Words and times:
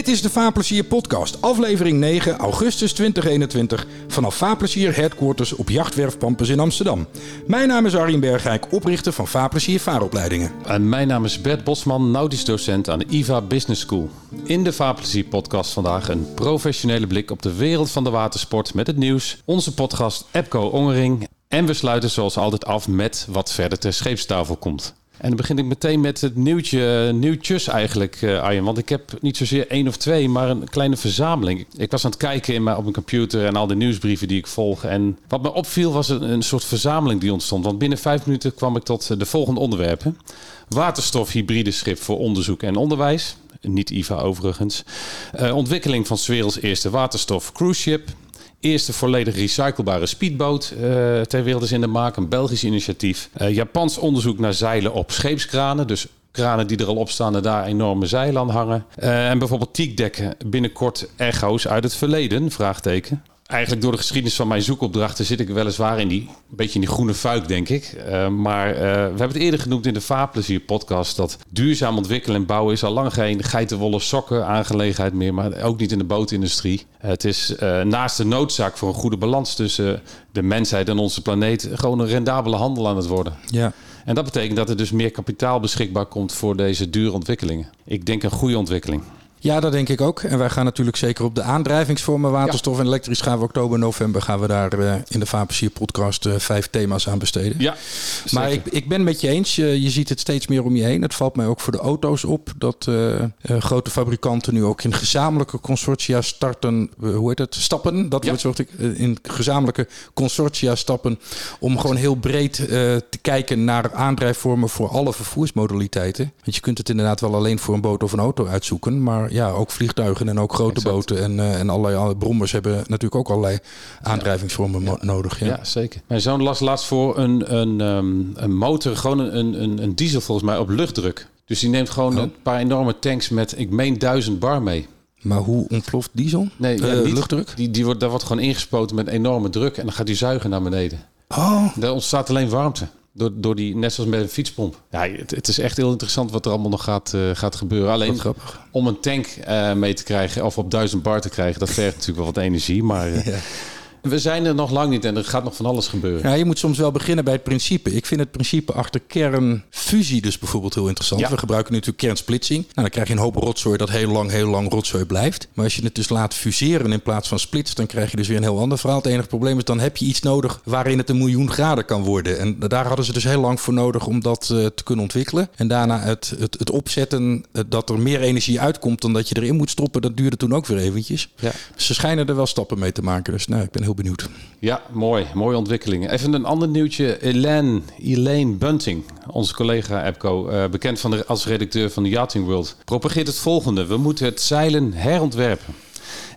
Dit 0.00 0.08
is 0.08 0.22
de 0.22 0.30
Vaarplezier 0.30 0.84
podcast, 0.84 1.42
aflevering 1.42 1.98
9, 1.98 2.36
augustus 2.36 2.92
2021, 2.92 3.86
vanaf 4.08 4.34
Vaarplezier 4.34 4.96
Headquarters 4.96 5.52
op 5.52 5.68
Jachtwerf 5.68 6.18
Pampus 6.18 6.48
in 6.48 6.60
Amsterdam. 6.60 7.06
Mijn 7.46 7.68
naam 7.68 7.86
is 7.86 7.96
Arjen 7.96 8.20
Bergijk, 8.20 8.72
oprichter 8.72 9.12
van 9.12 9.26
Vaarplezier 9.26 9.80
Vaaropleidingen. 9.80 10.52
En 10.64 10.88
mijn 10.88 11.08
naam 11.08 11.24
is 11.24 11.40
Bert 11.40 11.64
Bosman, 11.64 12.10
nautisch 12.10 12.44
docent 12.44 12.90
aan 12.90 12.98
de 12.98 13.06
IVA 13.08 13.40
Business 13.40 13.80
School. 13.80 14.10
In 14.44 14.64
de 14.64 14.72
Vaarplezier 14.72 15.24
podcast 15.24 15.72
vandaag 15.72 16.08
een 16.08 16.34
professionele 16.34 17.06
blik 17.06 17.30
op 17.30 17.42
de 17.42 17.54
wereld 17.54 17.90
van 17.90 18.04
de 18.04 18.10
watersport 18.10 18.74
met 18.74 18.86
het 18.86 18.96
nieuws, 18.96 19.42
onze 19.44 19.74
podcast 19.74 20.24
Epco 20.30 20.60
Ongering 20.60 21.28
en 21.48 21.66
we 21.66 21.74
sluiten 21.74 22.10
zoals 22.10 22.36
altijd 22.36 22.64
af 22.66 22.88
met 22.88 23.26
wat 23.30 23.52
verder 23.52 23.78
ter 23.78 23.92
scheepstafel 23.92 24.56
komt. 24.56 24.94
En 25.20 25.28
dan 25.28 25.36
begin 25.36 25.58
ik 25.58 25.64
meteen 25.64 26.00
met 26.00 26.20
het 26.20 26.36
nieuwtje, 26.36 27.12
nieuwtjes 27.12 27.68
eigenlijk, 27.68 28.22
uh, 28.22 28.40
Arjen. 28.40 28.64
Want 28.64 28.78
ik 28.78 28.88
heb 28.88 29.12
niet 29.20 29.36
zozeer 29.36 29.68
één 29.68 29.88
of 29.88 29.96
twee, 29.96 30.28
maar 30.28 30.50
een 30.50 30.68
kleine 30.68 30.96
verzameling. 30.96 31.66
Ik 31.76 31.90
was 31.90 32.04
aan 32.04 32.10
het 32.10 32.20
kijken 32.20 32.54
in 32.54 32.62
mijn, 32.62 32.76
op 32.76 32.82
mijn 32.82 32.94
computer 32.94 33.46
en 33.46 33.56
al 33.56 33.66
de 33.66 33.74
nieuwsbrieven 33.74 34.28
die 34.28 34.38
ik 34.38 34.46
volg. 34.46 34.84
En 34.84 35.18
wat 35.28 35.42
me 35.42 35.52
opviel 35.52 35.92
was 35.92 36.08
een, 36.08 36.42
soort 36.42 36.64
verzameling 36.64 37.20
die 37.20 37.32
ontstond. 37.32 37.64
Want 37.64 37.78
binnen 37.78 37.98
vijf 37.98 38.26
minuten 38.26 38.54
kwam 38.54 38.76
ik 38.76 38.82
tot 38.82 39.18
de 39.18 39.26
volgende 39.26 39.60
onderwerpen. 39.60 40.18
Waterstofhybride 40.68 41.70
schip 41.70 41.98
voor 41.98 42.18
onderzoek 42.18 42.62
en 42.62 42.76
onderwijs. 42.76 43.36
Niet 43.60 43.90
IVA 43.90 44.16
overigens. 44.16 44.84
Uh, 45.40 45.56
ontwikkeling 45.56 46.06
van 46.06 46.18
's 46.18 46.26
werelds 46.26 46.60
eerste 46.60 46.90
waterstof 46.90 47.52
cruise 47.52 47.80
ship 47.80 48.08
eerste 48.60 48.92
volledig 48.92 49.34
recyclebare 49.34 50.06
speedboot 50.06 50.74
uh, 50.74 50.80
ter 51.20 51.44
wereld 51.44 51.62
is 51.62 51.72
in 51.72 51.80
de 51.80 51.86
maak. 51.86 52.16
Een 52.16 52.28
Belgisch 52.28 52.64
initiatief. 52.64 53.30
Uh, 53.40 53.54
Japans 53.54 53.98
onderzoek 53.98 54.38
naar 54.38 54.54
zeilen 54.54 54.92
op 54.92 55.10
scheepskranen. 55.10 55.86
Dus 55.86 56.06
kranen 56.30 56.66
die 56.66 56.78
er 56.78 56.86
al 56.86 56.96
op 56.96 57.10
staan 57.10 57.36
en 57.36 57.42
daar 57.42 57.64
enorme 57.64 58.06
zeilen 58.06 58.40
aan 58.40 58.50
hangen. 58.50 58.84
Uh, 58.98 59.30
en 59.30 59.38
bijvoorbeeld 59.38 59.74
teakdekken 59.74 60.36
binnenkort 60.46 61.08
echo's 61.16 61.66
uit 61.66 61.84
het 61.84 61.94
verleden? 61.94 62.50
Vraagteken 62.50 63.22
eigenlijk 63.50 63.82
door 63.82 63.92
de 63.92 63.98
geschiedenis 63.98 64.36
van 64.36 64.48
mijn 64.48 64.62
zoekopdrachten 64.62 65.24
zit 65.24 65.40
ik 65.40 65.48
weliswaar 65.48 66.00
in 66.00 66.08
die 66.08 66.28
beetje 66.48 66.74
in 66.74 66.80
die 66.80 66.90
groene 66.90 67.14
fuik, 67.14 67.48
denk 67.48 67.68
ik. 67.68 67.96
Uh, 68.08 68.28
maar 68.28 68.68
uh, 68.68 68.80
we 68.80 68.86
hebben 68.88 69.28
het 69.28 69.36
eerder 69.36 69.60
genoemd 69.60 69.86
in 69.86 69.94
de 69.94 70.00
Vaarplezier 70.00 70.60
podcast 70.60 71.16
dat 71.16 71.38
duurzaam 71.48 71.96
ontwikkelen 71.96 72.36
en 72.36 72.46
bouwen 72.46 72.72
is 72.72 72.84
al 72.84 72.92
lang 72.92 73.12
geen 73.12 73.42
geitenwolle 73.42 74.00
sokken 74.00 74.46
aangelegenheid 74.46 75.12
meer, 75.12 75.34
maar 75.34 75.62
ook 75.62 75.78
niet 75.78 75.92
in 75.92 75.98
de 75.98 76.04
bootindustrie. 76.04 76.86
Uh, 77.02 77.10
het 77.10 77.24
is 77.24 77.54
naast 77.84 78.16
de 78.16 78.24
noodzaak 78.24 78.76
voor 78.76 78.88
een 78.88 78.94
goede 78.94 79.16
balans 79.16 79.54
tussen 79.54 80.02
de 80.32 80.42
mensheid 80.42 80.88
en 80.88 80.98
onze 80.98 81.22
planeet 81.22 81.68
gewoon 81.72 81.98
een 81.98 82.06
rendabele 82.06 82.56
handel 82.56 82.88
aan 82.88 82.96
het 82.96 83.06
worden. 83.06 83.36
Ja. 83.46 83.72
En 84.04 84.14
dat 84.14 84.24
betekent 84.24 84.56
dat 84.56 84.68
er 84.68 84.76
dus 84.76 84.90
meer 84.90 85.10
kapitaal 85.10 85.60
beschikbaar 85.60 86.06
komt 86.06 86.32
voor 86.32 86.56
deze 86.56 86.90
dure 86.90 87.12
ontwikkelingen. 87.12 87.68
Ik 87.84 88.06
denk 88.06 88.22
een 88.22 88.30
goede 88.30 88.58
ontwikkeling. 88.58 89.02
Ja, 89.42 89.60
dat 89.60 89.72
denk 89.72 89.88
ik 89.88 90.00
ook. 90.00 90.22
En 90.22 90.38
wij 90.38 90.50
gaan 90.50 90.64
natuurlijk 90.64 90.96
zeker 90.96 91.24
op 91.24 91.34
de 91.34 91.42
aandrijvingsvormen 91.42 92.30
waterstof 92.30 92.78
en 92.78 92.86
elektrisch 92.86 93.20
gaan 93.20 93.38
we 93.38 93.44
oktober, 93.44 93.78
november 93.78 94.22
gaan 94.22 94.40
we 94.40 94.46
daar 94.46 94.78
uh, 94.78 94.94
in 95.08 95.20
de 95.20 95.26
Vaarplezier 95.26 95.70
podcast 95.70 96.26
uh, 96.26 96.34
vijf 96.38 96.68
thema's 96.70 97.08
aan 97.08 97.18
besteden. 97.18 97.54
Ja, 97.58 97.76
maar 98.30 98.52
ik, 98.52 98.66
ik 98.66 98.88
ben 98.88 99.04
met 99.04 99.20
je 99.20 99.28
eens. 99.28 99.54
Je 99.56 99.90
ziet 99.90 100.08
het 100.08 100.20
steeds 100.20 100.46
meer 100.46 100.64
om 100.64 100.76
je 100.76 100.82
heen. 100.82 101.02
Het 101.02 101.14
valt 101.14 101.36
mij 101.36 101.46
ook 101.46 101.60
voor 101.60 101.72
de 101.72 101.78
auto's 101.78 102.24
op 102.24 102.52
dat 102.58 102.88
grote 103.42 103.90
fabrikanten 103.90 104.54
nu 104.54 104.64
ook 104.64 104.82
in 104.82 104.94
gezamenlijke 104.94 105.60
consortia 105.60 106.20
starten. 106.20 106.90
hoe 106.98 107.28
heet 107.28 107.38
het? 107.38 107.54
Stappen. 107.54 108.08
Dat 108.08 108.24
ja. 108.24 108.34
woord 108.42 108.58
ik. 108.58 108.70
in 108.94 109.18
gezamenlijke 109.22 109.88
consortia 110.14 110.74
stappen 110.74 111.18
om 111.60 111.78
gewoon 111.78 111.96
heel 111.96 112.14
breed 112.14 112.54
te 112.54 113.18
kijken 113.20 113.64
naar 113.64 113.94
aandrijfvormen 113.94 114.68
voor 114.68 114.88
alle 114.88 115.12
vervoersmodaliteiten. 115.12 116.32
Want 116.42 116.54
je 116.54 116.62
kunt 116.62 116.78
het 116.78 116.88
inderdaad 116.88 117.20
wel 117.20 117.34
alleen 117.34 117.58
voor 117.58 117.74
een 117.74 117.80
boot 117.80 118.02
of 118.02 118.12
een 118.12 118.18
auto 118.18 118.46
uitzoeken, 118.46 119.02
maar 119.02 119.29
ja, 119.30 119.50
ook 119.50 119.70
vliegtuigen 119.70 120.28
en 120.28 120.40
ook 120.40 120.52
grote 120.52 120.74
exact. 120.74 120.94
boten 120.94 121.22
en, 121.22 121.32
uh, 121.32 121.58
en 121.58 121.70
allerlei 121.70 122.14
brommers 122.14 122.52
hebben 122.52 122.76
natuurlijk 122.76 123.14
ook 123.14 123.28
allerlei 123.28 123.58
aandrijvingsvormen 124.02 124.82
ja. 124.82 124.98
nodig. 125.00 125.40
Ja. 125.40 125.46
ja, 125.46 125.64
zeker. 125.64 126.00
Mijn 126.06 126.20
zoon 126.20 126.42
las 126.42 126.60
laatst 126.60 126.86
voor 126.86 127.18
een, 127.18 127.56
een, 127.56 127.80
um, 127.80 128.32
een 128.34 128.56
motor, 128.56 128.96
gewoon 128.96 129.18
een, 129.18 129.62
een, 129.62 129.82
een 129.82 129.94
diesel 129.94 130.20
volgens 130.20 130.46
mij 130.46 130.58
op 130.58 130.68
luchtdruk. 130.68 131.26
Dus 131.44 131.60
die 131.60 131.70
neemt 131.70 131.90
gewoon 131.90 132.16
oh. 132.16 132.22
een 132.22 132.32
paar 132.42 132.58
enorme 132.58 132.98
tanks 132.98 133.28
met, 133.28 133.58
ik 133.58 133.70
meen, 133.70 133.98
duizend 133.98 134.38
bar 134.38 134.62
mee. 134.62 134.86
Maar 135.20 135.38
hoe 135.38 135.66
ontploft 135.68 136.10
diesel? 136.12 136.48
Nee, 136.56 136.78
ja, 136.78 136.94
uh, 136.94 137.04
niet, 137.04 137.14
luchtdruk? 137.14 137.52
Die, 137.56 137.70
die 137.70 137.84
wordt, 137.84 138.00
daar 138.00 138.08
wordt 138.08 138.24
gewoon 138.24 138.42
ingespoten 138.42 138.96
met 138.96 139.08
enorme 139.08 139.50
druk 139.50 139.76
en 139.76 139.84
dan 139.84 139.92
gaat 139.92 140.06
die 140.06 140.14
zuigen 140.14 140.50
naar 140.50 140.62
beneden. 140.62 140.98
Oh. 141.28 141.66
Er 141.80 141.92
ontstaat 141.92 142.30
alleen 142.30 142.48
warmte. 142.48 142.86
Door, 143.12 143.30
door 143.34 143.54
die, 143.54 143.76
net 143.76 143.92
zoals 143.92 144.10
met 144.10 144.20
een 144.20 144.28
fietspomp. 144.28 144.80
Ja, 144.90 145.08
het, 145.08 145.30
het, 145.30 145.48
is 145.48 145.58
echt 145.58 145.76
heel 145.76 145.90
interessant 145.90 146.30
wat 146.30 146.44
er 146.44 146.50
allemaal 146.50 146.70
nog 146.70 146.84
gaat, 146.84 147.12
uh, 147.14 147.30
gaat 147.32 147.56
gebeuren. 147.56 147.92
Alleen 147.92 148.20
om 148.70 148.86
een 148.86 149.00
tank 149.00 149.26
uh, 149.48 149.72
mee 149.72 149.94
te 149.94 150.04
krijgen 150.04 150.44
of 150.44 150.58
op 150.58 150.70
duizend 150.70 151.02
bar 151.02 151.20
te 151.20 151.28
krijgen, 151.28 151.60
dat 151.60 151.70
vergt 151.70 151.92
natuurlijk 151.92 152.18
wel 152.18 152.26
wat 152.26 152.44
energie. 152.44 152.82
Maar 152.82 153.08
uh, 153.08 153.26
ja. 153.32 153.38
We 154.02 154.18
zijn 154.18 154.44
er 154.44 154.54
nog 154.54 154.70
lang 154.70 154.90
niet 154.90 155.04
en 155.04 155.16
er 155.16 155.24
gaat 155.24 155.44
nog 155.44 155.56
van 155.56 155.66
alles 155.66 155.88
gebeuren. 155.88 156.30
Ja, 156.30 156.36
je 156.36 156.44
moet 156.44 156.58
soms 156.58 156.78
wel 156.78 156.90
beginnen 156.90 157.24
bij 157.24 157.34
het 157.34 157.42
principe. 157.42 157.94
Ik 157.94 158.06
vind 158.06 158.20
het 158.20 158.30
principe 158.30 158.72
achter 158.72 159.00
kernfusie 159.00 160.20
dus 160.20 160.38
bijvoorbeeld 160.38 160.74
heel 160.74 160.88
interessant. 160.88 161.20
Ja. 161.20 161.30
We 161.30 161.38
gebruiken 161.38 161.72
natuurlijk 161.72 161.98
kernsplitsing. 162.02 162.62
Nou, 162.62 162.74
dan 162.74 162.90
krijg 162.90 163.08
je 163.08 163.14
een 163.14 163.20
hoop 163.20 163.36
rotzooi 163.36 163.76
dat 163.76 163.90
heel 163.90 164.10
lang, 164.10 164.30
heel 164.30 164.48
lang 164.48 164.70
rotzooi 164.70 165.04
blijft. 165.04 165.48
Maar 165.54 165.64
als 165.64 165.76
je 165.76 165.82
het 165.82 165.94
dus 165.94 166.08
laat 166.08 166.34
fuseren 166.34 166.92
in 166.92 167.02
plaats 167.02 167.28
van 167.28 167.38
splitst, 167.38 167.76
dan 167.76 167.86
krijg 167.86 168.10
je 168.10 168.16
dus 168.16 168.28
weer 168.28 168.36
een 168.36 168.42
heel 168.42 168.58
ander 168.58 168.78
verhaal. 168.78 168.98
Het 168.98 169.06
enige 169.06 169.28
probleem 169.28 169.58
is, 169.58 169.64
dan 169.64 169.80
heb 169.80 169.96
je 169.96 170.04
iets 170.04 170.20
nodig 170.20 170.60
waarin 170.64 170.98
het 170.98 171.10
een 171.10 171.18
miljoen 171.18 171.50
graden 171.50 171.84
kan 171.84 172.02
worden. 172.02 172.38
En 172.38 172.58
daar 172.58 172.86
hadden 172.86 173.04
ze 173.04 173.12
dus 173.12 173.24
heel 173.24 173.40
lang 173.40 173.60
voor 173.60 173.74
nodig 173.74 174.06
om 174.06 174.20
dat 174.20 174.48
uh, 174.52 174.66
te 174.66 174.82
kunnen 174.82 175.04
ontwikkelen. 175.04 175.48
En 175.56 175.68
daarna 175.68 176.00
het, 176.00 176.34
het, 176.38 176.58
het 176.58 176.70
opzetten 176.70 177.44
uh, 177.52 177.62
dat 177.68 177.90
er 177.90 177.98
meer 177.98 178.20
energie 178.20 178.60
uitkomt 178.60 179.00
dan 179.00 179.12
dat 179.12 179.28
je 179.28 179.36
erin 179.36 179.56
moet 179.56 179.70
stoppen, 179.70 180.02
dat 180.02 180.16
duurde 180.16 180.36
toen 180.36 180.54
ook 180.54 180.66
weer 180.66 180.78
eventjes. 180.78 181.28
Ja. 181.40 181.52
Ze 181.76 181.94
schijnen 181.94 182.28
er 182.28 182.36
wel 182.36 182.46
stappen 182.46 182.78
mee 182.78 182.92
te 182.92 183.02
maken. 183.02 183.32
Dus 183.32 183.46
nou, 183.46 183.62
ik 183.62 183.70
ben 183.70 183.82
heel 183.82 183.89
benieuwd. 183.94 184.28
Ja, 184.58 184.82
mooi. 184.92 185.26
Mooie 185.34 185.56
ontwikkelingen. 185.56 186.10
Even 186.10 186.32
een 186.32 186.44
ander 186.44 186.68
nieuwtje. 186.68 187.22
Elaine, 187.22 187.80
Elaine 188.02 188.54
Bunting, 188.54 189.04
onze 189.26 189.54
collega 189.54 190.06
Epco, 190.06 190.50
uh, 190.50 190.66
bekend 190.66 191.00
van 191.00 191.10
de, 191.10 191.26
als 191.26 191.46
redacteur 191.46 191.90
van 191.90 192.02
de 192.02 192.08
Yachting 192.08 192.46
World, 192.46 192.76
propageert 192.84 193.26
het 193.26 193.38
volgende. 193.38 193.86
We 193.86 193.96
moeten 193.96 194.24
het 194.24 194.40
zeilen 194.40 194.92
herontwerpen. 194.92 195.74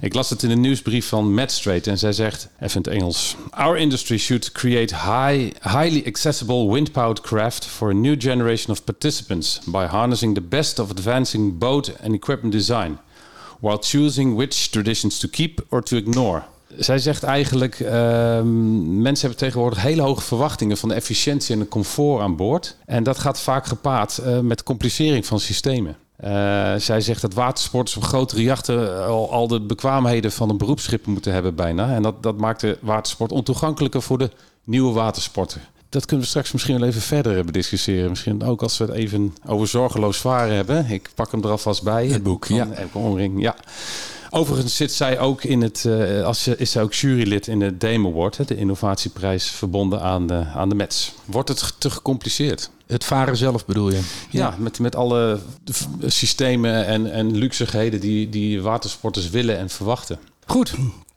Ik 0.02 0.14
las 0.14 0.30
het 0.30 0.44
in 0.44 0.50
een 0.50 0.62
nieuwsbrief 0.62 1.08
van 1.08 1.34
Matt 1.34 1.52
Strait 1.52 1.88
en 1.88 1.98
zij 1.98 2.14
zegt, 2.14 2.50
even 2.60 2.84
in 2.84 2.92
het 2.92 3.00
Engels: 3.00 3.36
Our 3.50 3.78
industry 3.78 4.18
should 4.18 4.52
create 4.52 4.96
high, 4.96 5.52
highly 5.62 6.04
accessible 6.06 6.72
wind-powered 6.72 7.22
craft 7.22 7.66
for 7.66 7.90
a 7.90 7.94
new 7.94 8.22
generation 8.22 8.72
of 8.72 8.84
participants 8.84 9.60
by 9.66 9.86
harnessing 9.86 10.36
the 10.36 10.42
best 10.42 10.80
of 10.80 10.90
advancing 10.90 11.58
boat 11.58 11.94
and 12.04 12.14
equipment 12.14 12.54
design, 12.54 13.00
while 13.60 13.80
choosing 13.80 14.36
which 14.36 14.72
traditions 14.72 15.20
to 15.20 15.28
keep 15.28 15.62
or 15.70 15.84
to 15.84 15.96
ignore. 15.96 16.44
Zij 16.78 17.00
zegt 17.00 17.24
eigenlijk, 17.24 17.80
uh, 17.80 17.90
mensen 18.42 19.28
hebben 19.28 19.38
tegenwoordig 19.38 19.82
hele 19.82 20.02
hoge 20.02 20.22
verwachtingen 20.22 20.78
van 20.78 20.90
de 20.90 20.96
efficiëntie 20.96 21.54
en 21.54 21.60
de 21.60 21.68
comfort 21.68 22.22
aan 22.22 22.36
boord. 22.36 22.78
En 22.86 23.04
dat 23.04 23.20
gaat 23.20 23.40
vaak 23.40 23.66
gepaard 23.66 24.20
uh, 24.26 24.40
met 24.40 24.64
complicering 24.64 25.26
van 25.26 25.40
systemen. 25.40 25.96
Uh, 26.24 26.30
zij 26.76 27.02
zegt 27.02 27.22
dat 27.22 27.34
watersporters 27.34 27.98
op 27.98 28.04
grotere 28.04 28.42
jachten 28.42 29.06
al, 29.08 29.32
al, 29.32 29.48
de 29.48 29.62
bekwaamheden 29.62 30.32
van 30.32 30.50
een 30.50 30.58
beroepsschip 30.58 31.06
moeten 31.06 31.34
hebben 31.34 31.56
bijna. 31.56 31.94
En 31.96 32.02
dat, 32.02 32.24
dat 32.24 32.38
maakt 32.38 32.62
de 32.62 32.78
watersport 32.82 33.32
ontoegankelijker 33.32 34.02
voor 34.02 34.18
de 34.18 34.30
nieuwe 34.64 34.94
watersporter. 34.94 35.62
Dat 35.90 36.06
kunnen 36.06 36.26
we 36.26 36.32
straks 36.32 36.52
misschien 36.52 36.80
wel 36.80 36.88
even 36.88 37.02
verder 37.02 37.46
bediscussiëren. 37.46 38.10
Misschien 38.10 38.44
ook 38.44 38.62
als 38.62 38.78
we 38.78 38.84
het 38.84 38.94
even 38.94 39.36
over 39.46 39.68
zorgeloos 39.68 40.18
varen 40.18 40.56
hebben. 40.56 40.90
Ik 40.90 41.10
pak 41.16 41.32
hem 41.32 41.44
er 41.44 41.50
alvast 41.50 41.84
bij. 41.84 42.08
Het 42.08 42.24
boek, 42.24 42.46
ja. 42.46 42.68
Omring, 42.92 43.42
ja. 43.42 43.56
Overigens 44.36 44.76
zit 44.76 44.92
zij 44.92 45.20
ook 45.20 45.44
in 45.44 45.62
het, 45.62 45.84
uh, 45.88 46.24
als, 46.24 46.48
is 46.48 46.72
zij 46.72 46.82
ook 46.82 46.94
jurylid 46.94 47.48
in 47.48 47.60
de 47.60 47.78
Dame 47.78 48.08
Award, 48.08 48.48
de 48.48 48.56
innovatieprijs 48.56 49.50
verbonden 49.50 50.02
aan 50.02 50.28
de, 50.28 50.46
aan 50.56 50.70
de 50.70 50.76
METS. 50.76 51.14
Wordt 51.26 51.50
het 51.50 51.76
te 51.78 51.90
gecompliceerd? 51.90 52.70
Het 52.88 53.04
varen 53.04 53.38
zelf 53.38 53.66
bedoel 53.66 53.90
je? 53.90 54.02
Ja, 54.30 54.40
ja 54.40 54.56
met, 54.58 54.80
met 54.80 54.96
alle 54.96 55.40
systemen 56.06 56.86
en, 56.86 57.12
en 57.12 57.36
luxigheden 57.36 58.00
die, 58.00 58.30
die 58.30 58.62
watersporters 58.62 59.30
willen 59.30 59.58
en 59.58 59.70
verwachten. 59.70 60.20
Goed, 60.46 60.74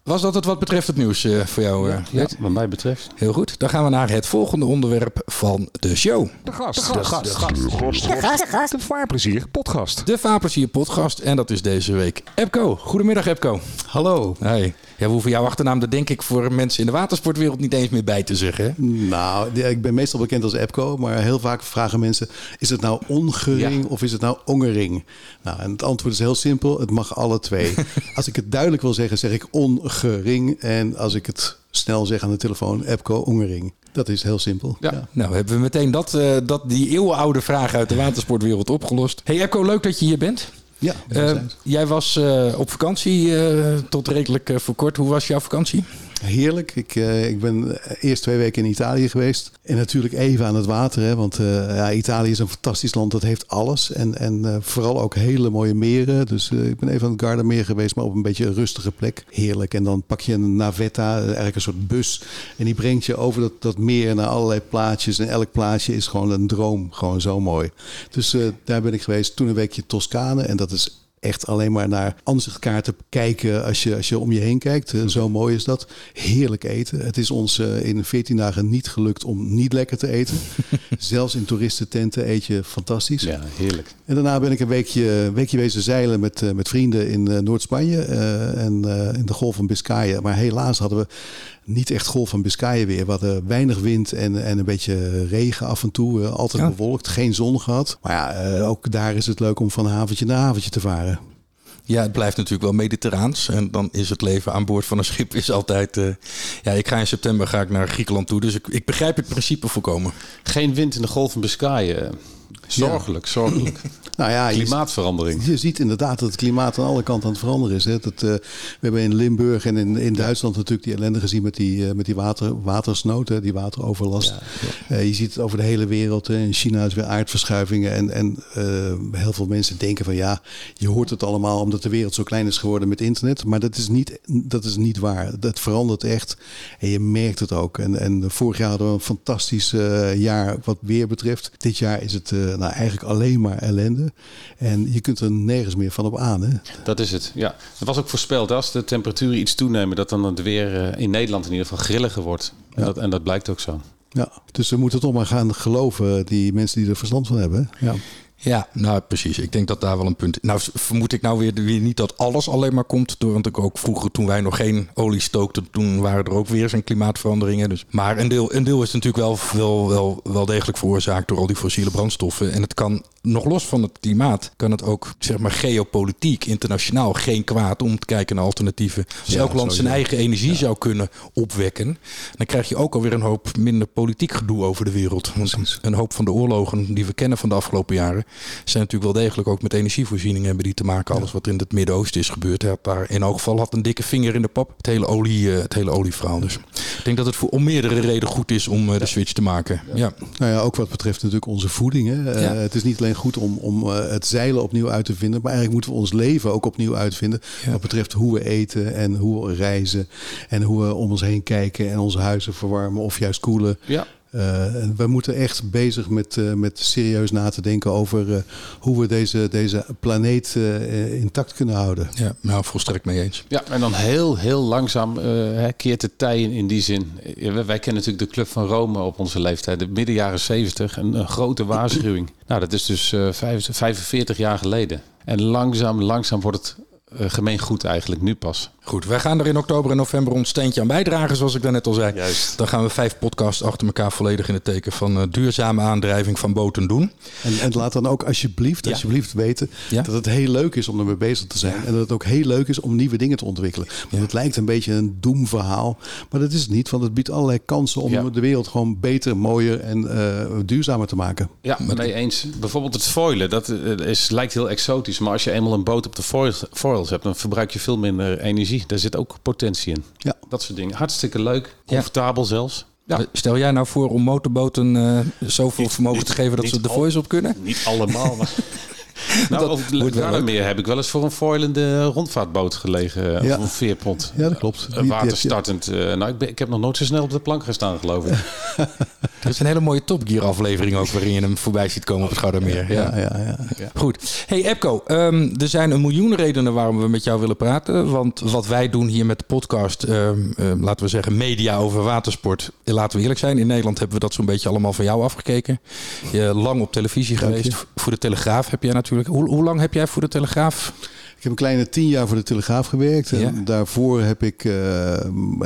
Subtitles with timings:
[0.07, 1.91] was dat het wat betreft het nieuws uh, voor jou?
[1.91, 3.09] Uh, ja, ja, wat mij betreft.
[3.15, 3.59] Heel goed.
[3.59, 6.29] Dan gaan we naar het volgende onderwerp van de show.
[6.45, 6.93] De gast.
[6.93, 7.25] De gast.
[7.25, 7.55] De gast.
[7.55, 8.03] De gast.
[8.03, 8.41] De gast.
[8.41, 8.71] De, gast.
[8.71, 10.07] de Vaarplezier podcast.
[10.07, 11.19] De Vaarplezier podcast.
[11.19, 12.77] En dat is deze week Epco.
[12.77, 13.61] Goedemiddag Epco.
[13.87, 14.37] Hallo.
[14.39, 14.75] Hey.
[14.99, 17.89] Ja, we hoeven jouw achternaam, dat denk ik voor mensen in de watersportwereld niet eens
[17.89, 18.75] meer bij te zeggen.
[19.09, 22.29] Nou, ik ben meestal bekend als Epco, maar heel vaak vragen mensen:
[22.59, 23.89] is het nou ongering ja.
[23.89, 25.05] of is het nou ongering?
[25.43, 27.75] Nou, en het antwoord is heel simpel: het mag alle twee.
[28.17, 30.61] als ik het duidelijk wil zeggen, zeg ik ongering.
[30.61, 33.73] En als ik het snel zeg aan de telefoon, Epco ongering.
[33.93, 34.77] Dat is heel simpel.
[34.81, 34.93] Ja.
[34.93, 35.09] ja.
[35.11, 39.21] Nou, hebben we meteen dat, uh, dat, die eeuwenoude vraag uit de watersportwereld opgelost.
[39.25, 40.49] Hey Epco, leuk dat je hier bent.
[40.79, 41.33] Ja, Uh,
[41.63, 44.97] jij was uh, op vakantie uh, tot redelijk voor kort.
[44.97, 45.85] Hoe was jouw vakantie?
[46.23, 46.73] Heerlijk.
[46.75, 49.51] Ik, uh, ik ben eerst twee weken in Italië geweest.
[49.63, 51.03] En natuurlijk even aan het water.
[51.03, 53.11] Hè, want uh, ja, Italië is een fantastisch land.
[53.11, 53.93] Dat heeft alles.
[53.93, 56.27] En, en uh, vooral ook hele mooie meren.
[56.27, 57.97] Dus ik ben even aan het Gardameer geweest.
[57.97, 59.25] Maar op een beetje een rustige plek.
[59.31, 59.75] Heerlijk.
[59.75, 61.23] En dan pak je een navetta.
[61.23, 62.23] Eigenlijk een soort bus.
[62.57, 65.19] En die brengt je over dat, dat meer naar allerlei plaatjes.
[65.19, 66.93] En elk plaatje is gewoon een droom.
[66.93, 67.71] Gewoon zo mooi.
[68.11, 69.37] Dus daar ben ik geweest.
[69.37, 70.43] Toen een weekje Toscane.
[70.43, 74.41] En dat is echt alleen maar naar aanzichtkaarten kijken als je, als je om je
[74.41, 74.95] heen kijkt.
[75.07, 75.87] Zo mooi is dat.
[76.13, 77.01] Heerlijk eten.
[77.01, 80.37] Het is ons in 14 dagen niet gelukt om niet lekker te eten.
[80.99, 83.23] Zelfs in toeristententen eet je fantastisch.
[83.23, 83.95] Ja, heerlijk.
[84.05, 88.85] En daarna ben ik een weekje, weekje wezen zeilen met, met vrienden in Noord-Spanje en
[89.17, 90.23] in de Golf van Biscayen.
[90.23, 91.07] Maar helaas hadden we
[91.67, 93.05] niet echt golf van Biscayen weer.
[93.05, 96.27] We hadden weinig wind en, en een beetje regen af en toe.
[96.27, 96.69] altijd ja.
[96.69, 97.99] bewolkt, geen zon gehad.
[98.03, 101.19] Maar ja, ook daar is het leuk om van haventje naar haventje te varen.
[101.85, 103.49] Ja, het blijft natuurlijk wel mediterraans.
[103.49, 105.97] En dan is het leven aan boord van een schip is altijd...
[105.97, 106.15] Uh,
[106.63, 108.41] ja, ik ga in september ga ik naar Griekenland toe.
[108.41, 110.13] Dus ik, ik begrijp het principe volkomen.
[110.43, 112.15] Geen wind in de golf van Biscayen.
[112.67, 113.81] Zorgelijk, zorgelijk.
[114.17, 115.45] nou ja, Klimaatverandering.
[115.45, 117.85] Je, je, ziet inderdaad dat het klimaat aan alle kanten aan het veranderen is.
[117.85, 117.99] Hè.
[117.99, 118.41] Dat, uh, we
[118.81, 122.07] hebben in Limburg en in, in Duitsland natuurlijk die ellende gezien met die, uh, met
[122.07, 124.35] die water, watersnood, hè, die wateroverlast.
[124.89, 124.97] Ja.
[124.97, 126.27] Uh, je ziet het over de hele wereld.
[126.27, 126.39] Hè.
[126.39, 127.93] In China is weer aardverschuivingen.
[127.93, 128.37] En, en
[129.13, 130.41] heel veel mensen denken van ja,
[130.75, 133.45] je hoort het allemaal omdat de wereld zo klein is geworden met internet.
[133.45, 135.41] Maar dat is niet, dat is niet waar.
[135.41, 136.37] Dat verandert echt.
[136.79, 137.79] En je merkt het ook.
[137.79, 139.71] En, en vorig jaar hadden we een fantastisch
[140.17, 141.51] jaar wat weer betreft.
[141.57, 144.13] Dit jaar is het nou, eigenlijk alleen maar ellende.
[144.59, 146.43] En je kunt er nergens meer van op aan.
[146.43, 146.57] Hè?
[146.85, 147.55] Dat is het, ja.
[147.79, 149.97] Het was ook voorspeld als de temperaturen iets toenemen...
[149.97, 152.55] dat dan het weer in Nederland in ieder geval grilliger wordt.
[152.75, 152.85] En, ja.
[152.85, 153.81] dat, en dat blijkt ook zo.
[154.09, 157.71] Ja, dus we moeten toch maar gaan geloven, die mensen die er verstand van hebben.
[157.81, 157.95] Ja.
[158.39, 159.39] Ja, nou precies.
[159.39, 160.43] Ik denk dat daar wel een punt.
[160.43, 163.33] Nou, vermoed ik nou weer, weer niet dat alles alleen maar komt door.
[163.33, 166.69] Want ik ook vroeger, toen wij nog geen olie stookten, toen waren er ook weer
[166.69, 167.69] zijn klimaatveranderingen.
[167.69, 171.39] Dus, maar een deel, een deel is natuurlijk wel, wel, wel, wel degelijk veroorzaakt door
[171.39, 172.53] al die fossiele brandstoffen.
[172.53, 177.13] En het kan, nog los van het klimaat, kan het ook, zeg maar, geopolitiek, internationaal
[177.13, 179.05] geen kwaad om te kijken naar alternatieven.
[179.25, 180.57] Als ja, elk land zijn eigen energie ja.
[180.57, 181.99] zou kunnen opwekken,
[182.37, 185.33] dan krijg je ook alweer een hoop minder politiek gedoe over de wereld.
[185.35, 188.26] Want een hoop van de oorlogen die we kennen van de afgelopen jaren
[188.65, 191.15] zijn natuurlijk wel degelijk ook met energievoorzieningen hebben die te maken.
[191.15, 192.63] Alles wat in het Midden-Oosten is gebeurd.
[192.63, 194.73] Had daar in elk geval had een dikke vinger in de pap.
[194.77, 196.41] Het hele, olie, het hele olieverhaal.
[196.41, 196.55] Dus
[196.99, 199.81] ik denk dat het voor om meerdere redenen goed is om de switch te maken.
[199.95, 200.13] Ja.
[200.39, 202.09] Nou ja, ook wat betreft natuurlijk onze voeding.
[202.09, 202.41] Hè.
[202.41, 202.55] Ja.
[202.55, 205.41] Uh, het is niet alleen goed om, om uh, het zeilen opnieuw uit te vinden.
[205.43, 207.41] Maar eigenlijk moeten we ons leven ook opnieuw uitvinden.
[207.65, 207.71] Ja.
[207.71, 210.09] Wat betreft hoe we eten en hoe we reizen.
[210.49, 213.79] En hoe we om ons heen kijken en onze huizen verwarmen of juist koelen.
[213.85, 214.07] Ja.
[214.31, 214.43] Uh,
[214.97, 218.37] we moeten echt bezig met, uh, met serieus na te denken over uh,
[218.79, 220.55] hoe we deze, deze planeet
[221.11, 222.09] intact kunnen houden.
[222.15, 223.45] Ja, nou volstrekt mee eens.
[223.49, 225.19] Ja, en dan heel, heel langzaam
[225.77, 227.13] keert de tij in, in die zin.
[227.67, 231.15] wij kennen natuurlijk de Club van Rome op onze leeftijd, de midden jaren 70, een,
[231.15, 232.31] een grote waarschuwing.
[232.47, 235.03] nou, dat is dus 45 jaar geleden.
[235.25, 236.77] En langzaam, langzaam wordt
[237.13, 238.71] het gemeengoed eigenlijk nu pas.
[238.87, 241.87] Goed, wij gaan er in oktober en november ons steentje aan bijdragen, zoals ik daarnet
[241.87, 242.15] al zei.
[242.15, 242.59] Juist.
[242.59, 246.39] Dan gaan we vijf podcasts achter elkaar volledig in het teken van uh, duurzame aandrijving
[246.39, 247.11] van boten doen.
[247.43, 248.91] En, en laat dan ook alsjeblieft, ja.
[248.91, 250.03] alsjeblieft weten ja.
[250.03, 251.75] dat het heel leuk is om ermee bezig te zijn.
[251.75, 251.85] Ja.
[251.85, 253.89] En dat het ook heel leuk is om nieuwe dingen te ontwikkelen.
[254.11, 255.99] Want het lijkt een beetje een doemverhaal,
[256.31, 256.91] maar dat is het niet.
[256.91, 261.17] Want het biedt allerlei kansen om de wereld gewoon beter, mooier en uh, duurzamer te
[261.17, 261.49] maken.
[261.61, 262.47] Ja, mee eens.
[262.61, 265.19] Bijvoorbeeld het foilen, dat is, lijkt heel exotisch.
[265.19, 266.23] Maar als je eenmaal een boot op de
[266.73, 268.76] foils hebt, dan verbruik je veel minder energie.
[268.87, 270.05] Daar zit ook potentie in.
[270.17, 270.35] Ja.
[270.49, 270.97] Dat soort dingen.
[270.97, 271.77] Hartstikke leuk.
[271.87, 272.49] Comfortabel ja.
[272.49, 272.87] zelfs.
[273.07, 273.27] Ja.
[273.33, 276.81] Stel jij nou voor om motorboten uh, zoveel niet, vermogen niet, te geven dat ze
[276.81, 277.57] de voice op kunnen?
[277.63, 278.55] Niet allemaal, maar...
[279.51, 283.45] nou, over meer heb ik wel eens voor een foilende rondvaartboot gelegen.
[283.45, 283.57] Ja.
[283.57, 284.33] Of een veerpont.
[284.37, 284.89] Ja, dat klopt.
[284.91, 285.91] Uh, waterstartend.
[285.91, 288.27] Uh, nou, ik, ben, ik heb nog nooit zo snel op de plank gestaan, geloof
[288.27, 288.33] ik.
[289.43, 291.09] er is een hele mooie Top Gear aflevering ook...
[291.09, 292.93] waarin je hem voorbij ziet komen op het Schoudermeer.
[292.93, 293.59] Ja, ja, ja.
[293.77, 293.91] ja.
[293.95, 294.45] Goed.
[294.47, 298.11] Hey Epco, um, er zijn een miljoen redenen waarom we met jou willen praten.
[298.11, 300.03] Want wat wij doen hier met de podcast...
[300.03, 302.71] Um, um, laten we zeggen media over watersport.
[302.85, 305.81] Laten we eerlijk zijn, in Nederland hebben we dat zo'n beetje allemaal van jou afgekeken.
[306.33, 307.87] Je lang op televisie geweest.
[307.95, 310.93] Voor de Telegraaf heb jij natuurlijk hoe, lang heb jij voor de Telegraaf?
[311.47, 313.33] Ik heb een kleine tien jaar voor de Telegraaf gewerkt.
[313.33, 313.53] En ja.
[313.65, 314.73] daarvoor heb ik, uh,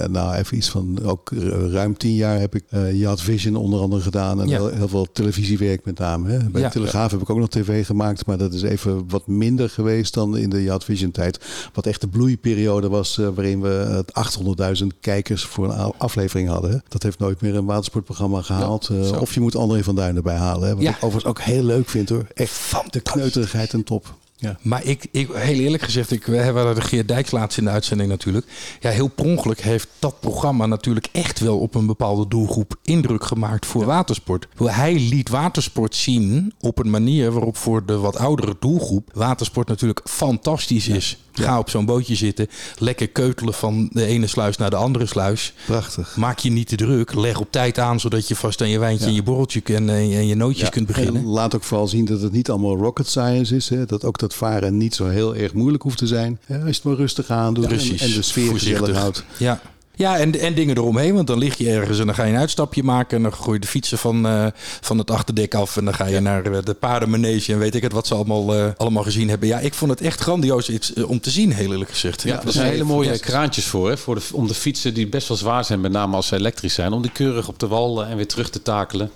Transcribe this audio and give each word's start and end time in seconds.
nou 0.09 0.35
even 0.35 0.57
iets 0.57 0.69
van 0.69 0.99
ook 1.05 1.31
ruim 1.71 1.97
tien 1.97 2.15
jaar 2.15 2.41
heb 2.41 2.55
ik 2.55 2.65
uh, 2.71 3.13
Vision 3.17 3.57
onder 3.57 3.81
andere 3.81 4.03
gedaan. 4.03 4.41
En 4.41 4.49
ja. 4.49 4.57
heel, 4.57 4.69
heel, 4.69 4.89
veel 4.89 5.07
televisiewerk 5.13 5.85
met 5.85 5.99
name. 5.99 6.31
Hè. 6.31 6.51
Bij 6.51 6.63
de 6.63 6.69
Telegraaf 6.69 7.11
heb 7.11 7.21
ik 7.21 7.31
ook 7.31 7.39
nog 7.39 7.49
tv 7.49 7.87
gemaakt. 7.87 8.27
Maar 8.27 8.39
dat 8.39 8.53
is 8.53 8.63
even 8.63 9.05
wat 9.09 9.27
minder 9.27 9.71
geweest 9.71 10.15
dan 10.15 10.37
in 10.37 10.51
de 10.51 10.63
Yacht 10.63 10.85
Vision 10.85 11.11
tijd. 11.11 11.41
Wat 11.73 11.87
echt 11.87 12.01
de 12.01 12.09
bloeiperiode 12.09 12.89
was 12.89 13.19
uh, 13.19 13.29
waarin 13.35 13.61
we 13.61 14.05
800.000 14.81 14.87
kijkers 15.01 15.45
voor 15.45 15.65
een 15.65 15.93
aflevering 15.99 16.49
hadden. 16.49 16.83
Dat 16.89 17.03
heeft 17.03 17.19
nooit 17.19 17.41
meer 17.41 17.55
een 17.55 17.65
watersportprogramma 17.65 18.43
gehaald. 18.43 18.91
of 19.21 19.35
je 19.35 19.41
moet 19.41 19.57
André 19.57 19.83
van 19.83 19.95
Duin 19.95 20.17
erbij 20.17 20.37
halen. 20.37 20.69
Hè. 20.69 20.75
Wat 20.75 20.85
ik 20.85 20.95
overigens 20.95 21.25
ook 21.25 21.41
heel 21.41 21.63
leuk 21.63 21.89
vind 21.89 22.09
hoor. 22.09 22.27
Echt 22.35 22.73
de 22.91 23.01
kneuterigheid 23.01 23.73
en 23.73 23.85
top. 23.85 24.19
Ja. 24.41 24.59
Maar 24.63 24.85
ik, 24.85 25.07
ik, 25.11 25.29
heel 25.33 25.59
eerlijk 25.59 25.83
gezegd, 25.83 26.11
ik, 26.11 26.27
we 26.27 26.37
hebben 26.37 26.75
de 26.75 26.81
Geert 26.81 27.09
Dijks 27.09 27.31
laatst 27.31 27.59
in 27.59 27.65
de 27.65 27.71
uitzending 27.71 28.09
natuurlijk. 28.09 28.47
Ja, 28.81 28.91
heel 28.91 29.09
per 29.09 29.25
ongeluk 29.25 29.61
heeft 29.61 29.89
dat 29.99 30.21
programma 30.21 30.67
natuurlijk 30.67 31.09
echt 31.13 31.41
wel 31.41 31.59
op 31.59 31.75
een 31.75 31.87
bepaalde 31.87 32.29
doelgroep 32.29 32.77
indruk 32.83 33.25
gemaakt 33.25 33.67
voor 33.67 33.85
watersport. 33.85 34.47
Hij 34.57 34.95
liet 34.95 35.29
watersport 35.29 35.95
zien 35.95 36.53
op 36.61 36.79
een 36.79 36.91
manier 36.91 37.33
waarop 37.33 37.57
voor 37.57 37.87
de 37.87 37.97
wat 37.97 38.17
oudere 38.17 38.57
doelgroep 38.61 39.11
watersport 39.13 39.69
natuurlijk 39.69 40.01
fantastisch 40.05 40.89
is. 40.89 41.19
Ga 41.33 41.59
op 41.59 41.71
zo'n 41.71 41.85
bootje 41.85 42.15
zitten, 42.15 42.49
lekker 42.79 43.09
keutelen 43.09 43.55
van 43.55 43.89
de 43.93 44.05
ene 44.05 44.27
sluis 44.27 44.57
naar 44.57 44.71
de 44.71 44.77
andere 44.77 45.07
sluis. 45.07 45.53
Prachtig. 45.67 46.17
Maak 46.17 46.39
je 46.39 46.51
niet 46.51 46.69
te 46.69 46.77
druk, 46.77 47.15
leg 47.15 47.41
op 47.41 47.51
tijd 47.51 47.79
aan 47.79 48.01
zodat 48.01 48.29
je 48.29 48.37
vast 48.37 48.61
aan 48.61 48.69
je 48.69 48.79
wijntje 48.79 49.07
en 49.07 49.15
je 49.15 49.23
borreltje 49.23 49.63
en, 49.65 49.89
en 49.89 50.27
je 50.27 50.35
nootjes 50.35 50.69
kunt 50.69 50.87
beginnen. 50.87 51.23
En 51.23 51.29
laat 51.29 51.55
ook 51.55 51.63
vooral 51.63 51.89
zien 51.89 52.05
dat 52.05 52.21
het 52.21 52.33
niet 52.33 52.51
allemaal 52.51 52.77
rocket 52.77 53.07
science 53.07 53.57
is. 53.57 53.69
Hè? 53.69 53.87
Dat 53.87 54.05
ook 54.05 54.19
dat 54.19 54.35
varen 54.35 54.77
niet 54.77 54.95
zo 54.95 55.07
heel 55.09 55.37
erg 55.37 55.53
moeilijk 55.55 55.83
hoeft 55.83 55.99
te 55.99 56.07
zijn. 56.07 56.39
Hè? 56.47 56.55
Als 56.55 56.65
je 56.65 56.75
het 56.75 56.85
maar 56.85 56.95
rustig 56.95 57.31
aan 57.31 57.55
doet 57.55 57.65
en, 57.65 57.99
en 57.99 58.13
de 58.13 58.23
sfeer 58.23 58.53
gezellig 58.53 58.97
houdt. 58.97 59.25
Ja. 59.37 59.61
Ja, 60.01 60.19
en, 60.19 60.41
en 60.41 60.55
dingen 60.55 60.77
eromheen. 60.77 61.15
Want 61.15 61.27
dan 61.27 61.39
lig 61.39 61.59
je 61.59 61.71
ergens 61.71 61.99
en 61.99 62.07
dan 62.07 62.15
ga 62.15 62.25
je 62.25 62.33
een 62.33 62.39
uitstapje 62.39 62.83
maken. 62.83 63.17
En 63.17 63.23
dan 63.23 63.33
gooi 63.33 63.53
je 63.53 63.61
de 63.61 63.67
fietsen 63.67 63.99
van, 63.99 64.27
eh, 64.27 64.47
van 64.81 64.99
het 64.99 65.11
achterdek 65.11 65.55
af. 65.55 65.77
En 65.77 65.85
dan 65.85 65.95
ga 65.95 66.07
je 66.07 66.21
naar 66.21 66.45
eh, 66.45 66.59
de 66.65 66.75
paardenmanege. 66.75 67.53
En 67.53 67.59
weet 67.59 67.75
ik 67.75 67.83
het 67.83 67.93
wat 67.93 68.07
ze 68.07 68.15
allemaal, 68.15 68.55
eh, 68.55 68.71
allemaal 68.77 69.03
gezien 69.03 69.29
hebben. 69.29 69.49
Ja, 69.49 69.59
ik 69.59 69.75
vond 69.75 69.91
het 69.91 70.01
echt 70.01 70.21
grandioos 70.21 70.71
iets 70.71 70.95
om 70.95 71.21
te 71.21 71.31
zien, 71.31 71.53
heel 71.53 71.73
eerlijk 71.73 71.91
gezegd. 71.91 72.23
Ja, 72.23 72.43
er 72.43 72.53
zijn 72.53 72.71
hele 72.71 72.85
mooie 72.85 73.19
kraantjes 73.19 73.65
voor, 73.65 73.89
hè, 73.89 73.97
voor 73.97 74.15
de, 74.15 74.23
om 74.33 74.47
de 74.47 74.55
fietsen 74.55 74.95
die 74.95 75.09
best 75.09 75.29
wel 75.29 75.37
zwaar 75.37 75.65
zijn, 75.65 75.81
met 75.81 75.93
name 75.93 76.17
als 76.17 76.27
ze 76.27 76.37
elektrisch 76.37 76.75
zijn, 76.75 76.93
om 76.93 77.03
die 77.03 77.13
keurig 77.13 77.49
op 77.49 77.59
de 77.59 77.67
wal 77.67 78.05
en 78.05 78.17
weer 78.17 78.29
terug 78.29 78.51
te 78.51 78.63
takelen. 78.63 79.11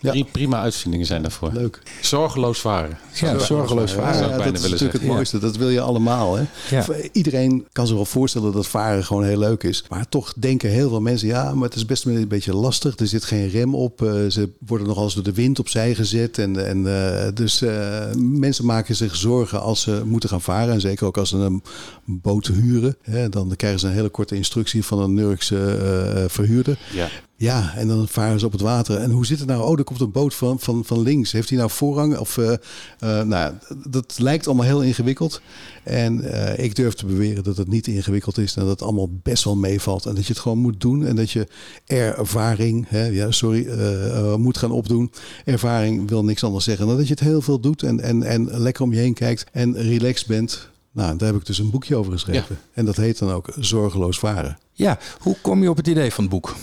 Ja. 0.00 0.10
Pri- 0.10 0.24
Prima 0.32 0.60
uitvindingen 0.60 1.06
zijn 1.06 1.22
daarvoor. 1.22 1.50
Leuk. 1.52 1.82
Zorgeloos 2.00 2.60
varen. 2.60 2.98
Ja, 3.14 3.38
zorgeloos 3.38 3.92
varen. 3.92 4.28
Ja, 4.28 4.36
dat 4.36 4.46
is 4.46 4.52
natuurlijk 4.52 4.78
zeggen. 4.78 5.00
het 5.00 5.08
mooiste. 5.08 5.38
Dat 5.38 5.56
wil 5.56 5.68
je 5.68 5.80
allemaal. 5.80 6.36
Hè? 6.36 6.44
Ja. 6.70 6.84
Iedereen 7.12 7.66
kan 7.72 7.86
zich 7.86 7.96
wel 7.96 8.04
voorstellen 8.04 8.52
dat 8.52 8.66
varen 8.66 9.04
gewoon 9.04 9.24
heel 9.24 9.38
leuk 9.38 9.62
is. 9.62 9.84
Maar 9.88 10.08
toch 10.08 10.32
denken 10.36 10.70
heel 10.70 10.88
veel 10.88 11.00
mensen... 11.00 11.28
ja, 11.28 11.54
maar 11.54 11.64
het 11.68 11.76
is 11.76 11.86
best 11.86 12.04
een 12.04 12.28
beetje 12.28 12.54
lastig. 12.54 12.96
Er 12.98 13.06
zit 13.06 13.24
geen 13.24 13.48
rem 13.48 13.74
op. 13.74 14.02
Eh, 14.02 14.26
ze 14.28 14.50
worden 14.66 14.86
nogal 14.86 15.04
eens 15.04 15.14
door 15.14 15.24
de 15.24 15.32
wind 15.32 15.58
opzij 15.58 15.94
gezet. 15.94 16.38
En, 16.38 16.66
en, 16.66 16.86
eh, 16.86 17.28
dus 17.34 17.62
eh, 17.62 18.04
mensen 18.16 18.64
maken 18.64 18.96
zich 18.96 19.16
zorgen 19.16 19.60
als 19.60 19.80
ze 19.80 20.02
moeten 20.04 20.28
gaan 20.28 20.42
varen. 20.42 20.74
En 20.74 20.80
zeker 20.80 21.06
ook 21.06 21.16
als 21.18 21.28
ze 21.28 21.36
een 21.36 21.62
boot 22.04 22.46
huren. 22.46 22.96
Hè, 23.02 23.28
dan 23.28 23.52
krijgen 23.56 23.80
ze 23.80 23.86
een 23.86 23.92
hele 23.92 24.08
korte 24.08 24.34
instructie 24.34 24.84
van 24.84 24.98
een 24.98 25.14
Nurkse 25.14 25.58
eh, 25.76 26.24
verhuurder. 26.28 26.78
Ja. 26.92 27.08
Ja, 27.38 27.74
en 27.74 27.88
dan 27.88 28.08
varen 28.08 28.40
ze 28.40 28.46
op 28.46 28.52
het 28.52 28.60
water. 28.60 28.96
En 28.96 29.10
hoe 29.10 29.26
zit 29.26 29.38
het 29.38 29.48
nou? 29.48 29.62
Oh, 29.62 29.78
er 29.78 29.84
komt 29.84 30.00
een 30.00 30.10
boot 30.10 30.34
van, 30.34 30.60
van, 30.60 30.84
van 30.84 31.02
links. 31.02 31.32
Heeft 31.32 31.48
hij 31.48 31.58
nou 31.58 31.70
voorrang? 31.70 32.16
Of, 32.16 32.38
eh, 32.38 32.52
eh, 32.52 32.58
nou, 32.98 33.28
ja, 33.28 33.58
dat 33.88 34.18
lijkt 34.18 34.46
allemaal 34.46 34.64
heel 34.64 34.82
ingewikkeld. 34.82 35.40
En 35.82 36.32
eh, 36.32 36.64
ik 36.64 36.74
durf 36.74 36.94
te 36.94 37.06
beweren 37.06 37.44
dat 37.44 37.56
het 37.56 37.68
niet 37.68 37.86
ingewikkeld 37.86 38.38
is. 38.38 38.54
En 38.54 38.60
dat 38.60 38.70
het 38.70 38.82
allemaal 38.82 39.10
best 39.22 39.44
wel 39.44 39.56
meevalt. 39.56 40.06
En 40.06 40.14
dat 40.14 40.26
je 40.26 40.32
het 40.32 40.42
gewoon 40.42 40.58
moet 40.58 40.80
doen. 40.80 41.06
En 41.06 41.16
dat 41.16 41.30
je 41.30 41.46
ervaring, 41.86 42.88
hè, 42.88 43.04
ja, 43.06 43.30
sorry, 43.30 43.68
moet 44.36 44.58
gaan 44.58 44.70
opdoen. 44.70 45.12
Ervaring 45.44 46.08
wil 46.08 46.24
niks 46.24 46.44
anders 46.44 46.64
zeggen 46.64 46.86
dan 46.86 46.96
dat 46.96 47.06
je 47.06 47.14
het 47.14 47.22
heel 47.22 47.42
veel 47.42 47.60
doet. 47.60 47.82
En, 47.82 48.00
en, 48.00 48.22
en 48.22 48.60
lekker 48.60 48.84
om 48.84 48.92
je 48.92 48.98
heen 48.98 49.14
kijkt. 49.14 49.46
En 49.52 49.76
relaxed 49.76 50.26
bent. 50.26 50.68
Nou, 50.92 51.16
daar 51.16 51.32
heb 51.32 51.40
ik 51.40 51.46
dus 51.46 51.58
een 51.58 51.70
boekje 51.70 51.96
over 51.96 52.12
geschreven. 52.12 52.58
En 52.72 52.84
dat 52.84 52.96
heet 52.96 53.18
dan 53.18 53.30
ook 53.30 53.48
Zorgeloos 53.58 54.18
Varen. 54.18 54.58
Ja, 54.72 54.98
hoe 55.18 55.36
kom 55.40 55.62
je 55.62 55.70
op 55.70 55.76
het 55.76 55.86
idee 55.86 56.12
van 56.12 56.24
het 56.24 56.32
boek? 56.32 56.54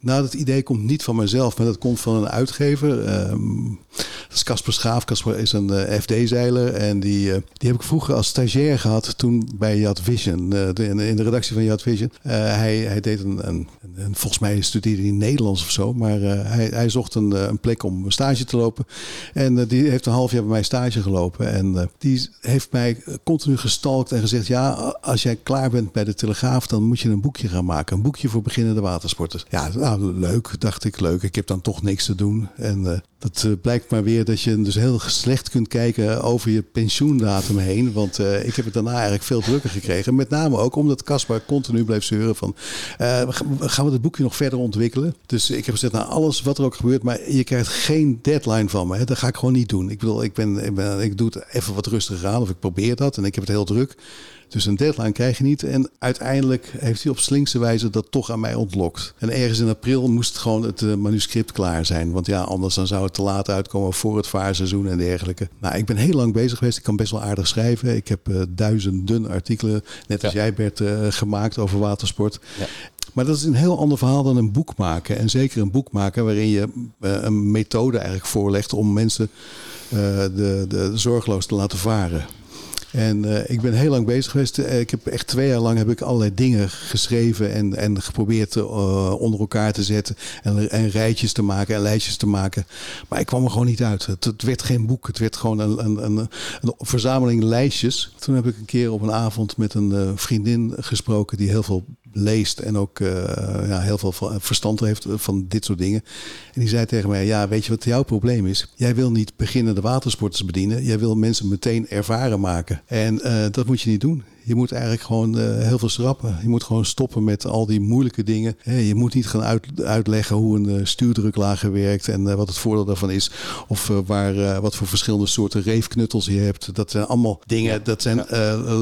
Nou, 0.00 0.22
dat 0.22 0.34
idee 0.34 0.62
komt 0.62 0.82
niet 0.82 1.02
van 1.02 1.16
mezelf, 1.16 1.56
maar 1.58 1.66
dat 1.66 1.78
komt 1.78 2.00
van 2.00 2.14
een 2.16 2.28
uitgever. 2.28 3.04
Ehm, 3.04 3.64
dat 3.96 4.06
is 4.38 4.42
Casper 4.42 4.72
Schaaf. 4.72 5.04
Casper 5.04 5.38
is 5.38 5.52
een 5.52 5.70
eh, 5.70 5.98
FD-zeiler. 6.00 6.74
En 6.74 7.00
die, 7.00 7.32
eh, 7.32 7.40
die 7.52 7.68
heb 7.68 7.76
ik 7.80 7.82
vroeger 7.86 8.14
als 8.14 8.26
stagiair 8.26 8.78
gehad 8.78 9.18
toen 9.18 9.48
bij 9.54 9.78
Yad 9.78 10.00
Vision. 10.02 10.52
eh, 10.52 10.88
in, 11.08 11.16
de 11.16 11.22
redactie 11.22 11.54
van 11.54 11.64
Yad 11.64 11.82
Vision. 11.82 12.12
Hij, 12.22 12.76
hij 12.78 13.00
deed 13.00 13.20
een, 13.20 13.48
een, 13.48 13.68
een- 13.96 14.14
Volgens 14.14 14.38
mij 14.38 14.60
studeerde 14.60 15.02
hij 15.02 15.10
Nederlands 15.10 15.62
of 15.62 15.70
zo. 15.70 15.92
Maar 15.94 16.20
hij, 16.20 16.66
hij 16.66 16.88
zocht 16.88 17.14
een, 17.14 17.30
een 17.48 17.58
plek 17.58 17.82
om 17.82 18.10
stage 18.10 18.44
te 18.44 18.56
lopen. 18.56 18.86
En 19.34 19.66
die 19.68 19.88
heeft 19.90 20.06
een 20.06 20.12
half 20.12 20.32
jaar 20.32 20.42
bij 20.42 20.50
mij 20.50 20.62
stage 20.62 21.02
gelopen. 21.02 21.52
En 21.52 21.90
die 21.98 22.28
heeft 22.40 22.72
mij 22.72 23.02
continu 23.24 23.56
gestalkt 23.56 24.12
en 24.12 24.20
gezegd... 24.20 24.46
ja, 24.46 24.70
als 25.00 25.22
jij 25.22 25.36
klaar 25.36 25.70
bent 25.70 25.92
bij 25.92 26.04
de 26.04 26.14
Telegraaf... 26.14 26.66
dan 26.66 26.82
moet 26.82 27.00
je 27.00 27.08
een 27.08 27.20
boekje 27.20 27.48
gaan 27.48 27.64
maken. 27.64 27.96
Een 27.96 28.02
boekje 28.02 28.28
voor 28.28 28.42
beginnende 28.42 28.80
watersporters. 28.80 29.44
Ja, 29.50 29.70
nou, 29.98 30.12
leuk, 30.12 30.60
dacht 30.60 30.84
ik. 30.84 31.00
Leuk. 31.00 31.22
Ik 31.22 31.34
heb 31.34 31.46
dan 31.46 31.60
toch 31.60 31.82
niks 31.82 32.04
te 32.04 32.14
doen. 32.14 32.48
En 32.56 32.92
eh, 32.92 32.98
dat 33.20 33.44
eh, 33.46 33.52
blijkt 33.62 33.90
maar 33.90 34.02
weer 34.02 34.24
dat 34.24 34.40
je 34.40 34.62
dus 34.62 34.74
heel 34.74 35.00
slecht 35.00 35.50
kunt 35.50 35.68
kijken... 35.68 36.22
over 36.22 36.50
je 36.50 36.62
pensioendatum 36.62 37.58
heen. 37.58 37.92
Want 37.92 38.18
eh, 38.18 38.46
ik 38.46 38.54
heb 38.54 38.64
het 38.64 38.74
daarna 38.74 38.92
eigenlijk 38.92 39.22
veel 39.22 39.40
drukker 39.40 39.70
gekregen. 39.70 40.14
Met 40.14 40.28
name 40.28 40.56
ook 40.56 40.76
omdat 40.76 41.02
Caspar 41.02 41.44
continu 41.46 41.84
bleef 41.84 42.04
zeuren 42.04 42.36
van... 42.36 42.54
eh, 42.98 43.28
gaan 43.60 43.86
we 43.86 43.92
het 43.92 44.02
boekje 44.02 44.22
nog 44.22 44.36
verder 44.36 44.58
ontwikkelen? 44.58 45.14
Dus 45.26 45.50
ik 45.50 45.64
heb 45.64 45.74
gezegd, 45.74 45.92
nou, 45.92 46.08
alles 46.08 46.42
wat 46.42 46.58
er 46.58 46.64
ook 46.64 46.74
gebeurt... 46.74 47.02
maar 47.02 47.30
je 47.30 47.44
krijgt 47.44 47.68
geen 47.68 48.18
deadline 48.22 48.68
van 48.68 48.88
me. 48.88 48.96
Hè. 48.96 49.04
Dat 49.04 49.18
ga 49.18 49.28
ik 49.28 49.36
gewoon 49.36 49.54
niet 49.54 49.68
doen. 49.68 49.90
Ik 49.90 49.98
bedoel, 49.98 50.22
ik, 50.22 50.34
ben, 50.34 50.76
ik, 51.00 51.18
doe 51.18 51.30
het 51.32 51.44
even 51.52 51.74
wat 51.74 51.86
rustiger 51.86 52.28
aan... 52.28 52.40
of 52.40 52.50
ik 52.50 52.58
probeer 52.58 52.96
dat 52.96 53.16
en 53.16 53.24
ik 53.24 53.34
heb 53.34 53.44
het 53.44 53.52
heel 53.52 53.64
druk... 53.64 53.96
Dus 54.50 54.66
een 54.66 54.76
deadline 54.76 55.12
krijg 55.12 55.38
je 55.38 55.44
niet. 55.44 55.62
En 55.62 55.90
uiteindelijk 55.98 56.72
heeft 56.78 57.02
hij 57.02 57.12
op 57.12 57.18
slinkse 57.18 57.58
wijze 57.58 57.90
dat 57.90 58.06
toch 58.10 58.30
aan 58.30 58.40
mij 58.40 58.54
ontlokt. 58.54 59.14
En 59.18 59.30
ergens 59.30 59.58
in 59.58 59.68
april 59.68 60.08
moest 60.08 60.38
gewoon 60.38 60.62
het 60.62 60.96
manuscript 60.96 61.52
klaar 61.52 61.86
zijn. 61.86 62.10
Want 62.10 62.26
ja, 62.26 62.40
anders 62.42 62.74
dan 62.74 62.86
zou 62.86 63.04
het 63.04 63.09
te 63.10 63.22
laat 63.22 63.48
uitkomen 63.48 63.92
voor 63.92 64.16
het 64.16 64.26
vaarseizoen 64.26 64.88
en 64.88 64.98
dergelijke. 64.98 65.48
Nou, 65.58 65.76
ik 65.76 65.86
ben 65.86 65.96
heel 65.96 66.14
lang 66.14 66.32
bezig 66.32 66.58
geweest. 66.58 66.78
Ik 66.78 66.82
kan 66.84 66.96
best 66.96 67.10
wel 67.10 67.22
aardig 67.22 67.46
schrijven. 67.46 67.96
Ik 67.96 68.08
heb 68.08 68.28
eh, 68.28 68.42
duizenden 68.48 69.28
artikelen, 69.28 69.84
net 70.06 70.24
als 70.24 70.32
Ja. 70.32 70.40
jij 70.40 70.54
Bert, 70.54 70.80
eh, 70.80 71.06
gemaakt 71.08 71.58
over 71.58 71.78
watersport. 71.78 72.38
Ja. 72.58 72.66
Maar 73.12 73.24
dat 73.24 73.36
is 73.36 73.42
een 73.44 73.54
heel 73.54 73.78
ander 73.78 73.98
verhaal 73.98 74.22
dan 74.22 74.36
een 74.36 74.52
boek 74.52 74.76
maken. 74.76 75.18
En 75.18 75.30
zeker 75.30 75.60
een 75.62 75.70
boek 75.70 75.92
maken 75.92 76.24
waarin 76.24 76.48
je 76.48 76.68
eh, 77.00 77.22
een 77.22 77.50
methode 77.50 77.96
eigenlijk 77.96 78.26
voorlegt 78.26 78.72
om 78.72 78.92
mensen 78.92 79.28
de, 79.88 80.64
de 80.68 80.90
zorgeloos 80.94 81.46
te 81.46 81.54
laten 81.54 81.78
varen. 81.78 82.24
En 82.92 83.24
eh, 83.24 83.50
ik 83.50 83.60
ben 83.60 83.72
heel 83.72 83.90
lang 83.90 84.06
bezig 84.06 84.30
geweest. 84.30 84.58
Eh, 84.58 84.80
ik 84.80 84.90
heb 84.90 85.06
echt 85.06 85.26
twee 85.26 85.48
jaar 85.48 85.60
lang 85.60 85.78
heb 85.78 85.90
ik 85.90 86.00
allerlei 86.00 86.34
dingen 86.34 86.70
geschreven 86.70 87.52
en, 87.52 87.76
en 87.76 88.02
geprobeerd 88.02 88.56
eh, 88.56 89.20
onder 89.20 89.40
elkaar 89.40 89.72
te 89.72 89.82
zetten. 89.82 90.16
En, 90.42 90.70
en 90.70 90.90
rijtjes 90.90 91.32
te 91.32 91.42
maken 91.42 91.74
en 91.74 91.80
lijstjes 91.80 92.16
te 92.16 92.26
maken. 92.26 92.66
Maar 93.08 93.20
ik 93.20 93.26
kwam 93.26 93.44
er 93.44 93.50
gewoon 93.50 93.66
niet 93.66 93.82
uit. 93.82 94.06
Het, 94.06 94.42
werd 94.42 94.62
geen 94.62 94.86
boek. 94.86 95.06
Het 95.06 95.18
werd 95.18 95.36
gewoon 95.36 95.58
een, 95.58 95.84
een, 95.84 96.04
een, 96.04 96.28
een 96.60 96.74
verzameling 96.78 97.42
lijstjes. 97.42 98.14
Toen 98.18 98.34
heb 98.34 98.46
ik 98.46 98.56
een 98.58 98.64
keer 98.64 98.92
op 98.92 99.02
een 99.02 99.12
avond 99.12 99.56
met 99.56 99.74
een 99.74 100.18
vriendin 100.18 100.74
gesproken 100.78 101.36
die 101.36 101.48
heel 101.48 101.62
veel 101.62 101.84
leest 102.12 102.58
en 102.58 102.76
ook 102.76 103.00
eh, 103.00 103.68
ja, 103.68 103.80
heel 103.80 103.98
veel 103.98 104.12
verstand 104.38 104.80
heeft 104.80 105.06
van 105.08 105.44
dit 105.48 105.64
soort 105.64 105.78
dingen. 105.78 106.02
En 106.54 106.60
die 106.60 106.68
zei 106.68 106.86
tegen 106.86 107.08
mij, 107.08 107.26
ja, 107.26 107.48
weet 107.48 107.64
je 107.64 107.70
wat 107.70 107.84
jouw 107.84 108.02
probleem 108.02 108.46
is? 108.46 108.66
Jij 108.74 108.94
wil 108.94 109.10
niet 109.10 109.32
beginnende 109.36 109.80
watersporters 109.80 110.44
bedienen. 110.44 110.84
Jij 110.84 110.98
wil 110.98 111.14
mensen 111.14 111.48
meteen 111.48 111.88
ervaren 111.88 112.40
maken. 112.40 112.82
En 112.86 113.22
eh, 113.22 113.46
dat 113.50 113.66
moet 113.66 113.80
je 113.80 113.90
niet 113.90 114.00
doen. 114.00 114.22
Je 114.50 114.56
moet 114.56 114.72
eigenlijk 114.72 115.02
gewoon 115.02 115.38
eh, 115.38 115.66
heel 115.66 115.78
veel 115.78 115.88
schrappen. 115.88 116.38
Je 116.42 116.48
moet 116.48 116.64
gewoon 116.64 116.84
stoppen 116.84 117.24
met 117.24 117.46
al 117.46 117.66
die 117.66 117.80
moeilijke 117.80 118.22
dingen. 118.22 118.56
Je 118.64 118.94
moet 118.94 119.14
niet 119.14 119.26
gaan 119.26 119.42
uit, 119.42 119.82
uitleggen 119.82 120.36
hoe 120.36 120.56
een 120.56 120.68
eh, 120.68 120.84
stuurdruklager 120.84 121.72
werkt 121.72 122.08
en 122.08 122.28
eh, 122.28 122.34
wat 122.34 122.48
het 122.48 122.58
voordeel 122.58 122.84
daarvan 122.84 123.10
is. 123.10 123.30
Of 123.68 123.90
waar, 124.06 124.60
wat 124.60 124.76
voor 124.76 124.86
verschillende 124.86 125.26
soorten 125.26 125.62
reefknuttels 125.62 126.26
je 126.26 126.38
hebt. 126.38 126.74
Dat 126.74 126.90
zijn 126.90 127.06
allemaal 127.06 127.40
dingen, 127.46 127.84
dat 127.84 128.02
zijn 128.02 128.24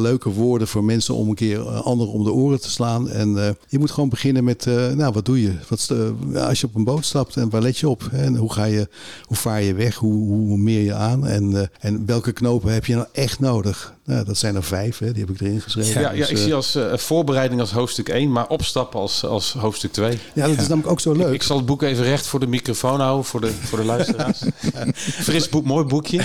leuke 0.00 0.30
woorden 0.30 0.68
voor 0.68 0.84
mensen 0.84 1.14
om 1.14 1.28
een 1.28 1.34
keer 1.34 1.60
anderen 1.68 2.12
om 2.12 2.24
de 2.24 2.32
oren 2.32 2.60
te 2.60 2.70
slaan. 2.70 3.08
En 3.08 3.56
je 3.68 3.78
moet 3.78 3.90
gewoon 3.90 4.08
beginnen 4.08 4.44
met, 4.44 4.64
nou 4.94 5.12
wat 5.12 5.24
doe 5.24 5.42
je? 5.42 5.52
Wat, 5.68 5.92
als 6.34 6.60
je 6.60 6.66
op 6.66 6.74
een 6.74 6.84
boot 6.84 7.04
stapt 7.04 7.36
en 7.36 7.50
waar 7.50 7.62
let 7.62 7.78
je 7.78 7.88
op? 7.88 8.08
Hè? 8.10 8.24
En 8.24 8.36
hoe, 8.36 8.52
ga 8.52 8.64
je, 8.64 8.88
hoe 9.24 9.36
vaar 9.36 9.62
je 9.62 9.74
weg? 9.74 9.94
Hoe, 9.94 10.28
hoe 10.28 10.58
meer 10.58 10.82
je 10.82 10.94
aan? 10.94 11.26
En, 11.26 11.70
en 11.80 12.06
welke 12.06 12.32
knopen 12.32 12.72
heb 12.72 12.84
je 12.84 12.94
nou 12.94 13.06
echt 13.12 13.40
nodig? 13.40 13.96
Nou, 14.08 14.24
dat 14.24 14.38
zijn 14.38 14.56
er 14.56 14.62
vijf, 14.62 14.98
hè? 14.98 15.12
die 15.12 15.24
heb 15.24 15.34
ik 15.34 15.40
erin 15.40 15.60
geschreven. 15.60 16.00
Ja, 16.00 16.12
ja, 16.12 16.16
Dus, 16.16 16.30
ik 16.30 16.36
eh, 16.36 16.42
zie 16.42 16.54
als 16.54 16.74
eh, 16.74 16.96
voorbereiding 16.96 17.60
als 17.60 17.70
hoofdstuk 17.70 18.08
1, 18.08 18.32
maar 18.32 18.48
opstappen 18.48 19.00
als, 19.00 19.24
als 19.24 19.52
hoofdstuk 19.52 19.92
2. 19.92 20.18
ja, 20.34 20.46
dat 20.46 20.56
is 20.58 20.68
namelijk 20.68 20.90
ook 20.90 21.00
zo 21.00 21.12
leuk. 21.12 21.32
Ik 21.32 21.42
zal 21.42 21.56
het 21.56 21.66
boek 21.66 21.82
even 21.82 22.04
recht 22.04 22.26
voor 22.26 22.40
de 22.40 22.46
microfoon 22.46 23.00
houden, 23.00 23.24
voor 23.24 23.40
de, 23.40 23.50
voor 23.50 23.78
de 23.78 23.84
luisteraars. 23.84 24.42
Fris 25.28 25.48
boek, 25.48 25.64
mooi 25.64 25.84
boekje. 25.84 26.20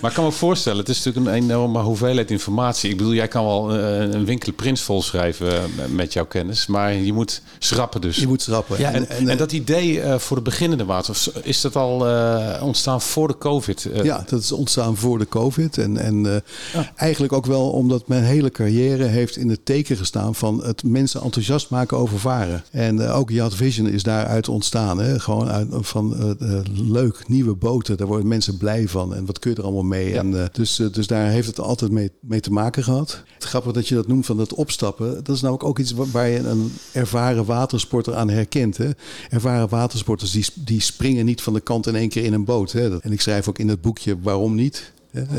Maar 0.00 0.10
ik 0.10 0.16
kan 0.16 0.24
me 0.24 0.32
voorstellen, 0.32 0.78
het 0.78 0.88
is 0.88 1.02
natuurlijk 1.02 1.36
een 1.36 1.42
enorme 1.42 1.80
hoeveelheid 1.80 2.30
informatie. 2.30 2.90
Ik 2.90 2.96
bedoel, 2.96 3.14
jij 3.14 3.28
kan 3.28 3.44
wel 3.44 3.76
eh, 3.76 3.98
een 3.98 4.24
winkel 4.24 4.52
prins 4.52 4.82
vol 4.82 5.02
schrijven 5.02 5.52
eh, 5.52 5.62
met 5.88 6.12
jouw 6.12 6.26
kennis. 6.26 6.66
Maar 6.66 6.92
je 6.94 7.12
moet 7.12 7.42
schrappen 7.58 8.00
dus. 8.00 8.16
je 8.16 8.26
moet 8.26 8.42
schrappen. 8.42 8.78
Ja, 8.78 8.92
en, 8.92 9.08
en, 9.08 9.36
dat 9.36 9.52
idee 9.52 10.00
eh, 10.00 10.18
voor 10.18 10.36
de 10.36 10.42
beginnende 10.42 10.84
water, 10.84 11.16
is 11.42 11.60
dat 11.60 11.76
al 11.76 12.06
eh, 12.06 12.62
ontstaan 12.62 13.00
voor 13.00 13.28
de 13.28 13.38
COVID? 13.38 13.88
Ja, 14.02 14.24
dat 14.28 14.40
is 14.40 14.52
ontstaan 14.52 14.96
voor 14.96 15.18
de 15.18 15.28
COVID. 15.28 15.78
En, 15.78 15.96
en 15.96 16.42
eh, 16.74 16.82
eigenlijk 16.96 17.25
eigenlijk 17.30 17.60
ook 17.60 17.60
wel 17.62 17.70
omdat 17.70 18.08
mijn 18.08 18.24
hele 18.24 18.50
carrière 18.50 19.04
heeft 19.04 19.36
in 19.36 19.48
het 19.48 19.64
teken 19.64 19.96
gestaan 19.96 20.34
van 20.34 20.64
het 20.64 20.84
mensen 20.84 21.22
enthousiast 21.22 21.70
maken 21.70 21.96
over 21.96 22.18
varen. 22.18 22.64
En 22.70 22.96
uh, 22.96 23.16
ook 23.16 23.30
Yacht 23.30 23.54
Vision 23.54 23.88
is 23.88 24.02
daaruit 24.02 24.48
ontstaan. 24.48 24.98
Hè? 24.98 25.20
Gewoon 25.20 25.48
uit, 25.48 25.68
van 25.70 26.36
uh, 26.40 26.60
leuk, 26.74 27.28
nieuwe 27.28 27.54
boten, 27.54 27.96
daar 27.96 28.06
worden 28.06 28.28
mensen 28.28 28.56
blij 28.56 28.88
van. 28.88 29.14
En 29.14 29.26
wat 29.26 29.38
kun 29.38 29.50
je 29.50 29.56
er 29.56 29.62
allemaal 29.62 29.82
mee? 29.82 30.08
Ja. 30.08 30.18
En, 30.18 30.48
dus, 30.52 30.76
dus 30.92 31.06
daar 31.06 31.28
heeft 31.28 31.46
het 31.46 31.60
altijd 31.60 31.90
mee, 31.90 32.10
mee 32.20 32.40
te 32.40 32.52
maken 32.52 32.84
gehad. 32.84 33.22
Het 33.34 33.44
grappig 33.44 33.72
dat 33.72 33.88
je 33.88 33.94
dat 33.94 34.08
noemt 34.08 34.26
van 34.26 34.38
het 34.38 34.54
opstappen. 34.54 35.14
Dat 35.24 35.34
is 35.34 35.40
namelijk 35.40 35.68
ook 35.68 35.78
iets 35.78 35.92
waar 35.92 36.28
je 36.28 36.38
een 36.38 36.72
ervaren 36.92 37.44
watersporter 37.44 38.14
aan 38.14 38.30
herkent. 38.30 38.76
Hè? 38.76 38.90
Ervaren 39.30 39.68
watersporters 39.68 40.30
die, 40.30 40.46
die 40.54 40.80
springen 40.80 41.24
niet 41.24 41.42
van 41.42 41.52
de 41.52 41.60
kant 41.60 41.86
in 41.86 41.94
één 41.94 42.08
keer 42.08 42.24
in 42.24 42.32
een 42.32 42.44
boot. 42.44 42.72
Hè? 42.72 43.00
En 43.00 43.12
ik 43.12 43.20
schrijf 43.20 43.48
ook 43.48 43.58
in 43.58 43.68
het 43.68 43.80
boekje 43.80 44.16
waarom 44.22 44.54
niet. 44.54 44.94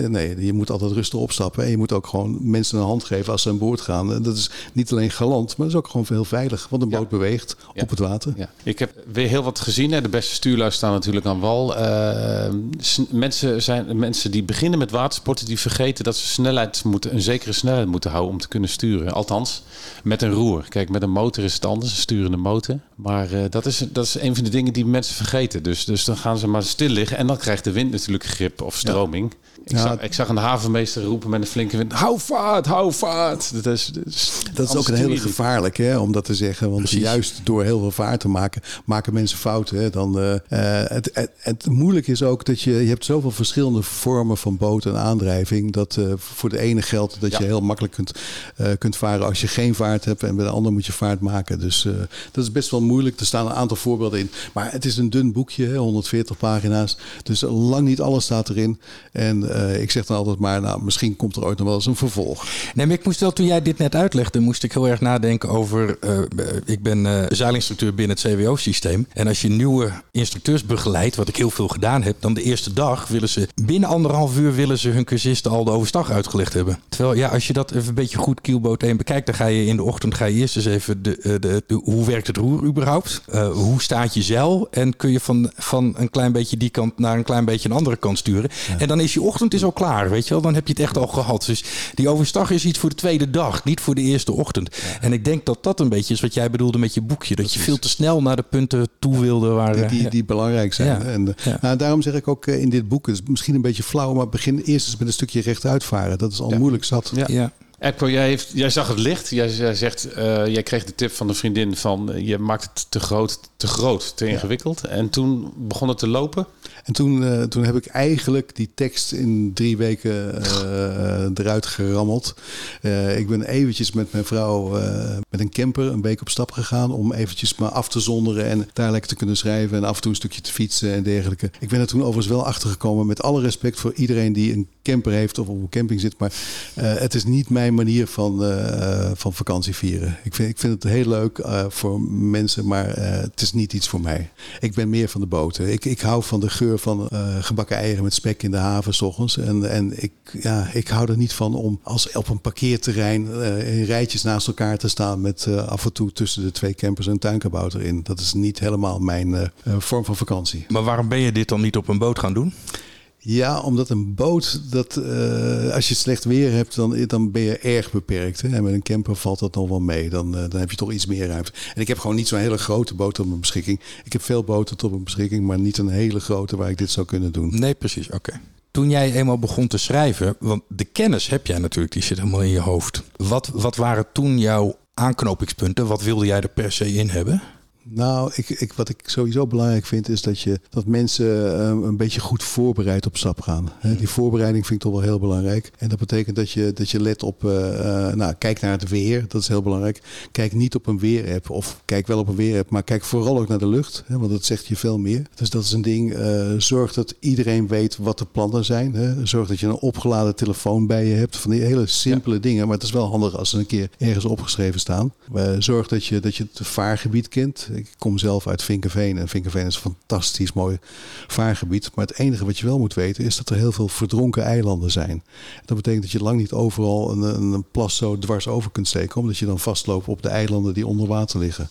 Nee, 0.07 0.45
je 0.45 0.53
moet 0.53 0.69
altijd 0.69 0.91
rustig 0.91 1.19
opstappen. 1.19 1.63
En 1.63 1.69
je 1.69 1.77
moet 1.77 1.91
ook 1.91 2.07
gewoon 2.07 2.37
mensen 2.41 2.77
een 2.77 2.85
hand 2.85 3.03
geven 3.03 3.31
als 3.31 3.41
ze 3.41 3.49
aan 3.49 3.57
boord 3.57 3.81
gaan. 3.81 4.23
Dat 4.23 4.37
is 4.37 4.49
niet 4.73 4.91
alleen 4.91 5.11
galant, 5.11 5.57
maar 5.57 5.67
dat 5.67 5.75
is 5.75 5.81
ook 5.81 5.87
gewoon 5.87 6.05
heel 6.09 6.25
veilig. 6.25 6.67
Want 6.69 6.81
een 6.81 6.89
boot 6.89 7.09
beweegt 7.09 7.55
op 7.75 7.89
het 7.89 7.99
water. 7.99 8.33
Ja. 8.37 8.49
Ik 8.63 8.79
heb 8.79 8.91
weer 9.11 9.27
heel 9.27 9.43
wat 9.43 9.59
gezien. 9.59 9.91
Hè. 9.91 10.01
De 10.01 10.09
beste 10.09 10.33
stuurlui 10.33 10.71
staan 10.71 10.91
natuurlijk 10.91 11.25
aan 11.25 11.39
wal. 11.39 11.77
Uh, 11.77 12.53
mensen, 13.09 13.61
zijn, 13.61 13.99
mensen 13.99 14.31
die 14.31 14.43
beginnen 14.43 14.79
met 14.79 14.91
watersporten, 14.91 15.45
die 15.45 15.59
vergeten 15.59 16.03
dat 16.03 16.15
ze 16.15 16.27
snelheid 16.27 16.83
moeten, 16.83 17.13
een 17.13 17.21
zekere 17.21 17.51
snelheid 17.51 17.87
moeten 17.87 18.11
houden 18.11 18.31
om 18.31 18.39
te 18.39 18.47
kunnen 18.47 18.69
sturen. 18.69 19.13
Althans, 19.13 19.63
met 20.03 20.21
een 20.21 20.31
roer. 20.31 20.65
Kijk, 20.69 20.89
met 20.89 21.01
een 21.01 21.11
motor 21.11 21.43
is 21.43 21.53
het 21.53 21.65
anders, 21.65 21.91
een 21.91 21.97
sturende 21.97 22.37
motor. 22.37 22.79
Maar 22.95 23.31
uh, 23.31 23.43
dat, 23.49 23.65
is, 23.65 23.83
dat 23.91 24.05
is 24.05 24.19
een 24.19 24.35
van 24.35 24.43
de 24.43 24.49
dingen 24.49 24.73
die 24.73 24.85
mensen 24.85 25.15
vergeten. 25.15 25.63
Dus, 25.63 25.85
dus 25.85 26.05
dan 26.05 26.17
gaan 26.17 26.37
ze 26.37 26.47
maar 26.47 26.63
stil 26.63 26.89
liggen 26.89 27.17
en 27.17 27.27
dan 27.27 27.37
krijgt 27.37 27.63
de 27.63 27.71
wind 27.71 27.91
natuurlijk 27.91 28.25
grip 28.25 28.61
of 28.61 28.75
stroming. 28.75 29.33
Ik, 29.69 29.77
ja. 29.77 29.81
zag, 29.81 30.01
ik 30.01 30.13
zag 30.13 30.29
een 30.29 30.37
havenmeester 30.37 31.03
roepen 31.03 31.29
met 31.29 31.41
een 31.41 31.47
flinke 31.47 31.77
wind: 31.77 31.93
hou 31.93 32.19
vaart, 32.19 32.65
hou 32.65 32.93
vaart. 32.93 33.63
Dat 33.63 33.73
is, 33.73 33.85
dat 33.85 34.05
is, 34.05 34.31
dat 34.53 34.69
is 34.69 34.75
ook 34.75 34.87
een 34.87 34.95
hele 34.95 35.17
gevaarlijk 35.17 35.77
hè, 35.77 35.97
om 35.97 36.11
dat 36.11 36.25
te 36.25 36.35
zeggen. 36.35 36.69
Want 36.69 36.81
Precies. 36.81 37.01
juist 37.01 37.41
door 37.43 37.63
heel 37.63 37.79
veel 37.79 37.91
vaart 37.91 38.19
te 38.19 38.27
maken, 38.27 38.61
maken 38.85 39.13
mensen 39.13 39.37
fouten. 39.37 39.77
Hè. 39.77 39.89
Dan, 39.89 40.19
uh, 40.19 40.33
het, 40.47 41.09
het, 41.13 41.29
het 41.37 41.65
moeilijk 41.65 42.07
is 42.07 42.23
ook 42.23 42.45
dat 42.45 42.61
je, 42.61 42.71
je 42.71 42.87
hebt 42.87 43.05
zoveel 43.05 43.31
verschillende 43.31 43.81
vormen 43.81 44.37
van 44.37 44.57
boot 44.57 44.85
en 44.85 44.97
aandrijving. 44.97 45.71
Dat 45.73 45.95
uh, 45.99 46.13
voor 46.17 46.49
de 46.49 46.59
ene 46.59 46.81
geldt 46.81 47.17
dat 47.19 47.31
ja. 47.31 47.39
je 47.39 47.45
heel 47.45 47.61
makkelijk 47.61 47.93
kunt, 47.93 48.11
uh, 48.61 48.67
kunt 48.77 48.95
varen 48.95 49.25
als 49.25 49.41
je 49.41 49.47
geen 49.47 49.75
vaart 49.75 50.05
hebt. 50.05 50.23
En 50.23 50.35
bij 50.35 50.45
de 50.45 50.51
ander 50.51 50.71
moet 50.71 50.85
je 50.85 50.91
vaart 50.91 51.19
maken. 51.19 51.59
Dus 51.59 51.87
dat 52.31 52.43
is 52.43 52.51
best 52.51 52.71
wel 52.71 52.81
moeilijk. 52.81 53.19
Er 53.19 53.25
staan 53.25 53.45
een 53.45 53.53
aantal 53.53 53.77
voorbeelden 53.77 54.19
in. 54.19 54.31
Maar 54.53 54.71
het 54.71 54.85
is 54.85 54.97
een 54.97 55.09
dun 55.09 55.31
boekje, 55.31 55.65
hè, 55.65 55.77
140 55.77 56.37
pagina's. 56.37 56.97
Dus 57.23 57.41
lang 57.41 57.87
niet 57.87 58.01
alles 58.01 58.23
staat 58.23 58.49
erin. 58.49 58.79
En 59.11 59.43
uh, 59.57 59.81
ik 59.81 59.91
zeg 59.91 60.05
dan 60.05 60.17
altijd 60.17 60.39
maar, 60.39 60.61
nou, 60.61 60.83
misschien 60.83 61.15
komt 61.15 61.35
er 61.35 61.45
ooit 61.45 61.57
nog 61.57 61.67
wel 61.67 61.75
eens 61.75 61.85
een 61.85 61.95
vervolg. 61.95 62.45
Nee, 62.73 62.85
maar 62.85 62.95
ik 62.95 63.05
moest 63.05 63.19
wel, 63.19 63.33
toen 63.33 63.45
jij 63.45 63.61
dit 63.61 63.77
net 63.77 63.95
uitlegde, 63.95 64.39
moest 64.39 64.63
ik 64.63 64.73
heel 64.73 64.87
erg 64.87 65.01
nadenken 65.01 65.49
over. 65.49 65.97
Uh, 66.05 66.19
ik 66.65 66.83
ben 66.83 67.05
uh, 67.05 67.23
zeilinstructeur 67.29 67.93
binnen 67.93 68.17
het 68.17 68.25
CWO-systeem. 68.25 69.07
En 69.13 69.27
als 69.27 69.41
je 69.41 69.49
nieuwe 69.49 69.91
instructeurs 70.11 70.65
begeleidt, 70.65 71.15
wat 71.15 71.27
ik 71.27 71.35
heel 71.35 71.49
veel 71.49 71.67
gedaan 71.67 72.03
heb, 72.03 72.15
dan 72.19 72.33
de 72.33 72.43
eerste 72.43 72.73
dag 72.73 73.07
willen 73.07 73.29
ze 73.29 73.47
binnen 73.55 73.89
anderhalf 73.89 74.37
uur 74.37 74.55
willen 74.55 74.77
ze 74.77 74.89
hun 74.89 75.03
cursisten 75.03 75.51
al 75.51 75.63
de 75.63 75.71
overstag 75.71 76.11
uitgelegd 76.11 76.53
hebben. 76.53 76.79
Terwijl, 76.89 77.17
ja, 77.17 77.27
als 77.27 77.47
je 77.47 77.53
dat 77.53 77.71
even 77.71 77.87
een 77.87 77.93
beetje 77.93 78.17
goed 78.17 78.41
kielboot 78.41 78.83
1 78.83 78.97
bekijkt, 78.97 79.25
dan 79.25 79.35
ga 79.35 79.45
je 79.45 79.65
in 79.65 79.75
de 79.75 79.83
ochtend 79.83 80.15
ga 80.15 80.25
je 80.25 80.35
eerst 80.35 80.55
eens 80.55 80.65
even 80.65 81.03
de, 81.03 81.37
de, 81.39 81.63
de 81.67 81.81
hoe 81.83 82.05
werkt 82.05 82.27
het 82.27 82.37
roer 82.37 82.63
überhaupt? 82.63 83.21
hoe 83.53 83.81
staat 83.81 84.13
je 84.13 84.21
zeil? 84.21 84.67
En 84.71 84.95
kun 84.95 85.11
je 85.11 85.19
van, 85.19 85.51
van 85.55 85.93
een 85.97 86.09
klein 86.09 86.31
beetje 86.31 86.57
die 86.57 86.69
kant 86.69 86.99
naar 86.99 87.17
een 87.17 87.23
klein 87.23 87.45
beetje 87.45 87.69
een 87.69 87.75
andere 87.75 87.95
kant 87.95 88.17
sturen? 88.17 88.49
Ja. 88.67 88.79
En 88.79 88.87
dan 88.87 88.99
is 88.99 89.13
je 89.13 89.21
ochtend 89.21 89.36
is 89.47 89.63
al 89.63 89.71
klaar, 89.71 90.09
weet 90.09 90.27
je 90.27 90.33
wel. 90.33 90.41
Dan 90.41 90.53
heb 90.53 90.67
je 90.67 90.73
het 90.73 90.81
echt 90.81 90.97
al 90.97 91.07
gehad. 91.07 91.45
Dus 91.45 91.63
die 91.93 92.09
overstag 92.09 92.51
is 92.51 92.65
iets 92.65 92.79
voor 92.79 92.89
de 92.89 92.95
tweede 92.95 93.29
dag, 93.29 93.63
niet 93.63 93.81
voor 93.81 93.95
de 93.95 94.01
eerste 94.01 94.31
ochtend. 94.31 94.75
Ja. 94.75 95.01
En 95.01 95.13
ik 95.13 95.25
denk 95.25 95.45
dat 95.45 95.63
dat 95.63 95.79
een 95.79 95.89
beetje 95.89 96.13
is 96.13 96.21
wat 96.21 96.33
jij 96.33 96.49
bedoelde 96.49 96.77
met 96.77 96.93
je 96.93 97.01
boekje. 97.01 97.35
Dat 97.35 97.53
je 97.53 97.59
veel 97.59 97.79
te 97.79 97.89
snel 97.89 98.21
naar 98.21 98.35
de 98.35 98.45
punten 98.49 98.87
toe 98.99 99.19
wilde 99.19 99.49
waar... 99.49 99.75
Die, 99.75 99.99
die, 99.99 100.09
die 100.09 100.25
belangrijk 100.25 100.73
zijn. 100.73 100.87
Ja. 100.87 101.05
En, 101.05 101.35
nou, 101.61 101.77
daarom 101.77 102.01
zeg 102.01 102.13
ik 102.13 102.27
ook 102.27 102.47
in 102.47 102.69
dit 102.69 102.87
boek, 102.87 103.05
het 103.05 103.15
is 103.15 103.21
misschien 103.29 103.55
een 103.55 103.61
beetje 103.61 103.83
flauw, 103.83 104.13
maar 104.13 104.29
begin 104.29 104.57
eerst 104.57 104.87
eens 104.87 104.97
met 104.97 105.07
een 105.07 105.13
stukje 105.13 105.41
rechtuit 105.41 105.83
varen. 105.83 106.17
Dat 106.17 106.31
is 106.31 106.39
al 106.39 106.49
moeilijk 106.49 106.83
zat. 106.83 107.11
Ja. 107.27 107.51
Epco, 107.79 108.09
jij, 108.09 108.27
heeft, 108.27 108.51
jij 108.53 108.69
zag 108.69 108.87
het 108.87 108.99
licht. 108.99 109.29
Jij, 109.29 109.49
jij 109.49 109.75
zegt, 109.75 110.07
uh, 110.17 110.47
jij 110.47 110.63
kreeg 110.63 110.83
de 110.83 110.95
tip 110.95 111.11
van 111.11 111.29
een 111.29 111.35
vriendin 111.35 111.75
van 111.75 112.11
uh, 112.11 112.27
je 112.27 112.37
maakt 112.37 112.63
het 112.63 112.85
te 112.89 112.99
groot, 112.99 113.39
te 113.57 113.67
groot, 113.67 114.17
te 114.17 114.27
ingewikkeld. 114.27 114.81
Ja. 114.83 114.89
En 114.89 115.09
toen 115.09 115.53
begon 115.57 115.87
het 115.87 115.97
te 115.97 116.07
lopen. 116.07 116.47
En 116.87 116.93
toen, 116.93 117.21
uh, 117.21 117.43
toen 117.43 117.63
heb 117.63 117.75
ik 117.75 117.85
eigenlijk 117.85 118.55
die 118.55 118.69
tekst 118.75 119.11
in 119.11 119.51
drie 119.53 119.77
weken 119.77 120.41
eruit 121.33 121.65
gerammeld. 121.65 122.35
ik 123.17 123.27
ben 123.27 123.43
eventjes 123.43 123.91
met 123.91 124.11
mijn 124.11 124.25
vrouw 124.25 124.69
met 125.29 125.39
een 125.39 125.49
camper 125.49 125.85
een 125.85 126.01
week 126.01 126.21
op 126.21 126.29
stap 126.29 126.51
gegaan 126.51 126.91
om 126.91 127.13
eventjes 127.13 127.57
me 127.57 127.69
af 127.69 127.89
te 127.89 127.99
zonderen 127.99 128.45
en 128.45 128.69
daar 128.73 128.91
lekker 128.91 129.09
te 129.09 129.15
kunnen 129.15 129.37
schrijven 129.37 129.77
en 129.77 129.83
af 129.83 129.95
en 129.95 130.01
toe 130.01 130.11
een 130.11 130.17
stukje 130.17 130.41
te 130.41 130.51
fietsen 130.51 130.93
en 130.93 131.03
dergelijke. 131.03 131.51
Ik 131.59 131.69
ben 131.69 131.79
er 131.79 131.87
toen 131.87 132.01
overigens 132.01 132.27
wel 132.27 132.45
achter 132.45 132.69
gekomen 132.69 133.05
met 133.05 133.21
alle 133.21 133.41
respect 133.41 133.79
voor 133.79 133.93
iedereen 133.93 134.33
die 134.33 134.53
een 134.53 134.67
camper 134.83 135.11
heeft 135.11 135.39
of 135.39 135.47
op 135.47 135.61
een 135.61 135.69
camping 135.69 136.01
zit, 136.01 136.17
maar 136.17 136.33
het 136.73 137.13
is 137.13 137.23
niet 137.23 137.49
mijn 137.49 137.73
manier 137.73 138.07
van, 138.07 138.43
van 139.13 139.33
vakantie 139.33 139.75
vieren. 139.75 140.17
Ik 140.23 140.35
vind, 140.35 140.49
ik 140.49 140.57
vind 140.57 140.83
het 140.83 140.91
heel 140.91 141.07
leuk 141.07 141.41
voor 141.67 142.01
mensen, 142.11 142.67
maar 142.67 142.87
het 142.99 143.41
is 143.41 143.53
niet 143.53 143.73
iets 143.73 143.87
voor 143.87 144.01
mij. 144.01 144.29
Ik 144.59 144.73
ben 144.73 144.89
meer 144.89 145.09
van 145.09 145.21
de 145.21 145.27
boten. 145.27 145.71
Ik, 145.71 145.85
ik 145.85 145.99
hou 145.99 146.23
van 146.23 146.39
de 146.39 146.49
geur 146.49 146.76
van 146.79 147.09
gebakken 147.41 147.77
eieren 147.77 148.03
met 148.03 148.13
spek 148.13 148.43
in 148.43 148.51
de 148.51 148.57
haven 148.57 148.93
s 148.93 149.01
ochtends. 149.01 149.37
En, 149.37 149.69
en 149.69 150.03
ik, 150.03 150.11
ja, 150.41 150.69
ik 150.73 150.87
hou 150.87 151.11
er 151.11 151.17
niet 151.17 151.33
van 151.33 151.55
om 151.55 151.79
als 151.83 152.11
op 152.11 152.29
een 152.29 152.41
parkeerterrein 152.41 153.27
in 153.65 153.83
rijtjes 153.83 154.23
naast 154.23 154.47
elkaar 154.47 154.77
te 154.77 154.87
staan 154.87 155.21
met 155.21 155.47
af 155.47 155.85
en 155.85 155.93
toe 155.93 156.11
tussen 156.11 156.43
de 156.43 156.51
twee 156.51 156.73
campers 156.73 157.07
een 157.07 157.19
tuinkabouter 157.19 157.81
in. 157.81 158.03
Dat 158.03 158.19
is 158.19 158.33
niet 158.33 158.59
helemaal 158.59 158.99
mijn 158.99 159.51
vorm 159.77 160.05
van 160.05 160.15
vakantie. 160.15 160.65
Maar 160.67 160.83
waarom 160.83 161.07
ben 161.07 161.19
je 161.19 161.31
dit 161.31 161.49
dan 161.49 161.61
niet 161.61 161.77
op 161.77 161.87
een 161.87 161.97
boot 161.97 162.19
gaan 162.19 162.33
doen? 162.33 162.53
Ja, 163.19 163.59
omdat 163.59 163.89
een 163.89 164.15
boot, 164.15 164.71
dat, 164.71 164.95
uh, 164.95 165.73
als 165.73 165.87
je 165.87 165.95
slecht 165.95 166.23
weer 166.23 166.51
hebt, 166.51 166.75
dan, 166.75 167.05
dan 167.05 167.31
ben 167.31 167.41
je 167.41 167.57
erg 167.57 167.91
beperkt. 167.91 168.41
Hè? 168.41 168.49
En 168.49 168.63
met 168.63 168.73
een 168.73 168.81
camper 168.81 169.15
valt 169.15 169.39
dat 169.39 169.55
nog 169.55 169.69
wel 169.69 169.79
mee. 169.79 170.09
Dan, 170.09 170.35
uh, 170.35 170.49
dan 170.49 170.59
heb 170.59 170.69
je 170.71 170.77
toch 170.77 170.91
iets 170.91 171.05
meer 171.05 171.27
ruimte. 171.27 171.51
En 171.75 171.81
ik 171.81 171.87
heb 171.87 171.99
gewoon 171.99 172.15
niet 172.15 172.27
zo'n 172.27 172.39
hele 172.39 172.57
grote 172.57 172.93
boot 172.93 173.19
op 173.19 173.25
mijn 173.25 173.39
beschikking. 173.39 173.79
Ik 174.03 174.13
heb 174.13 174.21
veel 174.21 174.43
boten 174.43 174.77
tot 174.77 174.91
mijn 174.91 175.03
beschikking, 175.03 175.45
maar 175.45 175.59
niet 175.59 175.77
een 175.77 175.89
hele 175.89 176.19
grote 176.19 176.57
waar 176.57 176.69
ik 176.69 176.77
dit 176.77 176.91
zou 176.91 177.05
kunnen 177.05 177.31
doen. 177.31 177.59
Nee, 177.59 177.73
precies. 177.73 178.09
Oké. 178.09 178.39
Toen 178.71 178.89
jij 178.89 179.13
eenmaal 179.13 179.39
begon 179.39 179.67
te 179.67 179.77
schrijven, 179.77 180.35
want 180.39 180.63
de 180.67 180.85
kennis 180.85 181.27
heb 181.27 181.47
jij 181.47 181.57
natuurlijk, 181.57 181.93
die 181.93 182.03
zit 182.03 182.17
helemaal 182.17 182.43
in 182.43 182.49
je 182.49 182.59
hoofd. 182.59 183.03
Wat, 183.15 183.49
wat 183.53 183.75
waren 183.75 184.05
toen 184.13 184.39
jouw 184.39 184.75
aanknopingspunten? 184.93 185.87
Wat 185.87 186.01
wilde 186.01 186.25
jij 186.25 186.41
er 186.41 186.49
per 186.49 186.71
se 186.71 186.93
in 186.93 187.09
hebben? 187.09 187.41
Nou, 187.89 188.31
ik, 188.35 188.49
ik, 188.49 188.73
wat 188.73 188.89
ik 188.89 189.01
sowieso 189.05 189.47
belangrijk 189.47 189.85
vind 189.85 190.09
is 190.09 190.21
dat, 190.21 190.39
je, 190.39 190.59
dat 190.69 190.85
mensen 190.85 191.25
uh, 191.25 191.87
een 191.87 191.97
beetje 191.97 192.19
goed 192.19 192.43
voorbereid 192.43 193.05
op 193.05 193.17
stap 193.17 193.41
gaan. 193.41 193.69
He, 193.79 193.95
die 193.95 194.09
voorbereiding 194.09 194.65
vind 194.65 194.83
ik 194.83 194.91
toch 194.91 194.99
wel 194.99 195.09
heel 195.09 195.19
belangrijk. 195.19 195.71
En 195.77 195.89
dat 195.89 195.99
betekent 195.99 196.35
dat 196.35 196.51
je, 196.51 196.73
dat 196.73 196.89
je 196.89 197.01
let 197.01 197.23
op, 197.23 197.43
uh, 197.43 197.51
uh, 197.51 198.13
nou, 198.13 198.33
kijk 198.33 198.61
naar 198.61 198.71
het 198.71 198.89
weer, 198.89 199.25
dat 199.27 199.41
is 199.41 199.47
heel 199.47 199.61
belangrijk. 199.61 200.01
Kijk 200.31 200.53
niet 200.53 200.75
op 200.75 200.87
een 200.87 200.99
weerapp 200.99 201.49
of 201.49 201.81
kijk 201.85 202.07
wel 202.07 202.19
op 202.19 202.27
een 202.27 202.35
weerapp, 202.35 202.69
maar 202.69 202.83
kijk 202.83 203.03
vooral 203.03 203.39
ook 203.39 203.47
naar 203.47 203.57
de 203.57 203.67
lucht, 203.67 204.03
want 204.07 204.29
dat 204.29 204.45
zegt 204.45 204.65
je 204.65 204.75
veel 204.75 204.97
meer. 204.97 205.21
Dus 205.35 205.49
dat 205.49 205.63
is 205.63 205.71
een 205.71 205.81
ding. 205.81 206.15
zorg 206.57 206.93
dat 206.93 207.15
iedereen 207.19 207.67
weet 207.67 207.97
wat 207.97 208.17
de 208.17 208.25
plannen 208.25 208.65
zijn. 208.65 209.27
Zorg 209.27 209.47
dat 209.47 209.59
je 209.59 209.67
een 209.67 209.73
opgeladen 209.73 210.35
telefoon 210.35 210.87
bij 210.87 211.05
je 211.05 211.15
hebt. 211.15 211.37
Van 211.37 211.51
die 211.51 211.61
hele 211.61 211.87
simpele 211.87 212.35
ja. 212.35 212.41
dingen, 212.41 212.65
maar 212.65 212.75
het 212.75 212.85
is 212.85 212.91
wel 212.91 213.09
handig 213.09 213.37
als 213.37 213.49
ze 213.49 213.57
een 213.57 213.65
keer 213.65 213.89
ergens 213.97 214.25
opgeschreven 214.25 214.79
staan. 214.79 215.13
zorg 215.59 215.87
dat 215.87 216.05
je, 216.05 216.19
dat 216.19 216.35
je 216.35 216.47
het 216.53 216.67
vaargebied 216.67 217.27
kent. 217.27 217.69
Ik 217.77 217.93
kom 217.97 218.17
zelf 218.17 218.47
uit 218.47 218.63
Vinkenveen 218.63 219.17
en 219.17 219.27
Vinkenveen 219.27 219.65
is 219.65 219.75
een 219.75 219.81
fantastisch 219.81 220.53
mooi 220.53 220.77
vaargebied. 221.27 221.91
Maar 221.95 222.05
het 222.05 222.17
enige 222.17 222.45
wat 222.45 222.57
je 222.57 222.65
wel 222.65 222.79
moet 222.79 222.93
weten 222.93 223.23
is 223.23 223.37
dat 223.37 223.49
er 223.49 223.55
heel 223.55 223.71
veel 223.71 223.87
verdronken 223.87 224.43
eilanden 224.43 224.91
zijn. 224.91 225.23
Dat 225.65 225.77
betekent 225.77 226.03
dat 226.03 226.11
je 226.11 226.23
lang 226.23 226.39
niet 226.39 226.51
overal 226.51 227.11
een, 227.11 227.53
een 227.53 227.65
plas 227.71 227.95
zo 227.95 228.17
dwars 228.17 228.47
over 228.47 228.71
kunt 228.71 228.87
steken, 228.87 229.21
omdat 229.21 229.37
je 229.37 229.45
dan 229.45 229.59
vastloopt 229.59 230.07
op 230.07 230.21
de 230.21 230.29
eilanden 230.29 230.73
die 230.73 230.87
onder 230.87 231.07
water 231.07 231.39
liggen. 231.39 231.69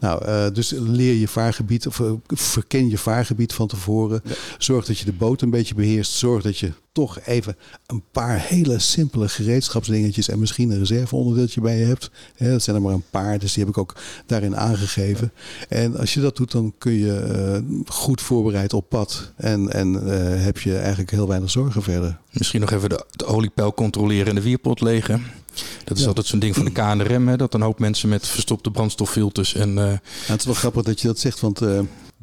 Nou, 0.00 0.26
uh, 0.26 0.46
dus 0.52 0.70
leer 0.70 1.14
je 1.14 1.28
vaargebied, 1.28 1.86
of 1.86 1.98
uh, 1.98 2.12
verken 2.26 2.88
je 2.88 2.98
vaargebied 2.98 3.52
van 3.52 3.66
tevoren. 3.66 4.20
Ja. 4.24 4.34
Zorg 4.58 4.86
dat 4.86 4.98
je 4.98 5.04
de 5.04 5.12
boot 5.12 5.42
een 5.42 5.50
beetje 5.50 5.74
beheerst. 5.74 6.12
Zorg 6.12 6.42
dat 6.42 6.58
je 6.58 6.72
toch 6.94 7.20
even 7.20 7.56
een 7.86 8.02
paar 8.12 8.40
hele 8.40 8.78
simpele 8.78 9.28
gereedschapsdingetjes 9.28 10.28
en 10.28 10.38
misschien 10.38 10.70
een 10.70 10.78
reserveonderdeeltje 10.78 11.60
bij 11.60 11.78
je 11.78 11.84
hebt. 11.84 12.10
Ja, 12.36 12.50
dat 12.50 12.62
zijn 12.62 12.76
er 12.76 12.82
maar 12.82 12.92
een 12.92 13.10
paar, 13.10 13.38
dus 13.38 13.52
die 13.52 13.64
heb 13.64 13.72
ik 13.72 13.78
ook 13.78 13.96
daarin 14.26 14.56
aangegeven. 14.56 15.32
En 15.68 15.96
als 15.96 16.14
je 16.14 16.20
dat 16.20 16.36
doet, 16.36 16.50
dan 16.50 16.74
kun 16.78 16.92
je 16.92 17.62
uh, 17.66 17.84
goed 17.86 18.20
voorbereid 18.20 18.72
op 18.72 18.88
pad 18.88 19.32
en, 19.36 19.72
en 19.72 19.92
uh, 19.92 20.00
heb 20.44 20.58
je 20.58 20.78
eigenlijk 20.78 21.10
heel 21.10 21.28
weinig 21.28 21.50
zorgen 21.50 21.82
verder. 21.82 22.18
Misschien 22.32 22.60
nog 22.60 22.70
even 22.70 22.88
de, 22.88 23.04
de 23.10 23.24
oliepeil 23.24 23.74
controleren 23.74 24.26
en 24.26 24.34
de 24.34 24.42
wierpot 24.42 24.80
legen. 24.80 25.22
Dat 25.84 25.96
is 25.96 26.02
ja. 26.02 26.08
altijd 26.08 26.26
zo'n 26.26 26.38
ding 26.38 26.54
van 26.54 26.64
de 26.64 26.70
KNRM, 26.70 27.28
hè, 27.28 27.36
dat 27.36 27.54
een 27.54 27.60
hoop 27.60 27.78
mensen 27.78 28.08
met 28.08 28.26
verstopte 28.26 28.70
brandstoffilters 28.70 29.54
en... 29.54 29.68
Uh... 29.68 29.76
Ja, 29.76 30.00
het 30.26 30.40
is 30.40 30.46
wel 30.46 30.54
grappig 30.54 30.82
dat 30.82 31.00
je 31.00 31.06
dat 31.06 31.18
zegt, 31.18 31.40
want 31.40 31.60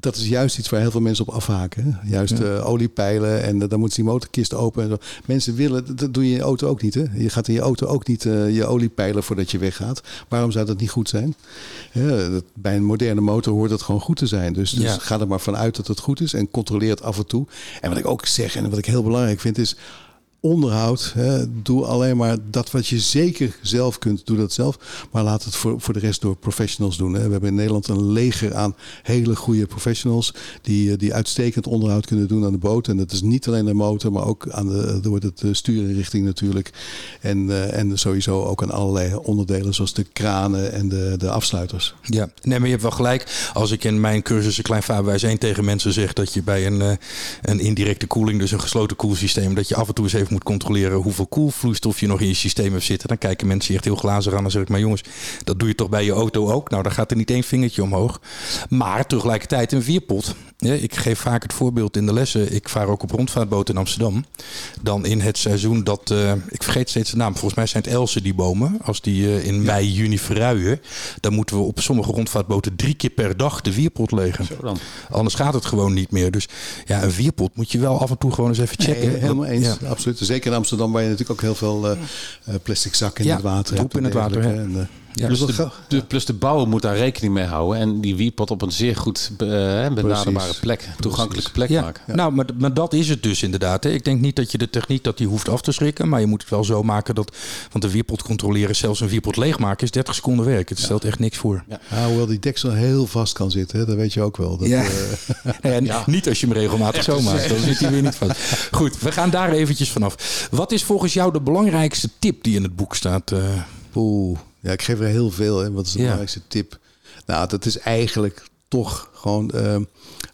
dat 0.02 0.16
is 0.16 0.28
juist 0.28 0.58
iets 0.58 0.70
waar 0.70 0.80
heel 0.80 0.92
veel 0.92 1.02
mensen 1.02 1.28
op 1.28 1.34
afhaken. 1.34 1.84
Hè? 1.84 2.10
Juist 2.10 2.38
ja. 2.38 2.60
oliepijlen 2.60 3.44
en 3.44 3.60
dan 3.60 3.80
moet 3.80 3.96
die 3.96 4.04
motorkist 4.04 4.54
open. 4.54 4.84
En 4.84 4.90
zo. 4.90 4.98
Mensen 5.26 5.56
willen, 5.56 5.96
dat 5.96 6.14
doe 6.14 6.24
je 6.24 6.30
in 6.30 6.36
je 6.36 6.42
auto 6.42 6.68
ook 6.68 6.82
niet. 6.82 6.94
Hè? 6.94 7.04
Je 7.14 7.30
gaat 7.30 7.48
in 7.48 7.54
je 7.54 7.60
auto 7.60 7.88
ook 7.88 8.08
niet 8.08 8.24
je 8.24 8.66
oliepijlen 8.66 9.24
voordat 9.24 9.52
je 9.52 9.58
weggaat. 9.58 10.02
Waarom 10.28 10.52
zou 10.52 10.66
dat 10.66 10.80
niet 10.80 10.90
goed 10.90 11.10
zijn? 11.10 11.36
bij 12.54 12.76
een 12.76 12.84
moderne 12.84 13.22
motor 13.22 13.54
hoort 13.54 13.70
dat 13.70 13.82
gewoon 13.82 14.02
goed 14.02 14.18
te 14.18 14.28
zijn. 14.28 14.54
Dus, 14.54 14.72
dus 14.72 14.98
ga 14.98 15.20
er 15.20 15.28
maar 15.28 15.40
vanuit 15.40 15.76
dat 15.76 15.88
het 15.88 16.00
goed 16.00 16.22
is 16.22 16.34
en 16.34 16.52
controleer 16.52 16.90
het 16.90 17.02
af 17.02 17.18
en 17.18 17.26
toe. 17.26 17.46
En 17.82 17.90
wat 17.90 17.98
ik 17.98 18.08
ook 18.08 18.26
zeg 18.26 18.56
en 18.56 18.70
wat 18.70 18.80
ik 18.80 18.86
heel 18.86 19.04
belangrijk 19.04 19.40
vind 19.40 19.58
is 19.58 19.76
onderhoud. 20.42 21.12
Hè, 21.16 21.62
doe 21.62 21.86
alleen 21.86 22.18
maar 22.18 22.38
dat 22.50 22.72
wat 22.72 22.88
je 22.88 23.00
zeker 23.00 23.58
zelf 23.62 23.98
kunt, 23.98 24.26
doe 24.26 24.38
dat 24.38 24.54
zelf. 24.54 25.08
Maar 25.12 25.24
laat 25.24 25.44
het 25.44 25.56
voor, 25.56 25.82
voor 25.82 25.94
de 25.94 26.00
rest 26.00 26.22
door 26.22 26.36
professionals 26.36 26.98
doen. 26.98 27.14
Hè. 27.14 27.26
We 27.26 27.32
hebben 27.32 27.50
in 27.50 27.56
Nederland 27.56 27.88
een 27.88 28.12
leger 28.12 28.56
aan 28.56 28.76
hele 29.04 29.36
goede 29.36 29.66
professionals 29.66 30.34
die, 30.62 30.92
eh, 30.92 30.98
die 30.98 31.14
uitstekend 31.14 31.68
onderhoud 31.68 32.06
kunnen 32.06 32.28
doen 32.28 32.46
aan 32.46 32.52
de 32.52 32.58
boot. 32.58 32.88
En 32.88 32.98
dat 32.98 33.12
is 33.12 33.22
niet 33.22 33.48
alleen 33.48 33.66
de 33.66 33.74
motor, 33.74 34.12
maar 34.12 34.26
ook 34.26 34.50
aan 34.50 34.68
de, 34.68 35.00
door 35.02 35.20
het 35.20 35.44
stuurinrichting 35.52 36.26
natuurlijk. 36.26 36.72
En, 37.22 37.72
en 37.74 37.98
sowieso 37.98 38.44
ook 38.44 38.64
aan 38.64 38.72
allerlei 38.72 39.16
onderdelen 39.16 39.74
zoals 39.74 39.94
de 39.94 40.04
kranen 40.04 40.72
en 40.72 40.90
de, 40.90 41.16
de 41.18 41.30
afsluiters. 41.30 41.96
Ja, 42.02 42.30
nee, 42.42 42.58
maar 42.58 42.68
je 42.68 42.74
hebt 42.74 42.82
wel 42.82 42.92
gelijk. 42.92 43.50
Als 43.54 43.72
ik 43.72 43.84
in 43.84 44.00
mijn 44.00 44.22
cursus 44.22 44.58
een 44.58 44.64
klein 44.64 44.84
vaarwijs 44.84 45.24
1 45.24 45.38
tegen 45.38 45.66
mensen 45.66 45.94
zeg 45.94 46.14
dat 46.14 46.34
je 46.34 46.44
bij 46.44 46.66
een, 46.66 46.82
eh, 46.82 46.92
een 47.42 47.60
indirecte 47.60 48.08
koeling, 48.08 48.40
dus 48.40 48.52
een 48.52 48.62
gesloten 48.62 48.98
koelsysteem, 48.98 49.54
dat 49.54 49.68
je 49.68 49.76
af 49.76 49.88
en 49.88 49.94
toe 49.94 50.04
eens 50.04 50.14
even 50.14 50.31
moet 50.32 50.44
controleren 50.44 50.98
hoeveel 50.98 51.28
koelvloeistof 51.28 52.00
je 52.00 52.08
nog 52.08 52.22
in 52.22 52.28
je 52.28 52.34
systeem 52.34 52.72
hebt 52.72 52.84
zitten. 52.84 53.08
Dan 53.08 53.18
kijken 53.18 53.48
mensen 53.48 53.76
echt 53.76 53.84
heel 53.84 53.96
glazig 53.96 54.34
aan 54.34 54.44
en 54.44 54.52
zeg 54.52 54.62
ik, 54.62 54.70
maar 54.70 54.80
jongens, 54.80 55.04
dat 55.44 55.60
doe 55.60 55.68
je 55.68 55.76
toch 55.76 55.90
bij 55.90 56.06
je 56.06 56.12
auto 56.12 56.52
ook? 56.52 56.70
Nou, 56.70 56.84
dan 56.84 56.92
gaat 56.92 57.12
er 57.12 57.18
niet 57.18 57.32
één 57.32 57.44
vingertje 57.44 57.84
omhoog. 57.84 58.22
Maar 58.70 59.08
tegelijkertijd 59.08 59.72
een 59.72 59.84
vierpot. 59.84 60.36
Ja, 60.58 60.74
ik 60.74 60.96
geef 60.96 61.20
vaak 61.20 61.44
het 61.44 61.54
voorbeeld 61.54 61.98
in 61.98 62.06
de 62.06 62.14
lessen. 62.14 62.54
Ik 62.54 62.70
vaar 62.70 62.88
ook 62.88 63.04
op 63.04 63.12
rondvaartboten 63.12 63.74
in 63.74 63.80
Amsterdam. 63.80 64.26
Dan 64.82 65.06
in 65.06 65.22
het 65.22 65.38
seizoen 65.38 65.84
dat, 65.84 66.10
uh, 66.12 66.34
ik 66.50 66.64
vergeet 66.64 66.90
steeds 66.90 67.12
de 67.12 67.18
naam, 67.18 67.32
volgens 67.32 67.54
mij 67.54 67.66
zijn 67.66 67.84
het 67.84 67.94
Elsen 67.94 68.24
die 68.24 68.34
bomen. 68.34 68.78
Als 68.84 69.02
die 69.02 69.24
uh, 69.24 69.46
in 69.46 69.62
mei, 69.62 69.92
juni 69.92 70.20
verruien, 70.20 70.82
dan 71.20 71.34
moeten 71.34 71.56
we 71.56 71.62
op 71.62 71.80
sommige 71.80 72.12
rondvaartboten 72.12 72.76
drie 72.76 72.94
keer 72.94 73.10
per 73.10 73.38
dag 73.38 73.62
de 73.62 73.74
vierpot 73.74 74.12
legen. 74.12 74.48
Anders 75.10 75.36
gaat 75.36 75.54
het 75.54 75.66
gewoon 75.66 75.94
niet 75.94 76.12
meer. 76.12 76.32
Dus 76.32 76.48
ja, 76.86 77.04
een 77.04 77.12
vierpot 77.12 77.56
moet 77.56 77.72
je 77.72 77.80
wel 77.80 78.00
af 78.00 78.10
en 78.10 78.18
toe 78.18 78.32
gewoon 78.32 78.50
eens 78.50 78.60
even 78.60 78.80
checken. 78.80 79.08
Nee, 79.08 79.18
helemaal 79.20 79.46
eens, 79.46 79.78
ja. 79.82 79.88
absoluut. 79.88 80.21
Zeker 80.26 80.52
in 80.52 80.58
Amsterdam 80.58 80.92
waar 80.92 81.02
je 81.02 81.10
natuurlijk 81.10 81.40
ook 81.40 81.46
heel 81.46 81.56
veel 81.56 81.92
uh, 81.92 81.98
plastic 82.64 82.96
zakken 82.96 83.26
in 83.26 83.32
het 83.32 83.42
water 83.42 83.78
hebt. 83.78 83.96
in 83.96 84.04
het 84.04 84.14
water. 84.14 84.44
En, 84.44 84.90
ja, 85.14 85.28
plus, 85.28 85.40
de, 85.40 85.70
de, 85.88 86.02
plus 86.02 86.26
de 86.26 86.34
bouwer 86.34 86.68
moet 86.68 86.82
daar 86.82 86.98
rekening 86.98 87.34
mee 87.34 87.46
houden. 87.46 87.82
En 87.82 88.02
die 88.02 88.16
wierpot 88.16 88.52
op 88.52 88.62
een 88.62 88.72
zeer 88.72 88.96
goed 88.96 89.32
uh, 89.32 89.38
benaderbare 89.94 90.54
plek, 90.62 90.90
toegankelijke 91.00 91.52
plek 91.52 91.70
ja. 91.70 91.82
maken. 91.82 92.04
Ja. 92.08 92.16
Nou, 92.16 92.32
maar, 92.32 92.46
maar 92.58 92.74
dat 92.74 92.94
is 92.94 93.10
het 93.10 93.24
dus 93.24 93.44
inderdaad. 93.44 93.84
Hè. 93.84 93.90
Ik 93.90 94.06
denk 94.06 94.22
niet 94.22 94.36
dat 94.36 94.52
je 94.52 94.58
de 94.58 94.70
techniek 94.70 95.04
dat 95.04 95.18
die 95.18 95.28
hoeft 95.28 95.50
af 95.50 95.62
te 95.62 95.72
schrikken. 95.72 96.10
Maar 96.10 96.20
je 96.20 96.26
moet 96.26 96.42
het 96.42 96.50
wel 96.50 96.64
zo 96.64 96.84
maken 96.84 97.16
dat... 97.16 97.36
Want 97.72 97.84
de 97.84 97.92
wierpot 97.92 98.24
controleren, 98.24 98.76
zelfs 98.76 99.00
een 99.00 99.08
wierpot 99.08 99.38
leegmaken... 99.38 99.84
is 99.84 99.92
30 99.92 100.16
seconden 100.16 100.46
werk. 100.46 100.70
Het 100.70 100.80
stelt 100.80 101.04
echt 101.04 101.20
niks 101.20 101.38
voor. 101.38 101.64
Ja. 101.68 102.06
hoewel 102.08 102.26
die 102.26 102.40
deksel 102.40 102.72
heel 102.72 103.08
vast 103.08 103.34
kan 103.34 103.52
zitten. 103.52 103.80
Hè. 103.80 103.86
Dat 103.86 103.96
weet 103.96 104.14
je 104.14 104.22
ook 104.22 104.38
wel. 104.38 104.58
Dat, 104.58 104.68
ja. 104.68 104.84
Uh, 105.62 106.06
Niet 106.06 106.28
als 106.28 106.40
je 106.40 106.48
hem 106.48 106.56
regelmatig 106.56 107.04
zo 107.04 107.22
maakt. 107.22 107.50
Dan 107.50 107.60
zit 107.60 107.80
hij 107.80 107.92
weer 107.92 108.02
niet 108.02 108.16
vast. 108.16 108.68
Goed, 108.72 109.00
we 109.00 109.12
gaan 109.12 109.30
daar 109.30 109.52
eventjes 109.52 109.90
vanaf. 109.90 110.48
Wat 110.52 110.72
is 110.72 110.84
volgens 110.84 111.14
jou 111.14 111.32
de 111.32 111.42
belangrijkste 111.42 112.10
tip 112.20 112.44
die 112.44 112.56
in 112.56 112.64
het 112.64 112.76
boek 112.76 112.96
staat? 112.96 113.32
Uh... 113.32 113.40
Oeh. 113.96 114.40
Ja, 114.62 114.72
ik 114.72 114.82
geef 114.82 115.00
er 115.00 115.06
heel 115.06 115.32
veel. 115.32 115.60
Hè. 115.60 115.72
Wat 115.72 115.86
is 115.86 115.92
de 115.92 115.98
ja. 115.98 116.04
belangrijkste 116.04 116.42
tip? 116.48 116.80
Nou, 117.26 117.48
dat 117.48 117.66
is 117.66 117.78
eigenlijk 117.78 118.44
toch 118.68 119.10
gewoon 119.14 119.52
uh, 119.56 119.78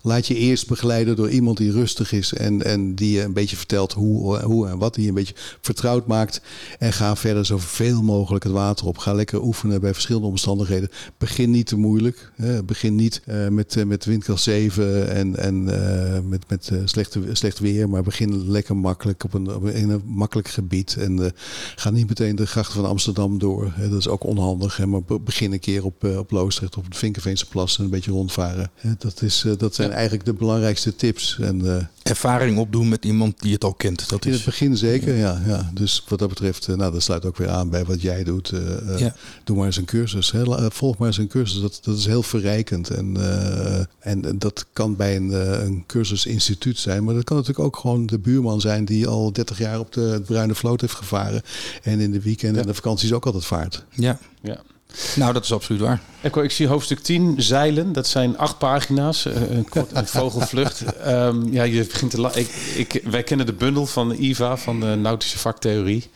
laat 0.07 0.27
je 0.27 0.35
eerst 0.35 0.67
begeleiden 0.67 1.15
door 1.15 1.29
iemand 1.29 1.57
die 1.57 1.71
rustig 1.71 2.11
is 2.11 2.33
en, 2.33 2.63
en 2.63 2.95
die 2.95 3.11
je 3.11 3.21
een 3.21 3.33
beetje 3.33 3.55
vertelt 3.55 3.93
hoe, 3.93 4.39
hoe 4.39 4.67
en 4.67 4.77
wat, 4.77 4.93
die 4.93 5.03
je 5.03 5.09
een 5.09 5.15
beetje 5.15 5.35
vertrouwd 5.61 6.07
maakt. 6.07 6.41
En 6.79 6.93
ga 6.93 7.15
verder 7.15 7.45
zoveel 7.45 8.03
mogelijk 8.03 8.43
het 8.43 8.53
water 8.53 8.85
op. 8.85 8.97
Ga 8.97 9.13
lekker 9.13 9.43
oefenen 9.43 9.81
bij 9.81 9.93
verschillende 9.93 10.27
omstandigheden. 10.27 10.89
Begin 11.17 11.51
niet 11.51 11.67
te 11.67 11.77
moeilijk. 11.77 12.31
Hè. 12.35 12.63
Begin 12.63 12.95
niet 12.95 13.21
uh, 13.25 13.47
met, 13.47 13.75
uh, 13.75 13.83
met 13.83 14.05
windkracht 14.05 14.41
7 14.41 15.09
en, 15.09 15.35
en 15.35 15.55
uh, 15.55 16.19
met, 16.29 16.43
met 16.47 16.71
slechte, 16.85 17.21
slecht 17.31 17.59
weer, 17.59 17.89
maar 17.89 18.03
begin 18.03 18.49
lekker 18.49 18.77
makkelijk 18.77 19.23
op 19.23 19.33
een, 19.33 19.53
op 19.55 19.63
een, 19.63 19.73
in 19.73 19.89
een 19.89 20.01
makkelijk 20.05 20.47
gebied. 20.47 20.95
En 20.99 21.33
ga 21.75 21.89
niet 21.89 22.07
meteen 22.07 22.35
de 22.35 22.45
grachten 22.45 22.75
van 22.75 22.89
Amsterdam 22.89 23.39
door. 23.39 23.71
Hè. 23.75 23.89
Dat 23.89 23.99
is 23.99 24.07
ook 24.07 24.23
onhandig. 24.23 24.77
Hè. 24.77 24.85
Maar 24.85 25.01
begin 25.21 25.51
een 25.51 25.59
keer 25.59 25.85
op, 25.85 26.03
op 26.03 26.31
Loosdrecht, 26.31 26.77
op 26.77 26.85
het 26.85 26.97
Vinkenveense 26.97 27.47
Plas 27.47 27.77
en 27.77 27.83
een 27.83 27.89
beetje 27.89 28.11
rondvaren. 28.11 28.71
Dat, 28.97 29.21
is, 29.21 29.45
dat 29.57 29.75
zijn 29.75 29.91
eigenlijk 29.97 30.25
de 30.25 30.33
belangrijkste 30.33 30.95
tips. 30.95 31.37
En, 31.41 31.65
uh, 31.65 31.75
Ervaring 32.03 32.57
opdoen 32.57 32.89
met 32.89 33.05
iemand 33.05 33.41
die 33.41 33.53
het 33.53 33.63
al 33.63 33.73
kent. 33.73 34.09
Dat 34.09 34.25
in 34.25 34.31
is... 34.31 34.35
het 34.35 34.45
begin 34.45 34.77
zeker, 34.77 35.15
ja. 35.15 35.41
ja. 35.45 35.71
Dus 35.73 36.03
wat 36.07 36.19
dat 36.19 36.29
betreft, 36.29 36.67
uh, 36.67 36.75
nou, 36.75 36.91
dat 36.91 37.03
sluit 37.03 37.25
ook 37.25 37.37
weer 37.37 37.49
aan 37.49 37.69
bij 37.69 37.85
wat 37.85 38.01
jij 38.01 38.23
doet. 38.23 38.51
Uh, 38.51 38.99
ja. 38.99 39.15
Doe 39.43 39.57
maar 39.57 39.65
eens 39.65 39.77
een 39.77 39.85
cursus. 39.85 40.31
Hè. 40.31 40.71
Volg 40.71 40.97
maar 40.97 41.07
eens 41.07 41.17
een 41.17 41.27
cursus. 41.27 41.61
Dat, 41.61 41.79
dat 41.81 41.97
is 41.97 42.05
heel 42.05 42.23
verrijkend. 42.23 42.89
En, 42.89 43.17
en 43.99 44.39
dat 44.39 44.65
kan 44.73 44.95
bij 44.95 45.15
een, 45.15 45.31
een 45.65 45.83
cursusinstituut 45.85 46.77
zijn. 46.77 47.03
Maar 47.03 47.13
dat 47.13 47.23
kan 47.23 47.37
natuurlijk 47.37 47.65
ook 47.65 47.77
gewoon 47.77 48.05
de 48.05 48.19
buurman 48.19 48.61
zijn 48.61 48.85
die 48.85 49.07
al 49.07 49.31
30 49.31 49.57
jaar 49.57 49.79
op 49.79 49.93
de 49.93 50.21
Bruine 50.25 50.55
Vloot 50.55 50.81
heeft 50.81 50.95
gevaren. 50.95 51.41
En 51.83 51.99
in 51.99 52.11
de 52.11 52.21
weekend 52.21 52.55
ja. 52.55 52.61
en 52.61 52.67
de 52.67 52.73
vakanties 52.73 53.13
ook 53.13 53.25
altijd 53.25 53.45
vaart. 53.45 53.85
Ja. 53.89 54.19
ja. 54.41 54.61
Nou, 55.15 55.33
dat 55.33 55.43
is 55.43 55.53
absoluut 55.53 55.81
waar. 55.81 56.01
Ik 56.21 56.51
zie 56.51 56.67
hoofdstuk 56.67 56.99
10, 56.99 57.35
zeilen. 57.37 57.93
Dat 57.93 58.07
zijn 58.07 58.37
acht 58.37 58.57
pagina's, 58.57 59.25
een, 59.25 59.69
kort, 59.69 59.95
een 59.95 60.07
vogelvlucht. 60.07 60.83
um, 61.07 61.53
ja, 61.53 61.63
je 61.63 61.85
begint 61.85 62.11
te 62.11 62.29
ik, 62.33 62.49
ik, 62.75 63.01
wij 63.03 63.23
kennen 63.23 63.45
de 63.45 63.53
bundel 63.53 63.85
van 63.85 64.11
IVA, 64.11 64.57
van 64.57 64.79
de 64.79 64.95
nautische 64.95 65.39
vaktheorie. 65.39 66.09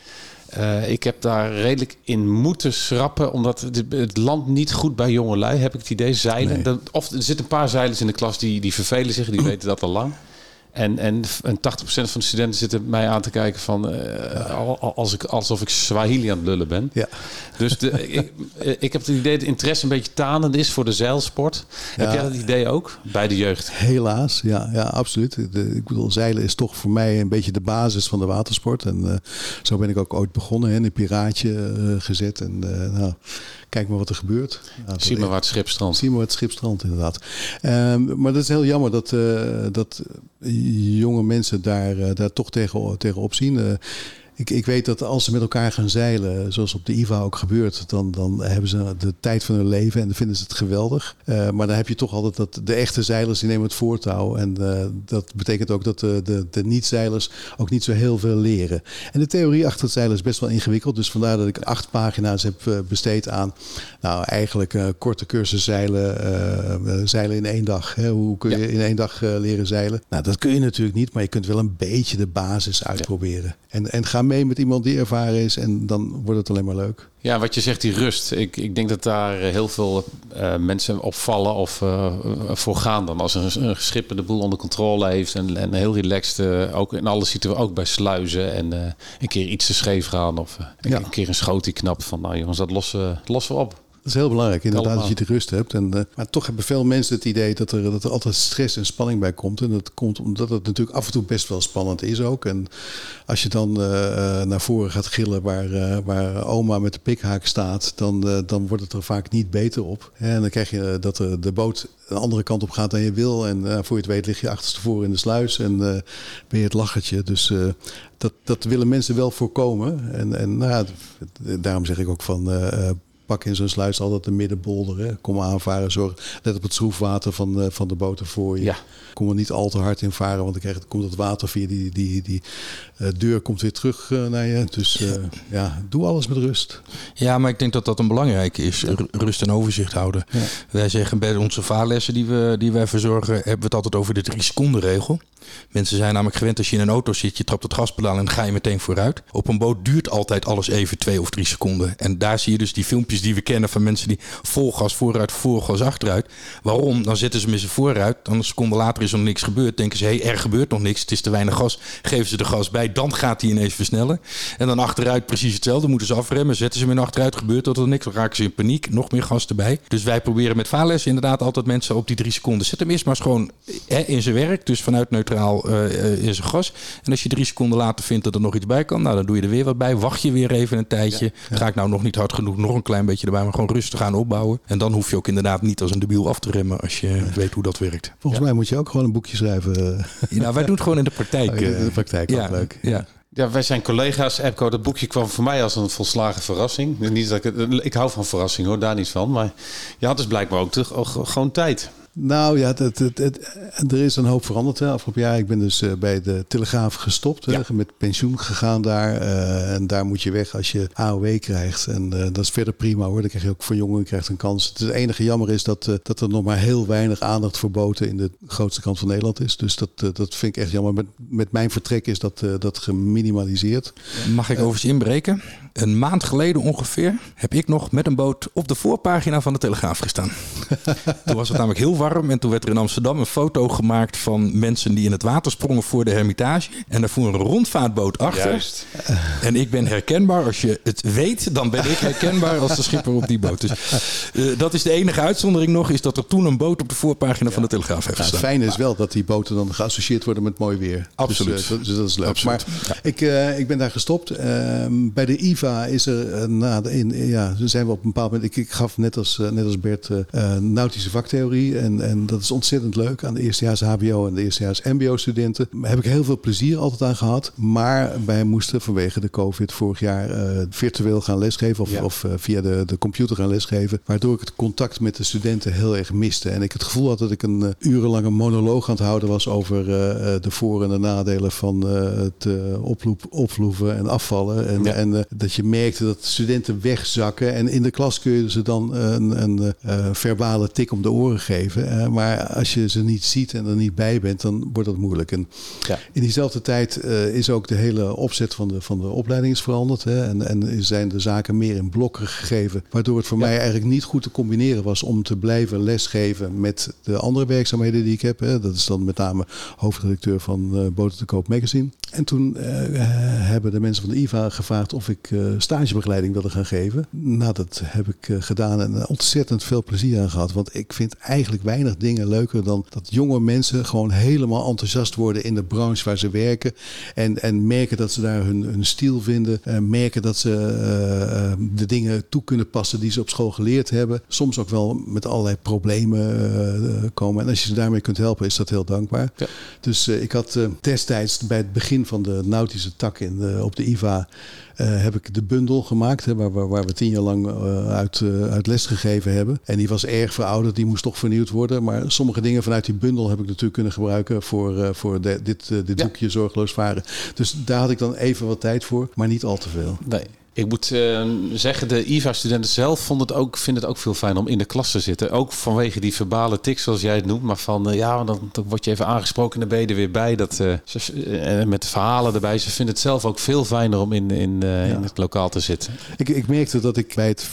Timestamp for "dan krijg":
110.41-110.69, 130.51-130.87, 213.19-213.43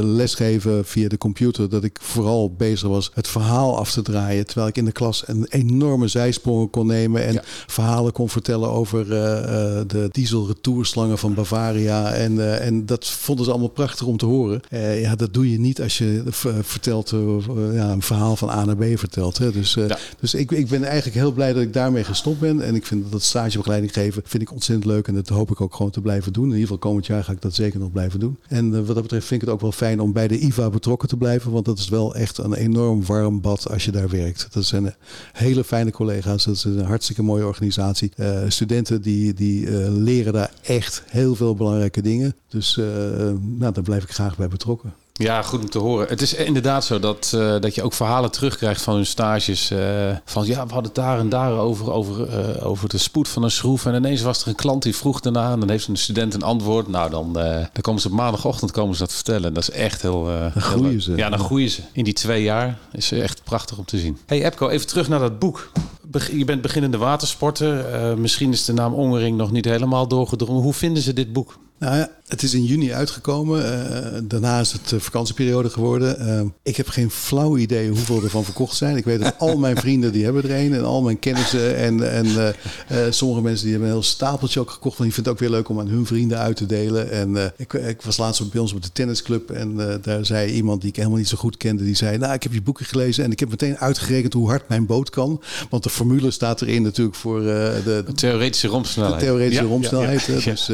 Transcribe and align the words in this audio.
lesgeven 0.00 0.84
via 0.84 1.08
de 1.08 1.18
computer... 1.18 1.68
dat 1.68 1.84
ik 1.84 1.98
vooral 2.02 2.52
bezig 2.52 2.88
was 2.88 3.10
het 3.14 3.28
verhaal 3.28 3.78
af 3.78 3.92
te 3.92 4.02
draaien. 4.02 4.46
Terwijl 4.46 4.68
ik 4.68 4.76
in 4.76 4.84
de 4.84 4.92
klas 4.92 5.22
een 5.26 5.46
enorme 5.48 6.08
zijsprong 6.08 6.70
kon 6.70 6.86
nemen... 6.86 7.26
en 7.26 7.32
ja. 7.32 7.42
verhalen 7.66 8.12
kon 8.12 8.28
vertellen 8.28 8.70
over 8.70 9.08
de 9.88 10.08
dieselretourslangen 10.10 11.18
van 11.18 11.34
Bavaria... 11.34 12.12
en 12.12 12.37
En, 12.40 12.60
en 12.60 12.86
dat 12.86 13.06
vonden 13.06 13.44
ze 13.44 13.50
allemaal 13.50 13.68
prachtig 13.68 14.06
om 14.06 14.16
te 14.16 14.26
horen. 14.26 14.60
ja, 15.00 15.16
dat 15.16 15.34
doe 15.34 15.50
je 15.50 15.58
niet 15.58 15.82
als 15.82 15.98
je 15.98 16.22
vertelt, 16.62 17.10
ja, 17.72 17.90
een 17.90 18.02
verhaal 18.02 18.36
van 18.36 18.50
A 18.50 18.64
naar 18.64 18.76
B 18.76 18.98
vertelt. 18.98 19.38
Hè. 19.38 19.52
Dus, 19.52 19.76
dus 20.20 20.34
ik, 20.34 20.50
ik 20.50 20.68
ben 20.68 20.84
eigenlijk 20.84 21.16
heel 21.16 21.32
blij 21.32 21.52
dat 21.52 21.62
ik 21.62 21.72
daarmee 21.72 22.04
gestopt 22.04 22.40
ben. 22.40 22.60
En 22.60 22.74
ik 22.74 22.86
vind 22.86 23.12
dat 23.12 23.22
stagebegeleiding 23.22 23.92
geven 23.92 24.22
vind 24.24 24.42
ik 24.42 24.52
ontzettend 24.52 24.86
leuk. 24.86 25.08
En 25.08 25.14
dat 25.14 25.28
hoop 25.28 25.50
ik 25.50 25.60
ook 25.60 25.74
gewoon 25.74 25.90
te 25.90 26.00
blijven 26.00 26.32
doen. 26.32 26.44
In 26.44 26.50
ieder 26.50 26.62
geval 26.62 26.78
komend 26.78 27.06
jaar 27.06 27.24
ga 27.24 27.32
ik 27.32 27.42
dat 27.42 27.54
zeker 27.54 27.80
nog 27.80 27.92
blijven 27.92 28.20
doen. 28.20 28.38
En 28.48 28.86
wat 28.86 28.94
dat 28.94 29.02
betreft 29.02 29.26
vind 29.26 29.42
ik 29.42 29.46
het 29.46 29.56
ook 29.56 29.62
wel 29.62 29.72
fijn 29.72 30.00
om 30.00 30.12
bij 30.12 30.28
de 30.28 30.38
IVA 30.38 30.70
betrokken 30.70 31.08
te 31.08 31.16
blijven. 31.16 31.50
Want 31.50 31.64
dat 31.64 31.78
is 31.78 31.88
wel 31.88 32.14
echt 32.14 32.38
een 32.38 32.54
enorm 32.54 33.04
warm 33.04 33.40
bad 33.40 33.70
als 33.70 33.84
je 33.84 33.90
daar 33.90 34.08
werkt. 34.08 34.48
Dat 34.50 34.64
zijn 34.64 34.94
hele 35.32 35.64
fijne 35.64 35.90
collega's. 35.90 36.44
Dat 36.44 36.54
is 36.54 36.64
een 36.64 36.84
hartstikke 36.84 37.22
mooie 37.22 37.46
organisatie. 37.46 38.12
Uh, 38.16 38.38
studenten 38.48 39.02
die, 39.02 39.34
die 39.34 39.66
uh, 39.66 39.88
leren 39.88 40.32
daar 40.32 40.52
echt 40.62 41.02
heel 41.06 41.34
veel 41.34 41.54
belangrijke 41.54 42.02
dingen. 42.02 42.27
Dus 42.48 42.76
uh, 42.76 42.86
nou, 43.40 43.72
daar 43.72 43.82
blijf 43.82 44.02
ik 44.02 44.10
graag 44.10 44.36
bij 44.36 44.48
betrokken. 44.48 44.94
Ja, 45.18 45.42
goed 45.42 45.60
om 45.60 45.70
te 45.70 45.78
horen. 45.78 46.08
Het 46.08 46.22
is 46.22 46.34
inderdaad 46.34 46.84
zo 46.84 46.98
dat, 46.98 47.32
uh, 47.34 47.60
dat 47.60 47.74
je 47.74 47.82
ook 47.82 47.92
verhalen 47.92 48.30
terugkrijgt 48.30 48.82
van 48.82 48.94
hun 48.94 49.06
stages. 49.06 49.70
Uh, 49.70 49.78
van 50.24 50.46
ja, 50.46 50.66
we 50.66 50.72
hadden 50.72 50.82
het 50.82 50.94
daar 50.94 51.18
en 51.18 51.28
daar 51.28 51.52
over, 51.52 51.92
over, 51.92 52.28
uh, 52.28 52.66
over 52.66 52.88
de 52.88 52.98
spoed 52.98 53.28
van 53.28 53.42
een 53.42 53.50
schroef. 53.50 53.86
En 53.86 53.94
ineens 53.94 54.22
was 54.22 54.42
er 54.42 54.48
een 54.48 54.54
klant 54.54 54.82
die 54.82 54.96
vroeg 54.96 55.20
daarna. 55.20 55.52
En 55.52 55.60
dan 55.60 55.70
heeft 55.70 55.88
een 55.88 55.96
student 55.96 56.34
een 56.34 56.42
antwoord. 56.42 56.88
Nou, 56.88 57.10
dan, 57.10 57.32
dan 57.32 57.68
komen 57.80 58.00
ze 58.00 58.08
op 58.08 58.12
maandagochtend 58.12 58.70
komen 58.70 58.94
ze 58.94 59.02
dat 59.02 59.12
vertellen. 59.12 59.54
Dat 59.54 59.62
is 59.62 59.70
echt 59.70 60.02
heel... 60.02 60.24
dan 60.24 60.62
groeien 60.62 61.02
ze. 61.02 61.16
Ja, 61.16 61.30
dan 61.30 61.38
groeien 61.38 61.70
ze. 61.70 61.82
In 61.92 62.04
die 62.04 62.12
twee 62.12 62.42
jaar 62.42 62.78
is 62.92 63.12
echt 63.12 63.44
prachtig 63.44 63.78
om 63.78 63.84
te 63.84 63.98
zien. 63.98 64.18
Hey 64.26 64.44
Epco, 64.44 64.68
even 64.68 64.86
terug 64.86 65.08
naar 65.08 65.20
dat 65.20 65.38
boek. 65.38 65.70
Je 66.32 66.44
bent 66.44 66.62
beginnende 66.62 66.98
watersporter. 66.98 68.18
misschien 68.18 68.52
is 68.52 68.64
de 68.64 68.72
naam 68.72 68.94
Ongering 68.94 69.36
nog 69.36 69.50
niet 69.50 69.64
helemaal 69.64 70.08
doorgedrongen. 70.08 70.62
Hoe 70.62 70.72
vinden 70.72 71.02
ze 71.02 71.12
dit 71.12 71.32
boek? 71.32 71.58
Nou 71.78 71.96
ja, 71.96 72.10
het 72.28 72.42
is 72.42 72.54
in 72.54 72.64
juni 72.64 72.92
uitgekomen. 72.92 73.62
Uh, 73.64 74.18
daarna 74.22 74.60
is 74.60 74.72
het 74.72 75.02
vakantieperiode 75.02 75.70
geworden. 75.70 76.28
Uh, 76.28 76.50
ik 76.62 76.76
heb 76.76 76.88
geen 76.88 77.10
flauw 77.10 77.56
idee 77.56 77.88
hoeveel 77.88 78.22
er 78.22 78.30
van 78.30 78.44
verkocht 78.44 78.76
zijn. 78.76 78.96
Ik 78.96 79.04
weet 79.04 79.20
dat 79.20 79.34
al 79.38 79.58
mijn 79.58 79.76
vrienden 79.84 80.12
die 80.12 80.24
hebben 80.24 80.42
er 80.42 80.64
een. 80.64 80.74
En 80.74 80.84
al 80.84 81.02
mijn 81.02 81.18
kennissen. 81.18 81.76
En, 81.76 82.12
en 82.12 82.26
uh, 82.26 82.98
sommige 83.10 83.42
mensen 83.42 83.62
die 83.62 83.70
hebben 83.70 83.88
een 83.88 83.94
heel 83.94 84.04
stapeltje 84.04 84.60
ook 84.60 84.70
gekocht. 84.70 84.98
Want 84.98 85.10
die 85.10 85.12
vinden 85.12 85.32
het 85.32 85.42
ook 85.42 85.48
weer 85.48 85.58
leuk 85.58 85.68
om 85.68 85.80
aan 85.80 85.88
hun 85.88 86.06
vrienden 86.06 86.38
uit 86.38 86.56
te 86.56 86.66
delen. 86.66 87.10
En 87.10 87.52
ik, 87.56 87.72
ik, 87.72 88.02
was 88.02 88.16
laatst 88.16 88.50
bij 88.50 88.60
ons 88.60 88.72
op 88.72 88.82
de 88.82 88.92
tennisclub. 88.92 89.50
En 89.50 90.00
daar 90.02 90.26
zei 90.26 90.52
iemand 90.52 90.80
die 90.80 90.90
ik 90.90 90.96
helemaal 90.96 91.18
niet 91.18 91.28
zo 91.28 91.36
goed 91.36 91.56
kende. 91.56 91.84
Die 91.84 91.96
zei, 91.96 92.18
nou 92.18 92.34
ik 92.34 92.42
heb 92.42 92.52
je 92.52 92.62
boeken 92.62 92.84
gelezen. 92.84 93.24
En 93.24 93.30
ik 93.32 93.40
heb 93.40 93.48
meteen 93.48 93.78
uitgerekend 93.78 94.32
hoe 94.32 94.48
hard 94.48 94.68
mijn 94.68 94.86
boot 94.86 95.10
kan. 95.10 95.42
Want 95.70 95.82
de 95.82 95.90
formule 95.90 96.30
staat 96.30 96.62
erin 96.62 96.82
natuurlijk 96.82 97.16
voor 97.16 97.40
de, 97.40 97.80
de, 97.84 98.12
theoretische 98.14 98.68
romsnelheid. 98.68 99.20
De 99.20 99.26
theoretische 99.26 99.62
ja, 99.62 99.68
romsnelheid. 99.68 100.24
Ja, 100.24 100.34
ja, 100.34 100.50
dus 100.50 100.66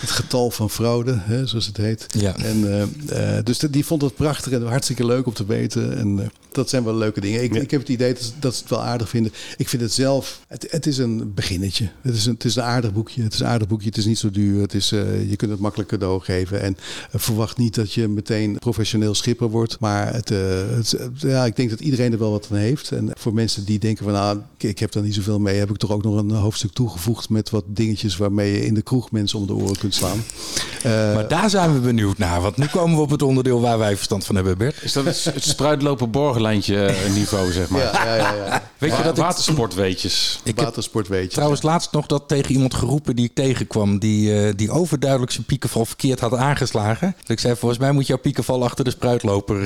het 0.00 0.10
getal 0.10 0.50
van 0.50 0.70
fraude, 0.80 1.18
hè, 1.18 1.46
zoals 1.46 1.66
het 1.66 1.76
heet. 1.76 2.06
Ja. 2.08 2.36
En, 2.36 2.88
uh, 3.10 3.38
dus 3.44 3.58
die 3.58 3.86
vond 3.86 4.02
het 4.02 4.14
prachtig 4.14 4.52
en 4.52 4.66
hartstikke 4.66 5.06
leuk 5.06 5.26
om 5.26 5.32
te 5.32 5.46
weten. 5.46 5.96
En 5.96 6.18
uh, 6.18 6.26
dat 6.52 6.68
zijn 6.68 6.84
wel 6.84 6.94
leuke 6.94 7.20
dingen. 7.20 7.42
Ik, 7.42 7.54
ik 7.54 7.70
heb 7.70 7.80
het 7.80 7.88
idee 7.88 8.14
dat, 8.14 8.32
dat, 8.38 8.54
ze 8.54 8.60
het 8.60 8.70
wel 8.70 8.82
aardig 8.82 9.08
vinden. 9.08 9.32
Ik 9.56 9.68
vind 9.68 9.82
het 9.82 9.92
zelf, 9.92 10.40
het, 10.48 10.66
het 10.70 10.86
is 10.86 10.98
een 10.98 11.34
beginnetje. 11.34 11.88
Het 12.00 12.14
is 12.14 12.26
een, 12.26 12.32
het 12.32 12.44
is 12.44 12.56
een 12.56 12.62
aardig 12.62 12.92
boekje. 12.92 13.22
Het 13.22 13.32
is 13.32 13.40
een 13.40 13.46
aardig 13.46 13.68
boekje. 13.68 13.88
Het 13.88 13.96
is 13.96 14.04
niet 14.04 14.18
zo 14.18 14.30
duur. 14.30 14.62
Het 14.62 14.74
is, 14.74 14.92
uh, 14.92 15.30
je 15.30 15.36
kunt 15.36 15.50
het 15.50 15.60
makkelijk 15.60 15.88
cadeau 15.88 16.20
geven. 16.20 16.60
En 16.60 16.76
verwacht 17.14 17.56
niet 17.56 17.74
dat 17.74 17.92
je 17.92 18.08
meteen 18.08 18.58
professioneel 18.58 19.14
schipper 19.14 19.48
wordt. 19.48 19.80
Maar 19.80 20.14
het, 20.14 20.28
het, 20.28 20.96
ja, 21.16 21.44
ik 21.44 21.56
denk 21.56 21.70
dat 21.70 21.80
iedereen 21.80 22.12
er 22.12 22.18
wel 22.18 22.30
wat 22.30 22.48
aan 22.50 22.56
heeft. 22.56 22.92
En 22.92 23.10
voor 23.18 23.34
mensen 23.34 23.64
die 23.64 23.78
denken 23.78 24.04
van 24.04 24.12
nou, 24.12 24.38
ik 24.56 24.78
heb 24.78 24.92
daar 24.92 25.02
niet 25.02 25.14
zoveel 25.14 25.38
mee, 25.38 25.58
heb 25.58 25.70
ik 25.70 25.76
toch 25.76 25.90
ook 25.90 26.02
nog 26.02 26.16
een 26.16 26.30
hoofdstuk 26.30 26.72
toegevoegd 26.72 27.28
met 27.28 27.50
wat 27.50 27.64
dingetjes 27.66 28.16
waarmee 28.16 28.52
je 28.52 28.66
in 28.66 28.74
de 28.74 28.82
kroeg 28.82 29.10
mensen 29.10 29.38
om 29.38 29.46
de 29.46 29.54
oren 29.54 29.78
kunt 29.78 29.94
slaan. 29.94 30.18
Uh, 30.86 31.14
maar 31.14 31.28
daar 31.28 31.50
zijn 31.50 31.74
we 31.74 31.80
benieuwd 31.80 32.18
naar. 32.18 32.40
Want 32.40 32.56
nu 32.56 32.66
komen 32.66 32.96
we 32.96 33.02
op 33.02 33.10
het 33.10 33.22
onderdeel 33.22 33.60
waar 33.60 33.78
wij 33.78 33.96
verstand 33.96 34.24
van 34.24 34.34
hebben, 34.34 34.58
Bert. 34.58 34.82
Is 34.82 34.92
dat 34.92 35.04
het 35.04 35.34
spruitlopen 35.38 36.10
borgenlijntje 36.10 36.84
eh, 36.84 37.12
niveau, 37.12 37.52
zeg 37.52 37.68
maar? 37.68 37.80
Ja, 37.80 38.04
ja, 38.04 38.14
ja. 38.16 38.32
ja. 38.34 38.62
Weet 38.78 38.96
je 38.96 39.02
dat 39.02 39.16
watersportweetjes? 39.16 40.40
Ik 40.44 40.60
watersportweetjes. 40.60 41.34
Trouwens, 41.34 41.62
laatst 41.62 41.92
nog 41.92 42.06
dat 42.06 42.28
tegen 42.28 42.52
iemand 42.52 42.74
geroepen 42.74 43.16
die 43.16 43.24
ik 43.24 43.34
tegenkwam... 43.34 43.98
die, 43.98 44.32
uh, 44.32 44.52
die 44.56 44.70
overduidelijk 44.70 45.32
zijn 45.32 45.44
piekenval 45.44 45.84
verkeerd 45.84 46.20
had 46.20 46.34
aangeslagen. 46.34 47.14
Dus 47.20 47.28
ik 47.28 47.40
zei, 47.40 47.56
volgens 47.56 47.80
mij 47.80 47.92
moet 47.92 48.06
jouw 48.06 48.18
piekenval 48.18 48.64
achter 48.64 48.84
de 48.84 48.90
spruitloper 48.90 49.62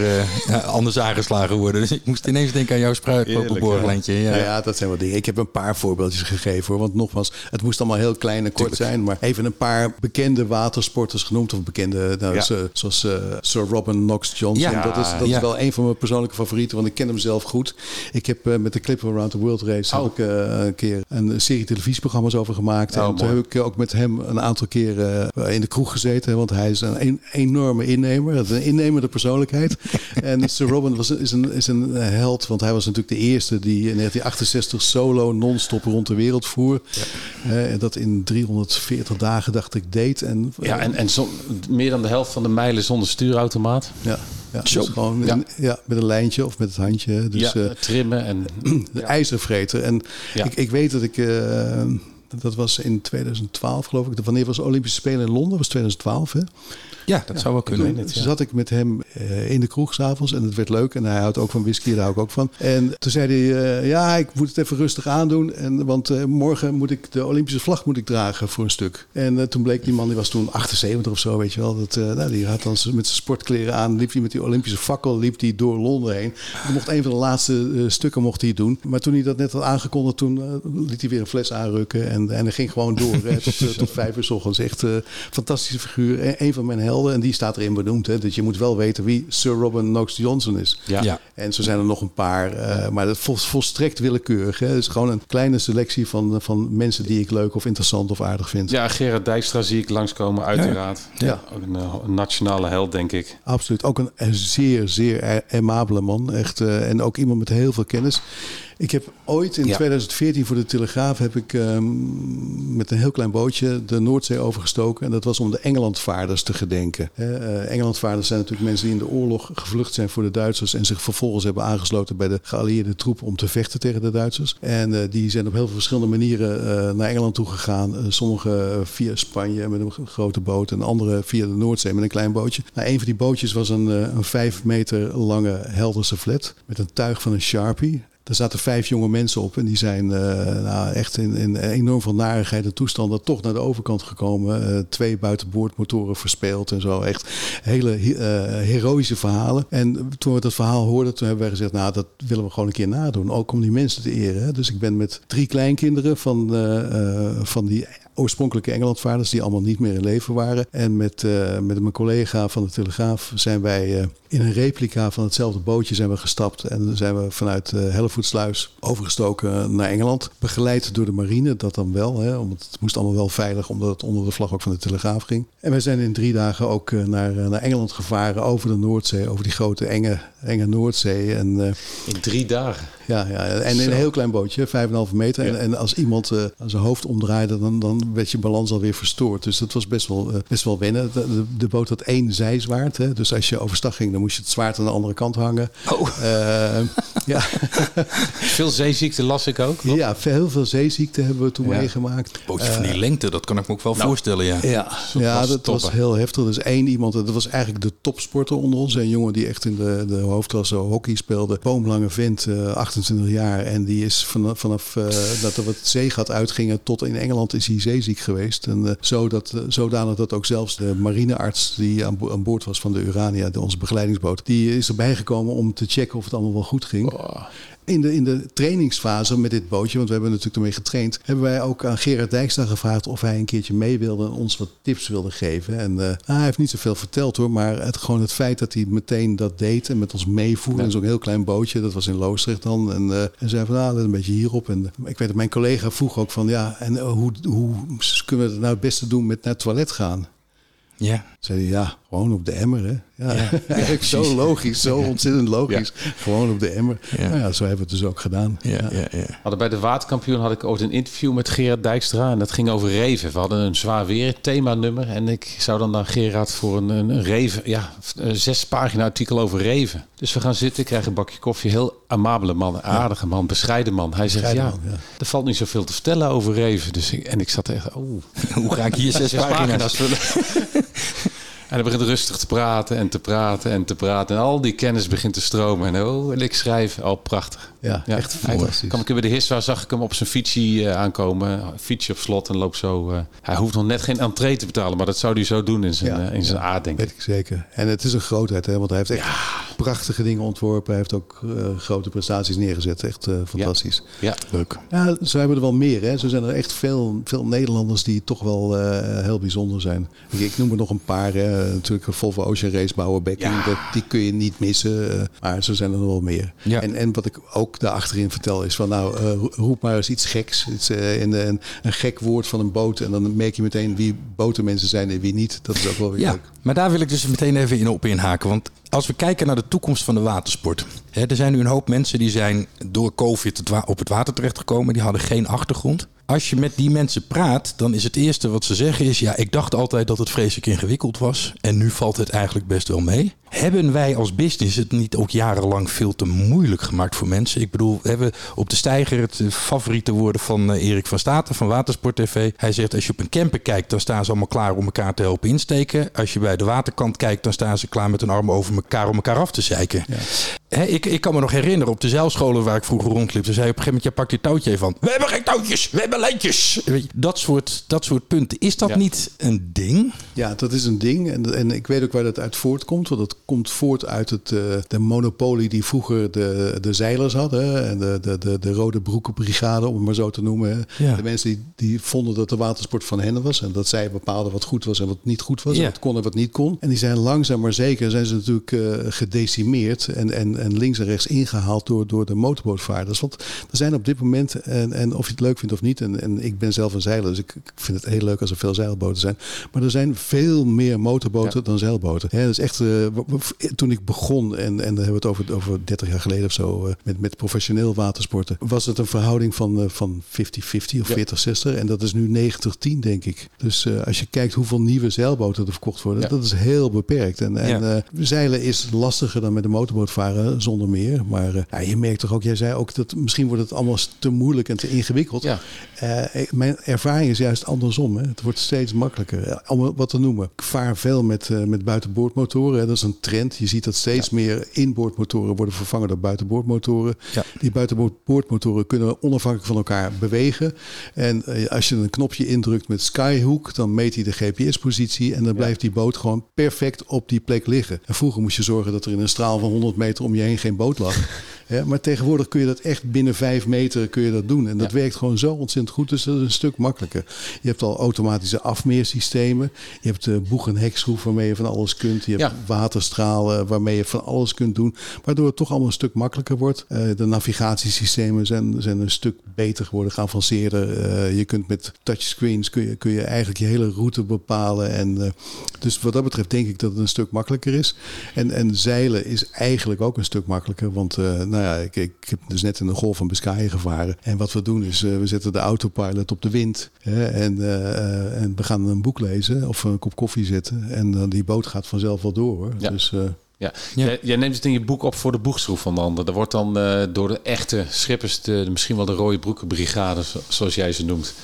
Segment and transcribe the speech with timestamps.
[0.48, 1.80] uh, anders aangeslagen worden.
[1.80, 4.12] Dus ik moest ineens denken aan jouw spruitloper borgenlijntje.
[4.12, 4.36] Ja.
[4.36, 5.16] ja, dat zijn wel dingen.
[5.16, 6.64] Ik heb een paar voorbeeldjes gegeven.
[6.66, 6.78] Hoor.
[6.78, 9.02] Want nogmaals, het moest allemaal heel klein en kort zijn.
[9.02, 10.46] Maar even een paar bekende
[10.94, 11.52] watersporters genoemd.
[11.52, 12.40] Of bekende, nou,
[12.72, 14.70] zoals uh, Sir Robin Knox Johnson.
[14.70, 17.18] Ja, dat is, dat is wel een van mijn persoonlijke favorieten, want ik ken hem
[17.18, 17.74] zelf goed.
[18.12, 20.02] Ik heb uh, met de Clip Around the World Race oh.
[20.02, 22.96] heb ik, uh, een keer een serie televisieprogramma's over gemaakt.
[22.96, 26.36] Oh, en toen heb ik ook met hem een aantal keren in de kroeg gezeten.
[26.36, 28.36] Want hij is een, een enorme innemer.
[28.36, 29.76] Een innemende persoonlijkheid.
[30.22, 33.58] en Sir Robin was, is, een, is een held, want hij was natuurlijk de eerste
[33.58, 36.80] die in 1968 solo non-stop rond de wereld voer.
[37.44, 37.54] Ja.
[37.54, 40.22] en dat in 340 dagen dacht ik deed.
[40.22, 41.08] En, ja, en, en
[41.68, 43.90] meer dan de helft van de mijlen zonder stuurautomaat.
[44.00, 44.18] Ja.
[44.52, 45.38] Ja, dus gewoon ja.
[45.56, 45.78] ja.
[45.84, 47.28] met een lijntje of met het handje.
[47.28, 48.46] Dus, ja, uh, trimmen en...
[48.92, 49.00] de ja.
[49.00, 49.82] ijzervreter.
[49.82, 50.02] En
[50.34, 51.16] ik, ik weet dat ik...
[51.16, 51.82] Uh,
[52.40, 54.18] dat was in 2012 geloof ik.
[54.24, 55.50] Wanneer was de Olympische Spelen in Londen?
[55.50, 56.40] Dat was 2012 hè?
[57.06, 57.94] Ja, dat zou wel kunnen.
[57.94, 60.94] Toen zat ik met hem uh, in de kroeg s'avonds en het werd leuk.
[60.94, 62.50] En hij houdt ook van whisky, daar hou ik ook van.
[62.58, 65.52] En toen zei hij, uh, ja, ik moet het even rustig aandoen.
[65.52, 69.06] En, want uh, morgen moet ik de Olympische vlag moet ik dragen voor een stuk.
[69.12, 71.78] En toen bleek die man, die was toen 78 of zo, weet je wel.
[71.78, 75.18] Dat, nou, die had dan met zijn sportkleren aan, liep hij met die Olympische fakkel
[75.18, 76.32] liep hij door Londen heen.
[76.36, 78.78] Hij mocht een van de laatste stukken mocht hij doen.
[78.82, 82.10] Maar toen hij dat net had aangekondigd, toen liet hij weer een fles aanrukken.
[82.10, 84.58] En, en hij ging gewoon door tot, tot vijf uur s ochtends.
[84.58, 84.82] Echt
[85.30, 86.42] fantastische figuur.
[86.42, 88.06] Een van mijn helden en die staat erin benoemd.
[88.06, 88.18] Hè?
[88.18, 90.80] Dus je moet wel weten wie Sir Robin Knox Johnson is.
[90.86, 91.02] Ja.
[91.02, 91.20] ja.
[91.34, 92.54] En zo zijn er nog een paar.
[92.54, 94.58] Uh, maar dat vol, volstrekt willekeurig.
[94.58, 94.66] Hè?
[94.66, 98.20] Het is gewoon een kleine selectie van, van mensen die ik leuk of interessant of
[98.20, 98.70] aardig vind.
[98.70, 101.00] Ja, Gerard Dijkstra zie ik langskomen, uiteraard.
[101.16, 101.40] Ja.
[101.54, 103.38] Ook een, eh, een, nationale held, denk ik.
[103.44, 103.84] Absoluut.
[103.84, 106.32] Ook een, een zeer, zeer aimabele man.
[106.32, 108.20] Echt, uh, en ook iemand met heel veel kennis.
[108.84, 113.30] Ik heb ooit in 2014 voor de Telegraaf heb ik um, met een heel klein
[113.30, 115.06] bootje de Noordzee overgestoken.
[115.06, 117.10] En dat was om de Engelandvaarders te gedenken.
[117.14, 120.74] Uh, Engelandvaarders zijn natuurlijk mensen die in de oorlog gevlucht zijn voor de Duitsers.
[120.74, 124.56] En zich vervolgens hebben aangesloten bij de geallieerde troep om te vechten tegen de Duitsers.
[124.60, 128.12] En uh, die zijn op heel veel verschillende manieren uh, naar Engeland toe gegaan.
[128.12, 130.70] sommige via Spanje met een grote boot.
[130.70, 132.62] En andere via de Noordzee met een klein bootje.
[132.74, 136.54] Nou, een van die bootjes was een, een vijf meter lange Helderse flat.
[136.66, 138.02] Met een tuig van een Sharpie.
[138.24, 140.12] Daar zaten vijf jonge mensen op en die zijn uh,
[140.62, 144.70] nou, echt in, in enorm veel narigheid en toestanden toch naar de overkant gekomen.
[144.70, 147.00] Uh, twee buitenboordmotoren verspeeld en zo.
[147.00, 147.28] Echt
[147.62, 148.18] hele uh,
[148.66, 149.66] heroïsche verhalen.
[149.68, 152.66] En toen we dat verhaal hoorden, toen hebben wij gezegd, nou dat willen we gewoon
[152.66, 153.30] een keer nadoen.
[153.30, 154.42] Ook om die mensen te eren.
[154.42, 154.52] Hè.
[154.52, 156.50] Dus ik ben met drie kleinkinderen van,
[157.42, 160.66] van die oorspronkelijke Engelandvaarders die allemaal niet meer in leven waren.
[160.70, 161.22] En met,
[161.62, 166.08] met mijn collega van de Telegraaf zijn wij in een replica van hetzelfde bootje zijn
[166.08, 166.64] we gestapt.
[166.64, 170.30] En zijn we vanuit uh, Hellevoetsluis overgestoken naar Engeland.
[170.38, 172.20] Begeleid door de marine, dat dan wel.
[172.20, 174.78] Hè, omdat het moest allemaal wel veilig, omdat het onder de vlag ook van de
[174.78, 175.44] Telegraaf ging.
[175.60, 179.28] En wij zijn in drie dagen ook naar, naar Engeland gevaren over de Noordzee.
[179.28, 181.34] Over die grote enge, enge Noordzee.
[181.34, 181.74] En,
[182.06, 182.86] in drie dagen?
[183.06, 185.46] Ja, ja en in een heel klein bootje, 5,5 meter.
[185.46, 189.42] En, en, als iemand uh, zijn hoofd omdraaide, dan, dan werd je balans alweer verstoord.
[189.42, 191.10] Dus dat was best wel, best wel wennen.
[191.12, 192.96] De, de, boot had één zijzwaard.
[192.96, 193.12] Hè?
[193.12, 195.70] Dus als je overstag ging, dan moest je het zwaard aan de andere kant hangen.
[195.92, 196.08] Oh.
[196.22, 196.80] Uh,
[197.34, 197.40] ja.
[198.56, 199.76] veel zeeziekte las ik ook.
[199.76, 199.98] Klopt?
[199.98, 201.76] Ja, heel veel zeeziekte hebben we toen ja.
[201.76, 202.40] meegemaakt.
[202.46, 204.44] Bootje van die lengte, dat kan ik me ook wel nou, voorstellen.
[204.44, 206.44] Ja, ja, ja dat was heel heftig.
[206.44, 208.94] Dus één iemand, dat was eigenlijk de topsporter onder ons.
[208.94, 211.58] Een jongen die echt in de, de hoofdklasse hockey speelde.
[211.62, 213.60] Boomlange vent, 28 jaar.
[213.60, 215.04] En die is vanaf, vanaf uh,
[215.42, 218.66] dat er wat zeegat uitgingen tot in Engeland is hij zeeziek geweest.
[218.66, 222.64] En uh, zodat, uh, zodanig dat ook zelfs de marinearts die aan, bo aan, boord
[222.64, 223.78] was van de Urania, de, onze
[224.20, 227.12] begeleidingsboot, die is erbij gekomen om te checken of het allemaal wel goed ging.
[227.12, 227.46] Oh
[227.84, 231.44] in de, in de trainingsfase met dit bootje, want we hebben natuurlijk ermee getraind, hebben
[231.44, 234.70] wij ook aan Gerard Dijkstra gevraagd of hij een keertje mee wilde en ons wat
[234.82, 235.78] tips wilde geven.
[235.78, 238.84] En uh, hij heeft niet zoveel verteld hoor, maar het, gewoon het feit dat hij
[238.88, 240.86] meteen dat deed en met ons meevoerde ja.
[240.86, 242.92] in zo'n heel klein bootje, dat was in Loosdrecht dan.
[242.92, 244.68] En, uh, en zei van, nou, let een beetje hierop.
[244.68, 247.74] En ik weet dat mijn collega vroeg ook van, ja, en uh, hoe, hoe
[248.24, 250.26] kunnen we het nou het beste doen met naar het toilet gaan?
[250.96, 251.26] Ja.
[251.38, 252.96] Zei hij, ja, gewoon op de emmer, hè?
[253.16, 253.96] Ja, ja.
[254.00, 255.92] zo logisch, zo ontzettend logisch.
[256.16, 256.98] Gewoon op de emmer.
[257.18, 258.58] Nou ja, zo hebben we het dus ook gedaan.
[258.62, 259.06] Ja, ja.
[259.10, 262.30] Ja, Hadden bij de waterkampioen had ik ooit een interview met Gerard Dijkstra.
[262.30, 263.32] En dat ging over reven.
[263.32, 265.08] We hadden een zwaar weer themanummer.
[265.08, 269.04] En ik zou dan naar Gerard voor een, een, een reven, ja, een zes pagina
[269.04, 270.06] artikel over reven.
[270.14, 271.70] Dus we gaan zitten, krijgen een bakje koffie.
[271.70, 274.14] Heel amabele man, aardige man, bescheiden man.
[274.14, 274.80] Hij zegt, ja, man,
[275.18, 276.92] er valt niet zoveel te vertellen over reven.
[276.92, 278.22] Dus ik, en ik zat echt, oh.
[278.54, 280.18] Hoe ga ik hier zes, zes pagina's vullen?
[281.74, 284.36] En hij begint rustig te praten en te praten en te praten.
[284.36, 285.94] En al die kennis begint te stromen.
[285.94, 286.98] En oh, en ik schrijf.
[286.98, 287.72] Oh, prachtig.
[287.80, 288.88] Ja, ja echt fantastisch.
[288.88, 291.62] Kwam ik bij de Hiswa, zag ik hem op zijn fietsie uh, aankomen.
[291.80, 293.10] Fietsje op slot en loopt zo.
[293.10, 294.96] Uh, hij hoeft nog net geen entree te betalen.
[294.96, 297.04] Maar dat zou hij zo doen in zijn, ja, uh, in zijn aard, denk ik.
[297.04, 297.66] Weet ik zeker.
[297.72, 299.74] En het is een grootheid, hè, want hij heeft echt ja.
[299.76, 300.86] prachtige dingen ontworpen.
[300.86, 301.40] Hij heeft ook
[301.78, 303.02] grote prestaties neergezet.
[303.02, 304.02] Echt fantastisch.
[304.20, 304.34] Ja.
[304.50, 304.76] leuk.
[304.90, 306.02] Ja, zo hebben we er wel meer.
[306.02, 306.18] Hè.
[306.18, 308.74] Zo zijn er echt veel, veel Nederlanders die toch wel
[309.22, 310.08] heel bijzonder zijn.
[310.30, 311.32] Ik, ik noem er nog een paar.
[311.32, 315.14] Hè natuurlijk Volvo Ocean Race bouwen, Becking, dat, die kun je niet missen.
[315.14, 316.52] Uh, maar zo zijn er nog wel meer.
[316.62, 316.80] Ja.
[316.80, 320.26] En, en wat ik ook daarachterin vertel is van nou, uh, roep maar eens iets
[320.26, 320.66] geks.
[320.68, 323.00] Iets, uh, in een, een gek woord van een boot.
[323.00, 325.58] En dan merk je meteen wie botenmensen zijn en wie niet.
[325.62, 326.50] Dat is ook wel weer ja, leuk.
[326.62, 328.48] Maar daar wil ik dus meteen even in op inhaken.
[328.48, 330.86] Want als we kijken naar de toekomst van de watersport.
[331.10, 334.94] Hè, er zijn nu een hoop mensen die zijn door COVID op het water terechtgekomen.
[334.94, 336.06] Die hadden geen achtergrond.
[336.26, 339.18] Als je met die mensen praat, dan is het eerste wat ze zeggen is...
[339.18, 341.52] ja, ik dacht altijd dat het vreselijk ingewikkeld was.
[341.60, 343.34] En nu valt het eigenlijk best wel mee.
[343.54, 347.60] Hebben wij als business het niet ook jarenlang veel te moeilijk gemaakt voor mensen?
[347.60, 351.66] Ik bedoel, we hebben op de steiger het favoriete woorden van Erik van Staten van
[351.66, 352.50] Watersport TV.
[352.56, 355.14] Hij zegt, als je op een camper kijkt, dan staan ze allemaal klaar om elkaar
[355.14, 356.08] te helpen insteken.
[356.14, 359.08] Als je bij de waterkant kijkt, dan staan ze klaar met hun armen over elkaar
[359.08, 360.04] om elkaar af te zeiken.
[360.08, 360.16] Ja.
[360.68, 363.54] He, ik, ik kan me nog herinneren, op de zeilscholen waar ik vroeger rondliep, toen
[363.54, 364.96] zei op een gegeven moment, ja, pak je touwtje even van.
[365.00, 366.80] We hebben geen touwtjes, we hebben lijntjes.
[367.14, 368.58] Dat soort, dat soort punten.
[368.58, 368.96] Is dat ja.
[368.96, 370.12] niet een ding?
[370.32, 371.30] Ja, dat is een ding.
[371.30, 373.08] En, en ik weet ook waar dat uit voortkomt.
[373.08, 377.88] Want dat komt voort uit het, uh, de monopolie die vroeger de, de zeilers hadden.
[377.88, 380.84] En de, de, de, de rode broekenbrigade, om het maar zo te noemen.
[380.98, 381.16] Ja.
[381.16, 383.62] De mensen die, die vonden dat de watersport van hen was.
[383.62, 385.76] En dat zij bepaalden wat goed was en wat niet goed was.
[385.76, 385.84] Ja.
[385.84, 386.76] Wat kon en wat niet kon.
[386.80, 390.08] En die zijn langzaam maar zeker zijn ze natuurlijk uh, gedecimeerd.
[390.08, 393.20] En, en, en links en rechts ingehaald door, door de motorbootvaarders.
[393.20, 393.34] Want
[393.70, 396.00] er zijn op dit moment, en, en of je het leuk vindt of niet.
[396.00, 398.50] En, en ik ben zelf een zeiler, dus ik, ik vind het heel leuk als
[398.50, 399.38] er veel zeilboten zijn.
[399.72, 401.64] Maar er zijn veel meer motorboten ja.
[401.64, 402.28] dan zeilboten.
[402.32, 403.06] Ja, dat is echt, uh,
[403.74, 406.52] toen ik begon, en, en daar hebben we het over, over 30 jaar geleden of
[406.52, 411.16] zo, uh, met, met professioneel watersporten, was het een verhouding van, uh, van 50-50 of
[411.16, 411.24] ja.
[411.74, 411.78] 40-60.
[411.78, 413.48] En dat is nu 90-10, denk ik.
[413.56, 416.28] Dus als je kijkt hoeveel nieuwe zeilboten er verkocht worden, ja.
[416.28, 417.40] dat is heel beperkt.
[417.40, 421.24] En, en zeilen is lastiger dan met de motorboot varen, zonder meer.
[421.28, 424.28] Maar ja, je merkt toch ook, jij zei ook dat misschien wordt het allemaal te
[424.28, 425.46] moeilijk en te ingewikkeld.
[426.50, 428.16] Mijn ervaring is juist andersom.
[428.16, 428.26] Hè.
[428.28, 429.62] Het wordt steeds makkelijker.
[429.66, 430.50] Om wat te noemen.
[430.56, 432.80] Ik vaar veel met, met buitenboordmotoren.
[432.80, 432.86] Hè.
[432.86, 433.56] Dat is een trend.
[433.56, 434.34] Je ziet dat steeds ja.
[434.36, 437.14] meer inboordmotoren worden vervangen door buitenboordmotoren.
[437.32, 437.44] Ja.
[437.60, 440.74] Die buitenboordmotoren kunnen onafhankelijk van elkaar bewegen.
[441.14, 445.34] En uh, als je een knopje indrukt met Skyhook, dan meet hij de GPS-positie.
[445.34, 448.00] En dan blijft die boot gewoon perfect op die plek liggen.
[448.04, 450.42] En vroeger moest je zorgen dat er in een straal van 100 meter om je
[450.42, 451.16] heen geen boot lag.
[451.66, 454.68] Ja, maar tegenwoordig kun je dat echt binnen vijf meter kun je dat doen.
[454.68, 456.08] En dat werkt gewoon zo ontzettend goed.
[456.08, 457.24] Dus dat is een stuk makkelijker.
[457.62, 459.70] Je hebt al automatische afmeersystemen.
[460.00, 462.24] Je hebt de boeg- en hekschroef waarmee je van alles kunt.
[462.24, 462.52] Je hebt Ja.
[462.66, 464.94] waterstralen waarmee je van alles kunt doen.
[465.24, 466.84] Waardoor het toch allemaal een stuk makkelijker wordt.
[466.88, 471.00] Eh, de navigatiesystemen zijn, zijn een stuk beter geworden, geavanceerder.
[471.00, 474.90] Eh, je kunt met touchscreens kun je, kun je eigenlijk je hele route bepalen.
[474.90, 475.30] En, eh,
[475.78, 477.94] dus wat dat betreft denk ik dat het een stuk makkelijker is.
[478.34, 480.92] En, en zeilen is eigenlijk ook een stuk makkelijker.
[480.92, 484.16] Want eh, nou ja, ik, ik heb dus net in de golf van Biscayen gevaren.
[484.22, 486.90] En wat we doen is, eh, we zetten de autopilot op de wind.
[487.00, 490.84] Hè, en, eh, eh, en we gaan een boek lezen of een kop koffie zetten.
[490.90, 492.56] En dan die boot gaat vanzelf wel door.
[492.56, 492.72] Hoor.
[492.78, 492.90] Ja.
[492.90, 493.20] Dus, eh,
[493.56, 493.72] Ja.
[493.94, 494.04] Ja.
[494.04, 496.24] Jij, jij neemt het in je boek op voor de boegschroef van de ander.
[496.24, 500.40] Daar wordt dan eh, door de echte schippers, de, misschien wel de rode broekenbrigade, zo-
[500.48, 501.34] zoals jij ze noemt,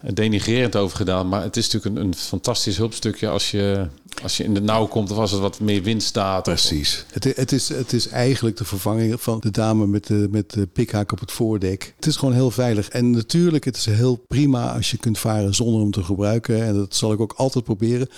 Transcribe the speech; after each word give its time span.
eh, 0.00 0.10
denigrerend 0.14 0.76
over 0.76 0.96
gedaan. 0.96 1.28
Maar 1.28 1.42
het 1.42 1.56
is 1.56 1.70
natuurlijk 1.70 1.96
een, 1.96 2.06
een 2.06 2.14
fantastisch 2.14 2.76
hulpstukje 2.76 3.28
als 3.28 3.50
je, 3.50 3.86
als 4.22 4.36
je 4.36 4.44
in 4.44 4.54
de 4.54 4.60
nauw 4.60 4.86
komt 4.86 5.10
of 5.10 5.16
als 5.16 5.32
er 5.32 5.40
wat 5.40 5.60
meer 5.60 5.82
wind 5.82 6.02
staat. 6.02 6.42
Precies. 6.42 7.06
Het, 7.12 7.24
het, 7.36 7.52
is, 7.52 7.68
het 7.68 7.92
is 7.92 8.08
eigenlijk 8.08 8.56
de 8.56 8.64
vervanging 8.64 9.20
van 9.20 9.40
de 9.40 9.50
dame 9.50 9.86
met 9.86 10.06
de, 10.06 10.28
met 10.30 10.50
de 10.50 10.66
pikhaak 10.66 11.12
op 11.12 11.20
het 11.20 11.32
voordek. 11.32 11.92
Het 11.96 12.06
is 12.06 12.16
gewoon 12.16 12.34
heel 12.34 12.50
veilig. 12.50 12.88
En 12.88 13.10
natuurlijk, 13.10 13.64
het 13.64 13.76
is 13.76 13.86
heel 13.86 14.16
prima 14.28 14.74
als 14.74 14.90
je 14.90 14.96
kunt 14.96 15.18
varen 15.18 15.54
zonder 15.54 15.80
hem 15.80 15.90
te 15.90 16.02
gebruiken. 16.02 16.64
En 16.64 16.74
dat 16.74 16.94
zal 16.94 17.12
ik 17.12 17.20
ook 17.20 17.32
altijd 17.36 17.64
proberen. 17.64 18.08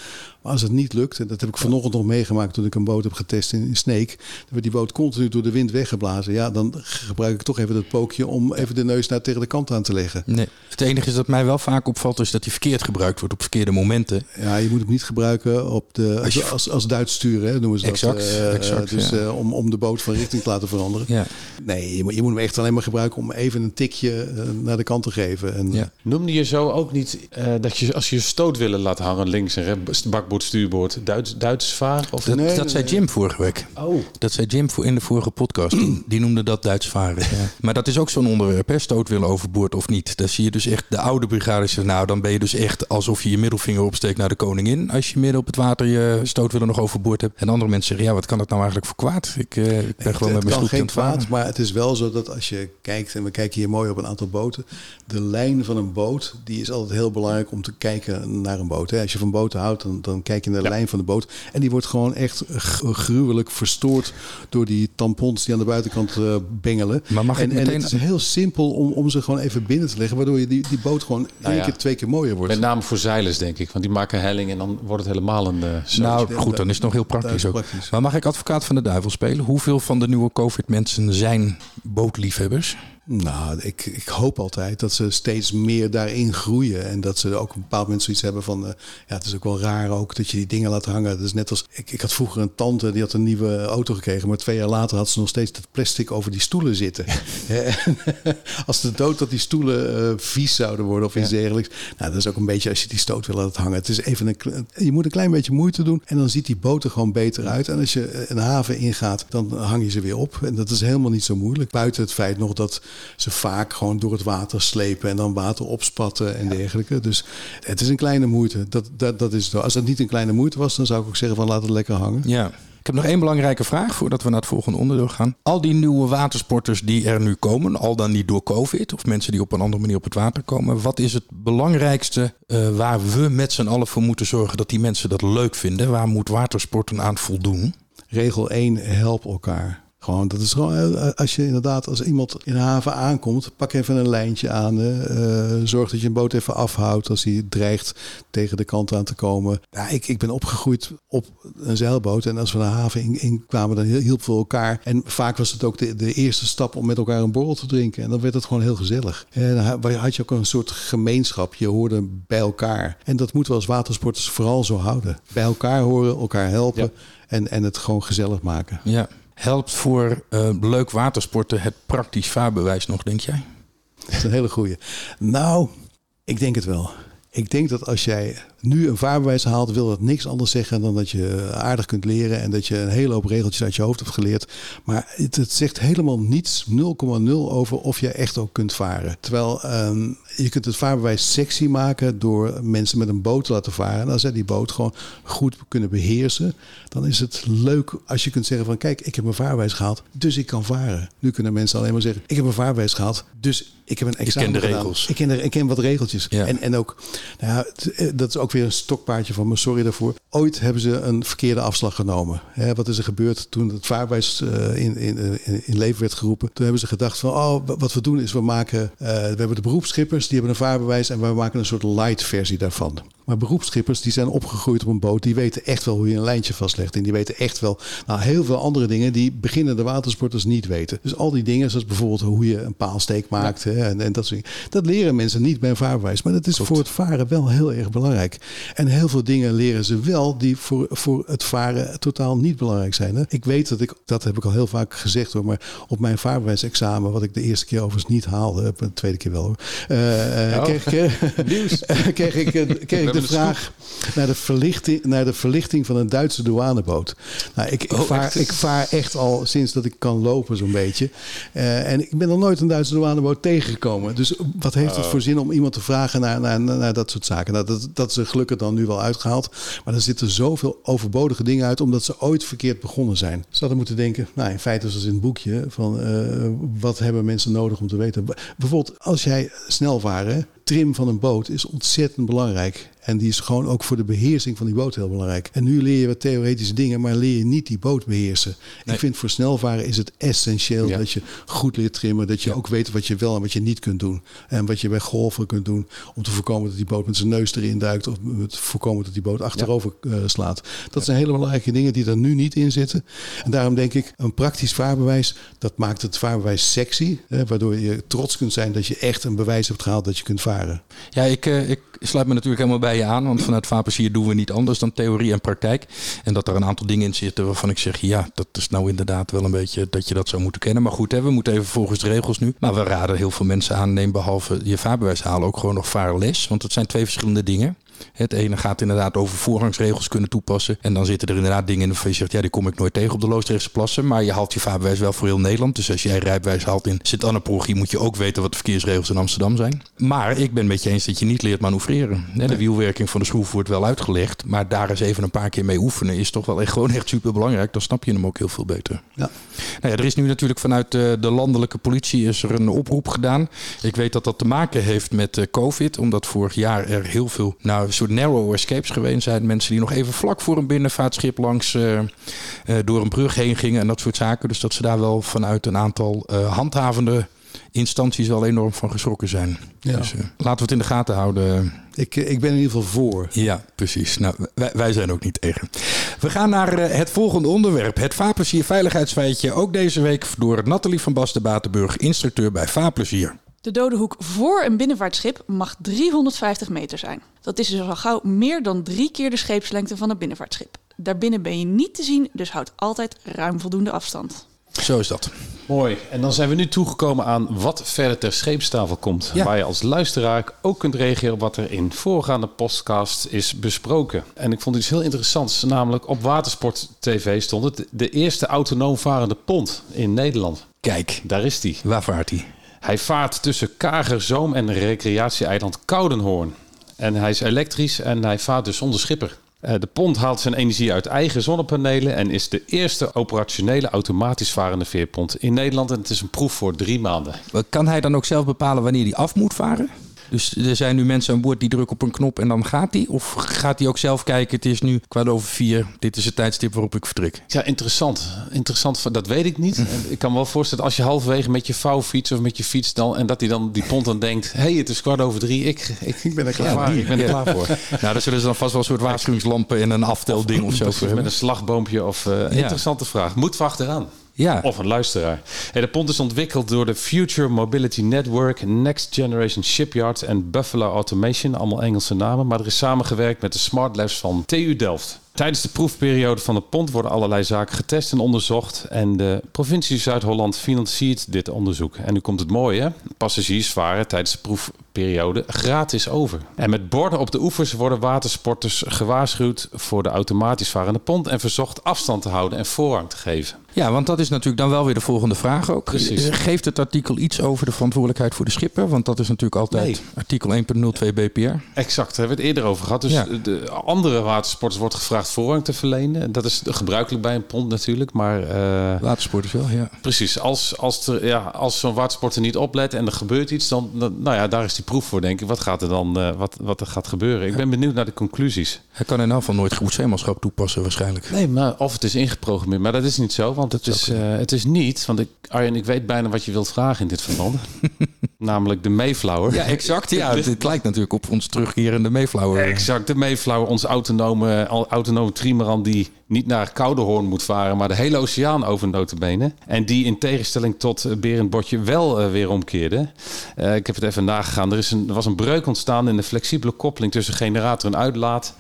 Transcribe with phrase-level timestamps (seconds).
[0.43, 2.85] Maar als het niet lukt, en dat heb ik vanochtend nog meegemaakt toen ik een
[2.85, 4.17] boot heb getest in, in Sneek.
[4.17, 6.33] Dan werd die boot continu door de wind weggeblazen.
[6.33, 9.47] Ja, dan gebruik ik toch even dat pookje om even de neus naar tegen de
[9.47, 10.23] kant aan te leggen.
[10.27, 10.49] Nee.
[10.69, 13.41] Het enige is dat mij wel vaak opvalt, is dat hij verkeerd gebruikt wordt op
[13.41, 14.27] verkeerde momenten.
[14.41, 17.79] Ja, je moet hem niet gebruiken op de, Als je- als, Duits sturen, hè, noemen
[17.81, 18.29] ze Exact, dat.
[18.29, 19.17] Eh, exact, dus ja.
[19.19, 21.07] eh, om, om de boot van richting te laten veranderen.
[21.11, 21.27] Ja.
[21.63, 24.43] Nee, je moet, je moet hem echt alleen maar gebruiken om even een tikje eh,
[24.63, 25.55] naar de kant te geven.
[25.57, 25.91] En, Ja.
[26.03, 29.57] Noemde je zo ook niet eh, dat je als je je stootwillen laat hangen links
[29.57, 32.07] en rechts, bakboord, stuurboord, Duits, Duits varen?
[32.11, 32.85] Of Dat, Nee, dat nee, zei.
[32.85, 33.67] Jim vorige week.
[33.79, 35.77] Oh, Dat zei Jim voor in de vorige podcast.
[36.07, 37.27] Die, noemde dat Duits varen.
[37.61, 38.79] Maar dat is ook zo'n onderwerp, hè?
[38.79, 40.17] stoot willen overboord of niet.
[40.17, 42.89] Dan zie je dus echt de oude brigade zeggen, nou dan ben je dus echt
[42.89, 44.91] alsof je je middelvinger opsteekt naar de koningin.
[44.91, 47.41] Als je midden op het water je stoot willen nog overboord hebt.
[47.41, 49.35] En andere mensen zeggen, ja wat kan dat nou eigenlijk voor kwaad?
[49.39, 51.13] Ik, eh, ik ben gewoon het met mijn geen het varen.
[51.13, 53.91] kwaad, maar het is wel zo dat als je kijkt, en we kijken hier mooi
[53.91, 54.67] op een aantal boten,
[55.07, 58.69] de lijn van een boot, die is altijd heel belangrijk om te kijken naar een
[58.69, 58.91] boot.
[58.91, 59.01] Hè.
[59.01, 61.27] Als je van boten houdt, dan, dan kijk je naar de lijn van de boot.
[61.53, 62.43] En die wordt gewoon echt
[62.93, 64.13] gruwelijk verstoord
[64.49, 67.03] door die tampons die aan de buitenkant eh, bengelen.
[67.09, 69.89] Maar mag en, en meteen- het is heel simpel om, om ze gewoon even binnen
[69.89, 71.65] te leggen, waardoor je die, die boot gewoon één ja.
[71.65, 72.53] keer, twee keer mooier wordt.
[72.53, 75.47] met name voor zeilers denk ik, want die maken helling en dan wordt het helemaal
[75.47, 75.63] een
[75.97, 77.53] Nou goed, dan is het nog heel praktisch ook.
[77.53, 77.91] praktisch.
[77.91, 79.45] Maar mag ik advocaat van de duivel spelen?
[79.45, 82.77] Hoeveel van de nieuwe COVID-mensen zijn bootliefhebbers?
[83.09, 86.89] Nou, ik, ik hoop altijd dat ze steeds meer daarin groeien.
[86.89, 88.67] En dat ze ook op een bepaald moment zoiets hebben van...
[88.67, 88.73] eh,
[89.09, 91.17] ja, het is ook wel raar ook dat je die dingen laat hangen.
[91.17, 91.65] Dat is net als...
[91.71, 94.29] Ik, ik had vroeger een tante, die had een nieuwe auto gekregen...
[94.29, 97.05] maar twee jaar later had ze nog steeds dat plastic over die stoelen zitten.
[97.49, 97.97] En
[98.67, 101.69] als de dood dat die stoelen eh, vies zouden worden of iets dergelijks...
[101.99, 103.79] Nou, dat is ook een beetje als je die stoot wil laten hangen.
[103.79, 106.03] Het is even een, je moet een klein beetje moeite doen...
[106.05, 107.69] en dan ziet die boot er gewoon beter uit.
[107.69, 110.39] En als je eh, een haven ingaat, dan hang je ze weer op.
[110.43, 111.71] En dat is helemaal niet zo moeilijk.
[111.71, 112.81] Buiten het feit nog dat
[113.17, 117.01] ze vaak gewoon door het water slepen en dan water opspatten en dergelijke.
[117.01, 117.25] Dus
[117.61, 118.69] het is een kleine moeite.
[118.69, 119.63] Dat, dat, dat is het.
[119.63, 121.71] Als het niet een kleine moeite was, dan zou ik ook zeggen van laat het
[121.71, 122.23] lekker hangen.
[122.25, 122.51] Ja.
[122.87, 125.37] Ik heb nog één belangrijke vraag voordat we naar het volgende onderdeel gaan.
[125.43, 129.33] Al die nieuwe watersporters die er nu komen, al dan niet door COVID of mensen
[129.33, 133.01] die op een andere manier op het water komen, wat is het belangrijkste eh, waar
[133.11, 135.91] we met z'n allen voor moeten zorgen dat die mensen dat leuk vinden?
[135.91, 137.75] Waar moet watersporten aan voldoen?
[138.09, 139.86] Regel 1, help elkaar.
[140.07, 143.73] Gewoon, dat is gewoon, eh, als je inderdaad, als iemand in de haven aankomt, pak
[143.73, 144.81] even een lijntje aan.
[144.81, 147.95] eh, eh, zorg dat je een boot even afhoudt als hij dreigt
[148.31, 149.61] tegen de kant aan te komen.
[149.71, 151.27] Ja, ik, ik ben opgegroeid op
[151.57, 154.81] een zeilboot en als we de haven in, in kwamen, dan hielpen we elkaar.
[154.85, 157.67] En vaak was het ook de, de eerste stap om met elkaar een borrel te
[157.67, 158.03] drinken.
[158.03, 159.27] En dan werd het gewoon heel gezellig.
[159.31, 161.55] En dan had je ook een soort gemeenschap.
[161.55, 162.97] Je hoorde bij elkaar.
[163.05, 165.19] En dat moeten we als watersporters vooral zo houden.
[165.33, 166.89] Bij elkaar horen, elkaar helpen Ja.
[167.29, 168.81] en, en het gewoon gezellig maken.
[168.85, 169.09] Ja.
[169.37, 173.43] Helpt voor eh, leuk watersporten het praktisch vaarbewijs nog, denk jij?
[173.99, 174.79] Dat is een hele goeie.
[175.19, 175.69] Nou,
[176.25, 176.91] ik denk het wel.
[177.31, 180.95] Ik denk dat als jij nu een vaarbewijs haalt, wil dat niks anders zeggen dan
[180.95, 184.01] dat je aardig kunt leren en dat je een hele hoop regeltjes uit je hoofd
[184.01, 184.53] hebt geleerd.
[184.85, 186.75] Maar het, het zegt helemaal niets, 0,0
[187.33, 189.17] over of jij echt ook kunt varen.
[189.21, 193.73] Terwijl ehm, je kunt het vaarbewijs sexy maken door mensen met een boot te laten
[193.73, 194.01] varen.
[194.01, 196.55] En als zij die boot gewoon goed kunnen beheersen,
[196.89, 200.03] dan is het leuk als je kunt zeggen van kijk, ik heb mijn vaarbewijs gehaald,
[200.13, 201.09] dus ik kan varen.
[201.19, 204.15] Nu kunnen mensen alleen maar zeggen, ik heb mijn vaarbewijs gehaald, dus ik heb een
[204.15, 204.83] examen ken de gedaan.
[204.83, 205.07] regels.
[205.07, 206.27] Ik ken, de, ik ken wat regeltjes.
[206.31, 206.47] Ja.
[206.47, 206.97] En, en ook,
[207.41, 210.15] nou ja, eh, dat is ook weer weer een stokpaardje van me, sorry daarvoor.
[210.31, 212.41] Ooit hebben ze een verkeerde afslag genomen.
[212.51, 216.15] Hè, wat is er gebeurd toen het vaarwijs uh, in, in, in, in, leven werd
[216.15, 216.53] geroepen?
[216.53, 219.55] Toen hebben ze gedacht van, oh, wat we doen is we maken, uh, we hebben
[219.55, 222.99] de beroepsschippers, die hebben een vaarbewijs en we maken een soort light versie daarvan.
[223.27, 226.23] Maar beroepsschippers die zijn opgegroeid op een boot, die weten echt wel hoe je een
[226.23, 226.97] lijntje vastlegt.
[226.97, 230.99] En die weten echt wel nou, heel veel andere dingen die beginnende watersporters niet weten.
[231.03, 234.27] Dus al die dingen, zoals bijvoorbeeld hoe je een paalsteek maakt hè, en, en, dat
[234.27, 234.59] soort dingen.
[234.71, 236.23] Dat leren mensen niet bij een vaarbewijs.
[236.23, 238.39] Maar dat is voor het varen wel heel erg belangrijk.
[238.75, 242.95] En heel veel dingen leren ze wel die voor, voor het varen totaal niet belangrijk
[242.95, 243.17] zijn.
[243.17, 243.23] Hè.
[243.29, 246.19] Ik weet dat ik, dat heb ik al heel vaak gezegd hoor, maar op mijn
[246.19, 249.57] vaarbewijsexamen, wat ik de eerste keer overigens niet haalde, de tweede keer wel hoor,
[249.89, 249.99] uh,
[250.57, 250.63] oh.
[250.63, 252.51] kreeg, ik, kreeg ik,
[252.87, 253.73] kreeg ik de vraag
[254.15, 257.17] naar de, verlichting, naar de verlichting van een Duitse douaneboot.
[257.55, 260.73] Nou, ik, ik, oh, vaar, ik vaar echt al sinds dat ik kan lopen zo'n
[260.73, 261.11] beetje.
[261.53, 264.15] Uh, en ik ben nog nooit een Duitse douaneboot tegengekomen.
[264.15, 265.11] Dus wat heeft het oh.
[265.11, 267.53] voor zin om iemand te vragen naar, naar, naar dat soort zaken?
[267.53, 269.51] Nou, dat, dat is gelukkig dan nu wel uitgehaald.
[269.85, 273.45] Maar er zitten zoveel overbodige dingen uit, omdat ze ooit verkeerd begonnen zijn.
[273.49, 276.49] Ze hadden moeten denken, nou in feite zoals in het boekje, van uh,
[276.81, 278.25] wat hebben mensen nodig om te weten?
[278.57, 282.91] Bijvoorbeeld als jij snel varen, trim van een boot is ontzettend belangrijk.
[283.07, 285.49] En die is gewoon ook voor de beheersing van die boot heel belangrijk.
[285.53, 288.55] En nu leer je wat theoretische dingen, maar leer je niet die boot beheersen.
[288.85, 292.27] Ik vind voor snelvaren is het essentieel dat je goed leert trimmen.
[292.27, 294.23] Dat je ook weet wat je wel en wat je niet kunt doen.
[294.49, 297.29] En wat je bij golven kunt doen om te voorkomen dat die boot met zijn
[297.29, 298.07] neus erin duikt.
[298.07, 298.17] Of
[298.49, 300.63] te voorkomen dat die boot achterover uh, slaat.
[300.91, 303.05] Dat zijn hele belangrijke dingen die er nu niet in zitten.
[303.45, 307.19] En daarom denk ik, een praktisch vaarbewijs, dat maakt het vaarbewijs sexy.
[307.29, 310.25] Hè, waardoor je trots kunt zijn dat je echt een bewijs hebt gehaald dat je
[310.25, 310.83] kunt varen.
[311.11, 313.27] Ja, ik, uh, ik sluit me natuurlijk helemaal bij aan.
[313.27, 315.87] Want vanuit Vaarplezier doen we niet anders dan theorie en praktijk.
[316.25, 318.01] En dat er een aantal dingen in zitten waarvan ik zeg...
[318.01, 320.83] ja, dat is nou inderdaad wel een beetje dat je dat zou moeten kennen.
[320.83, 322.55] Maar goed, hè, we moeten even volgens de regels nu.
[322.59, 323.93] Maar we raden heel veel mensen aan...
[323.93, 326.49] neem behalve je vaarbewijs halen ook gewoon nog vaarles.
[326.49, 327.77] Want dat zijn twee verschillende dingen.
[328.13, 330.79] Het ene gaat inderdaad over voorrangsregels kunnen toepassen.
[330.81, 332.93] En dan zitten er inderdaad dingen in waarvan je zegt, ja, die kom ik nooit
[332.93, 334.07] tegen op de Loosdrechtse plassen.
[334.07, 335.77] Maar je haalt je vaarbewijs wel voor heel Nederland.
[335.77, 339.17] Dus als jij rijbewijs haalt in Sint-Anneprogie, moet je ook weten wat de verkeersregels in
[339.17, 339.83] Amsterdam zijn.
[339.97, 342.25] Maar ik ben met je eens dat je niet leert manoeuvreren.
[342.35, 344.45] De wielwerking van de schroef wordt wel uitgelegd.
[344.45, 347.09] Maar daar eens even een paar keer mee oefenen is toch wel echt gewoon echt
[347.09, 347.73] super belangrijk.
[347.73, 349.03] Dan snap je hem ook heel veel beter.
[349.15, 349.31] Ja.
[349.81, 352.69] Nou ja, er is nu natuurlijk vanuit de, eh, de landelijke politie is er een
[352.69, 353.49] oproep gedaan.
[353.83, 355.99] Ik weet dat dat te maken heeft met uh, COVID.
[355.99, 359.47] Omdat vorig jaar er heel veel, nou, soort narrow escapes geweest zijn.
[359.47, 362.01] Mensen die nog even vlak voor een binnenvaartschip langs uh,
[362.85, 364.49] door een brug heen gingen en dat soort zaken.
[364.49, 367.27] Dus dat ze daar wel vanuit een aantal handhavende
[367.71, 369.59] instanties wel enorm van geschrokken zijn.
[369.81, 369.97] Ja.
[369.97, 371.73] Dus laten we het in de gaten houden.
[371.95, 373.29] Ik, ik ben in ieder geval voor.
[373.31, 374.19] Ja, precies.
[374.19, 375.71] Nou, wij, wij zijn ook niet tegen.
[376.21, 377.97] We gaan naar het volgende onderwerp.
[377.97, 379.53] Het Vaarplezier Veiligheidsfeitje.
[379.53, 383.37] Ook deze week door Nathalie van Basten Batenburg, instructeur bij Vaarplezier.
[383.67, 387.23] De dode hoek voor een binnenvaartschip mag 350 meter zijn.
[387.41, 390.77] Dat is dus al gauw meer dan drie keer de scheepslengte van een binnenvaartschip.
[390.97, 394.47] Daarbinnen ben je niet te zien, dus houd altijd ruim voldoende afstand.
[394.73, 395.31] Zo is dat.
[395.67, 395.97] Mooi.
[396.11, 399.33] En dan zijn we nu toegekomen aan wat verder ter scheepstafel komt.
[399.35, 404.25] Waar je als luisteraar ook kunt reageren op wat er in voorgaande podcast is besproken.
[404.35, 405.63] En ik vond iets heel interessants.
[405.63, 407.87] Namelijk op Watersport TV stond het.
[407.91, 410.67] De eerste autonoom varende pont in Nederland.
[410.81, 411.21] Kijk.
[411.25, 411.79] Daar is die.
[411.83, 412.55] Waar vaart hij?
[412.87, 416.55] Hij vaart tussen Kagerzoom en recreatieeiland Koudenhoorn.
[416.97, 419.39] En hij is elektrisch en hij vaart dus zonder schipper.
[419.61, 424.53] Eh, de pont haalt zijn energie uit eigen zonnepanelen en is de eerste operationele automatisch
[424.53, 425.91] varende veerpont in Nederland.
[425.91, 427.35] En het is een proef voor drie maanden.
[427.69, 429.91] Kan hij dan ook zelf bepalen wanneer hij af moet varen?
[430.31, 432.95] Dus er zijn nu mensen aan boord die drukken op een knop en dan gaat
[432.95, 433.07] hij?
[433.09, 436.37] Of gaat hij ook zelf kijken, het is nu kwart over vier, dit is het
[436.37, 437.43] tijdstip waarop ik vertrek?
[437.47, 438.29] Ja, interessant.
[438.51, 439.85] Interessant, dat weet ik niet.
[440.09, 442.95] ik kan me wel voorstellen, als je halverwege met je vouwfiets of met je fiets
[442.95, 445.41] dan, en dat hij dan die pont dan denkt, hé, hey, het is kwart over
[445.41, 446.97] drie, ik, ik, ben er klaar voor.
[446.97, 447.67] Ik ben er klaar voor.
[448.01, 450.95] nou, dan zullen ze dan vast wel een soort waarschuwingslampen en een aftelding of, of
[450.95, 451.15] zo.
[451.15, 452.27] Met een slagboompje of...
[452.27, 453.35] Uh, interessante vraag.
[453.35, 454.09] Moet we achteraan.
[454.37, 454.61] Ja.
[454.63, 455.43] Of een luisteraar.
[455.73, 461.55] de pont is ontwikkeld door de Future Mobility Network, Next Generation Shipyard en Buffalo Automation.
[461.55, 462.47] Allemaal Engelse namen.
[462.47, 465.21] Maar er is samengewerkt met de Smart Labs van TU Delft.
[465.33, 468.85] Tijdens de proefperiode van de pont worden allerlei zaken getest en onderzocht.
[468.85, 471.97] En de provincie Zuid-Holland financiert dit onderzoek.
[471.97, 476.41] En nu komt het mooie: passagiers varen tijdens de proefperiode gratis over.
[476.55, 481.41] En met borden op de oevers worden watersporters gewaarschuwd voor de automatisch varende pont en
[481.41, 483.59] verzocht afstand te houden en voorrang te geven.
[483.77, 485.85] Ja, want dat is natuurlijk dan wel weer de volgende vraag ook.
[485.85, 486.29] Precies.
[486.31, 488.89] Geeft het artikel iets over de verantwoordelijkheid voor de schipper?
[488.89, 490.63] Want dat is natuurlijk altijd artikel 1.02
[491.15, 491.41] BPR.
[491.75, 493.01] Exact, daar hebben we het eerder over gehad.
[493.01, 493.13] Dus
[493.43, 496.33] de andere watersporters wordt gevraagd voorrang te verlenen.
[496.33, 498.13] Dat is gebruikelijk bij een pond natuurlijk.
[498.13, 499.91] Maar uh, watersporters wel, ja.
[500.01, 500.41] Precies.
[500.41, 504.37] Als, als, er, ja, als zo'n watersporter niet oplet en er gebeurt iets, dan, nou
[504.37, 505.47] ja, daar is die proef voor, denk ik.
[505.47, 507.47] Wat gaat er dan uh, wat, wat er gaat gebeuren?
[507.47, 508.81] Ik ben benieuwd naar de conclusies.
[508.91, 511.31] Hij kan in elk geval nooit goed zeemanschap toepassen, waarschijnlijk.
[511.31, 512.83] Nee, maar of het is ingeprogrammeerd.
[512.83, 515.07] Maar dat is niet zo, want het, is, uh, het is niet.
[515.07, 517.61] Want ik, Arjen, ik weet bijna wat je wilt vragen in dit verband.
[518.39, 519.55] Namelijk de Mayflower.
[519.55, 520.11] Ja, exact.
[520.11, 522.65] Ja, het, lijkt natuurlijk op ons terugkerende Mayflower.
[522.65, 527.95] Exact, de Mayflower, onze autonome, autonome trimaran die niet naar Koudehoorn moet varen, maar de
[527.95, 529.55] hele oceaan over notenbenen.
[529.67, 533.09] En die in tegenstelling tot Berend Botje wel uh, weer omkeerde.
[533.59, 534.73] Uh, ik heb het even nagegaan.
[534.73, 537.99] Er, is een, er was een breuk ontstaan in de flexibele koppeling tussen generator en
[537.99, 538.55] uitlaat.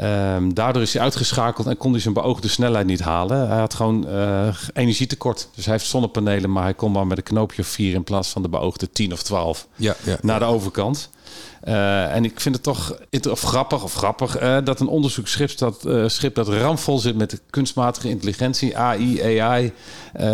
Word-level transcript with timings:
Um, 0.00 0.54
daardoor 0.54 0.82
is 0.82 0.92
hij 0.92 1.02
uitgeschakeld 1.02 1.66
en 1.66 1.76
kon 1.76 1.92
hij 1.92 2.00
zijn 2.00 2.14
beoogde 2.14 2.48
snelheid 2.48 2.86
niet 2.86 3.00
halen. 3.00 3.48
Hij 3.48 3.58
had 3.58 3.74
gewoon 3.74 4.06
uh, 4.08 4.56
energietekort. 4.72 5.48
Dus 5.54 5.64
hij 5.64 5.74
heeft 5.74 5.86
zonnepanelen, 5.86 6.52
maar 6.52 6.62
hij 6.62 6.74
kon 6.74 6.92
maar 6.92 7.06
met 7.06 7.18
een 7.18 7.24
knoopje 7.24 7.62
of 7.62 7.68
vier 7.68 7.94
in 7.94 8.04
plaats 8.04 8.28
van 8.28 8.42
de 8.42 8.48
beoogde 8.48 8.90
10 8.90 9.12
of 9.12 9.22
12 9.22 9.66
ja, 9.76 9.94
ja, 10.04 10.16
naar 10.22 10.38
de 10.38 10.44
overkant. 10.44 11.10
Uh, 11.64 12.14
en 12.14 12.24
ik 12.24 12.40
vind 12.40 12.54
het 12.54 12.64
toch 12.64 12.98
of 13.30 13.40
grappig 13.40 13.82
of 13.84 13.94
grappig 13.94 14.42
uh, 14.42 14.58
dat 14.64 14.80
een 14.80 14.86
onderzoeksschip 14.86 15.58
dat, 15.58 15.84
uh, 15.86 16.08
schip 16.08 16.34
dat 16.34 16.48
ramvol 16.48 16.98
zit 16.98 17.16
met 17.16 17.40
kunstmatige 17.50 18.08
intelligentie, 18.08 18.76
AI, 18.78 19.40
AI, 19.40 19.72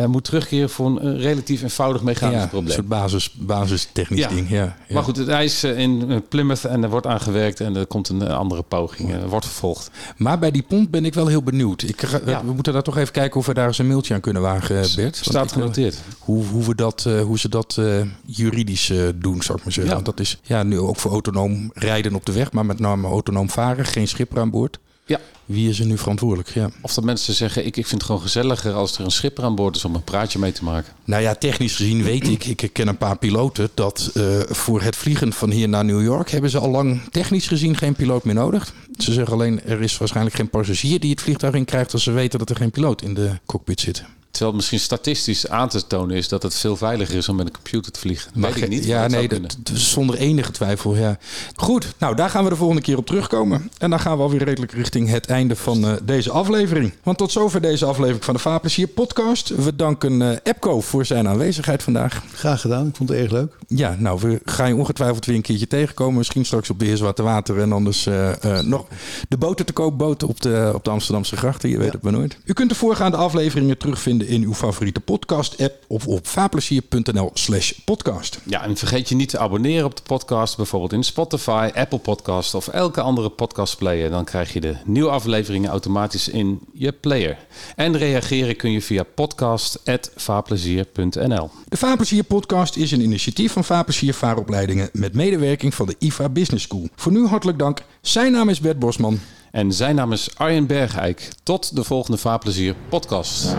moet 0.06 0.24
terugkeren 0.24 0.70
voor 0.70 0.86
een 0.86 1.18
relatief 1.18 1.62
eenvoudig 1.62 2.02
mechanisch 2.02 2.40
ja, 2.40 2.46
probleem. 2.46 2.68
Een 2.68 2.74
soort 2.74 2.88
basis, 2.88 3.32
basistechnisch 3.32 4.20
ja. 4.20 4.28
ding. 4.28 4.50
Ja, 4.50 4.56
ja, 4.56 4.94
Maar 4.94 5.02
goed, 5.02 5.16
het 5.16 5.28
ijs 5.28 5.64
in 5.64 6.22
Plymouth 6.28 6.64
en 6.64 6.82
er 6.82 6.90
wordt 6.90 7.06
aan 7.06 7.20
gewerkt 7.20 7.60
en 7.60 7.76
er 7.76 7.86
komt 7.86 8.08
een 8.08 8.28
andere 8.28 8.62
poging, 8.62 9.24
wordt 9.28 9.46
vervolgd. 9.46 9.90
Maar 10.16 10.38
bij 10.38 10.50
die 10.50 10.62
pont 10.62 10.90
ben 10.90 11.04
ik 11.04 11.14
wel 11.14 11.26
heel 11.26 11.42
benieuwd. 11.42 11.82
Ik, 11.82 12.00
we 12.00 12.52
moeten 12.54 12.72
daar 12.72 12.82
toch 12.82 12.96
even 12.96 13.12
kijken 13.12 13.40
of 13.40 13.46
we 13.46 13.54
daar 13.54 13.66
eens 13.66 13.78
een 13.78 13.86
mailtje 13.86 14.14
aan 14.14 14.20
kunnen 14.20 14.42
wagen, 14.42 14.86
Bert. 14.96 15.16
Staat 15.16 15.52
genoteerd. 15.52 15.98
Hoe, 16.18 16.44
hoe, 16.44 16.64
we 16.64 16.74
dat, 16.74 17.08
hoe 17.24 17.38
ze 17.38 17.48
dat 17.48 17.80
juridisch 18.24 18.92
doen, 19.14 19.42
zou 19.42 19.58
ik 19.58 19.64
maar 19.64 19.72
zeggen. 19.72 19.94
Want 19.94 20.06
dat 20.06 20.20
is 20.20 20.38
ja, 20.42 20.62
nu 20.62 20.78
ook 20.78 20.96
voor 20.96 21.10
autonoom 21.10 21.70
rijden 21.74 22.14
op 22.14 22.26
de 22.26 22.32
weg, 22.32 22.52
maar 22.52 22.66
met 22.66 22.78
name 22.78 23.08
autonoom 23.08 23.50
varen, 23.50 23.84
geen 23.84 24.08
schipper 24.08 24.40
aan 24.40 24.50
boord. 24.50 24.78
Ja. 25.10 25.20
Wie 25.44 25.68
is 25.68 25.80
er 25.80 25.86
nu 25.86 25.98
verantwoordelijk? 25.98 26.48
Ja. 26.48 26.70
Of 26.80 26.94
dat 26.94 27.04
mensen 27.04 27.34
zeggen, 27.34 27.66
ik, 27.66 27.76
ik 27.76 27.86
vind 27.86 28.00
het 28.00 28.02
gewoon 28.02 28.20
gezelliger 28.20 28.72
als 28.72 28.98
er 28.98 29.04
een 29.04 29.10
schipper 29.10 29.44
aan 29.44 29.54
boord 29.54 29.76
is 29.76 29.84
om 29.84 29.94
een 29.94 30.04
praatje 30.04 30.38
mee 30.38 30.52
te 30.52 30.64
maken. 30.64 30.92
Nou 31.04 31.22
ja, 31.22 31.34
technisch 31.34 31.76
gezien 31.76 32.02
weet 32.02 32.28
ik, 32.28 32.44
ik 32.44 32.70
ken 32.72 32.88
een 32.88 32.96
paar 32.96 33.18
piloten, 33.18 33.70
dat 33.74 34.10
uh, 34.14 34.40
voor 34.48 34.82
het 34.82 34.96
vliegen 34.96 35.32
van 35.32 35.50
hier 35.50 35.68
naar 35.68 35.84
New 35.84 36.02
York 36.02 36.30
hebben 36.30 36.50
ze 36.50 36.58
al 36.58 36.70
lang 36.70 37.00
technisch 37.10 37.46
gezien 37.46 37.76
geen 37.76 37.94
piloot 37.94 38.24
meer 38.24 38.34
nodig. 38.34 38.72
Ze 38.98 39.12
zeggen 39.12 39.34
alleen, 39.34 39.62
er 39.64 39.82
is 39.82 39.98
waarschijnlijk 39.98 40.36
geen 40.36 40.50
passagier 40.50 41.00
die 41.00 41.10
het 41.10 41.20
vliegtuig 41.20 41.54
in 41.54 41.64
krijgt 41.64 41.92
als 41.92 42.02
ze 42.02 42.10
weten 42.10 42.38
dat 42.38 42.50
er 42.50 42.56
geen 42.56 42.70
piloot 42.70 43.02
in 43.02 43.14
de 43.14 43.30
cockpit 43.46 43.80
zit. 43.80 44.04
Terwijl 44.30 44.50
het 44.50 44.60
misschien 44.60 44.80
statistisch 44.80 45.48
aan 45.48 45.68
te 45.68 45.86
tonen 45.86 46.16
is 46.16 46.28
dat 46.28 46.42
het 46.42 46.54
veel 46.54 46.76
veiliger 46.76 47.16
is 47.16 47.28
om 47.28 47.36
met 47.36 47.46
een 47.46 47.52
computer 47.52 47.92
te 47.92 48.00
vliegen. 48.00 48.30
Dat 48.32 48.42
Mag 48.42 48.54
weet 48.54 48.62
ik 48.62 48.68
niet. 48.68 48.84
Ja, 48.84 49.06
nee, 49.06 49.28
dat, 49.28 49.56
zonder 49.72 50.16
enige 50.16 50.50
twijfel. 50.50 50.96
Ja. 50.96 51.18
Goed, 51.56 51.94
nou 51.98 52.14
daar 52.14 52.30
gaan 52.30 52.44
we 52.44 52.50
de 52.50 52.56
volgende 52.56 52.82
keer 52.82 52.96
op 52.96 53.06
terugkomen. 53.06 53.70
En 53.78 53.90
dan 53.90 54.00
gaan 54.00 54.16
we 54.16 54.22
alweer 54.22 54.42
redelijk 54.42 54.72
richting 54.72 55.08
het 55.08 55.26
einde 55.26 55.56
van 55.56 55.84
uh, 55.84 55.92
deze 56.02 56.30
aflevering. 56.30 56.92
Want 57.02 57.18
tot 57.18 57.32
zover 57.32 57.60
deze 57.60 57.84
aflevering 57.84 58.24
van 58.24 58.34
de 58.34 58.40
Vaarplezier 58.40 58.86
podcast. 58.86 59.48
We 59.48 59.76
danken 59.76 60.20
uh, 60.20 60.30
Epco 60.42 60.80
voor 60.80 61.04
zijn 61.04 61.28
aanwezigheid 61.28 61.82
vandaag. 61.82 62.22
Graag 62.34 62.60
gedaan, 62.60 62.86
ik 62.86 62.96
vond 62.96 63.08
het 63.08 63.18
erg 63.18 63.30
leuk. 63.30 63.56
Ja, 63.68 63.96
nou 63.98 64.20
we 64.20 64.40
gaan 64.44 64.68
je 64.68 64.76
ongetwijfeld 64.76 65.26
weer 65.26 65.36
een 65.36 65.42
keertje 65.42 65.66
tegenkomen. 65.66 66.16
Misschien 66.16 66.44
straks 66.44 66.70
op 66.70 66.78
de 66.78 66.84
Heerswarte 66.84 67.22
Water 67.22 67.60
en 67.60 67.72
anders 67.72 68.06
uh, 68.06 68.60
nog 68.60 68.86
de 69.28 69.36
boten 69.36 69.66
te 69.66 69.72
koop 69.72 69.98
boten 69.98 70.28
op 70.28 70.40
de, 70.40 70.70
op 70.74 70.84
de 70.84 70.90
Amsterdamse 70.90 71.36
grachten. 71.36 71.68
Je 71.68 71.76
weet 71.76 71.86
ja. 71.86 71.92
het 71.92 72.02
maar 72.02 72.12
nooit. 72.12 72.36
U 72.44 72.52
kunt 72.52 72.68
de 72.68 72.74
voorgaande 72.74 73.16
afleveringen 73.16 73.78
terugvinden 73.78 74.19
in 74.28 74.42
uw 74.42 74.54
favoriete 74.54 75.00
podcast-app 75.00 75.84
of 75.86 76.06
op 76.06 76.26
vaarplezier.nl 76.26 77.30
slash 77.34 77.72
podcast. 77.84 78.40
Ja, 78.46 78.62
en 78.62 78.76
vergeet 78.76 79.08
je 79.08 79.14
niet 79.14 79.28
te 79.28 79.38
abonneren 79.38 79.84
op 79.84 79.96
de 79.96 80.02
podcast, 80.02 80.56
bijvoorbeeld 80.56 80.92
in 80.92 81.04
Spotify, 81.04 81.70
Apple 81.74 81.98
Podcast 81.98 82.54
of 82.54 82.68
elke 82.68 83.00
andere 83.00 83.30
podcastplayer. 83.30 84.10
Dan 84.10 84.24
krijg 84.24 84.52
je 84.52 84.60
de 84.60 84.76
nieuwe 84.84 85.10
afleveringen 85.10 85.70
automatisch 85.70 86.28
in 86.28 86.60
je 86.72 86.92
player. 86.92 87.38
En 87.76 87.96
reageren 87.96 88.56
kun 88.56 88.72
je 88.72 88.82
via 88.82 89.02
podcast.vaarplezier.nl. 89.02 91.50
De 91.68 91.76
Vaarplezier 91.76 92.24
podcast 92.24 92.76
is 92.76 92.90
een 92.90 93.02
initiatief 93.02 93.52
van 93.52 93.64
Vaarplezier 93.64 94.14
Vaaropleidingen 94.14 94.90
met 94.92 95.14
medewerking 95.14 95.74
van 95.74 95.86
de 95.86 95.96
IVA 95.98 96.28
Business 96.28 96.64
School. 96.64 96.88
Voor 96.96 97.12
nu 97.12 97.26
hartelijk 97.26 97.58
dank. 97.58 97.82
Zijn 98.00 98.32
naam 98.32 98.48
is 98.48 98.60
Bert 98.60 98.78
Bosman. 98.78 99.18
En 99.50 99.72
zijn 99.72 99.94
naam 99.94 100.12
is 100.12 100.38
Arjen 100.38 100.66
Bergijk. 100.66 101.28
Tot 101.42 101.76
de 101.76 101.84
volgende 101.84 102.18
Vaarplezier 102.18 102.74
podcast. 102.88 103.56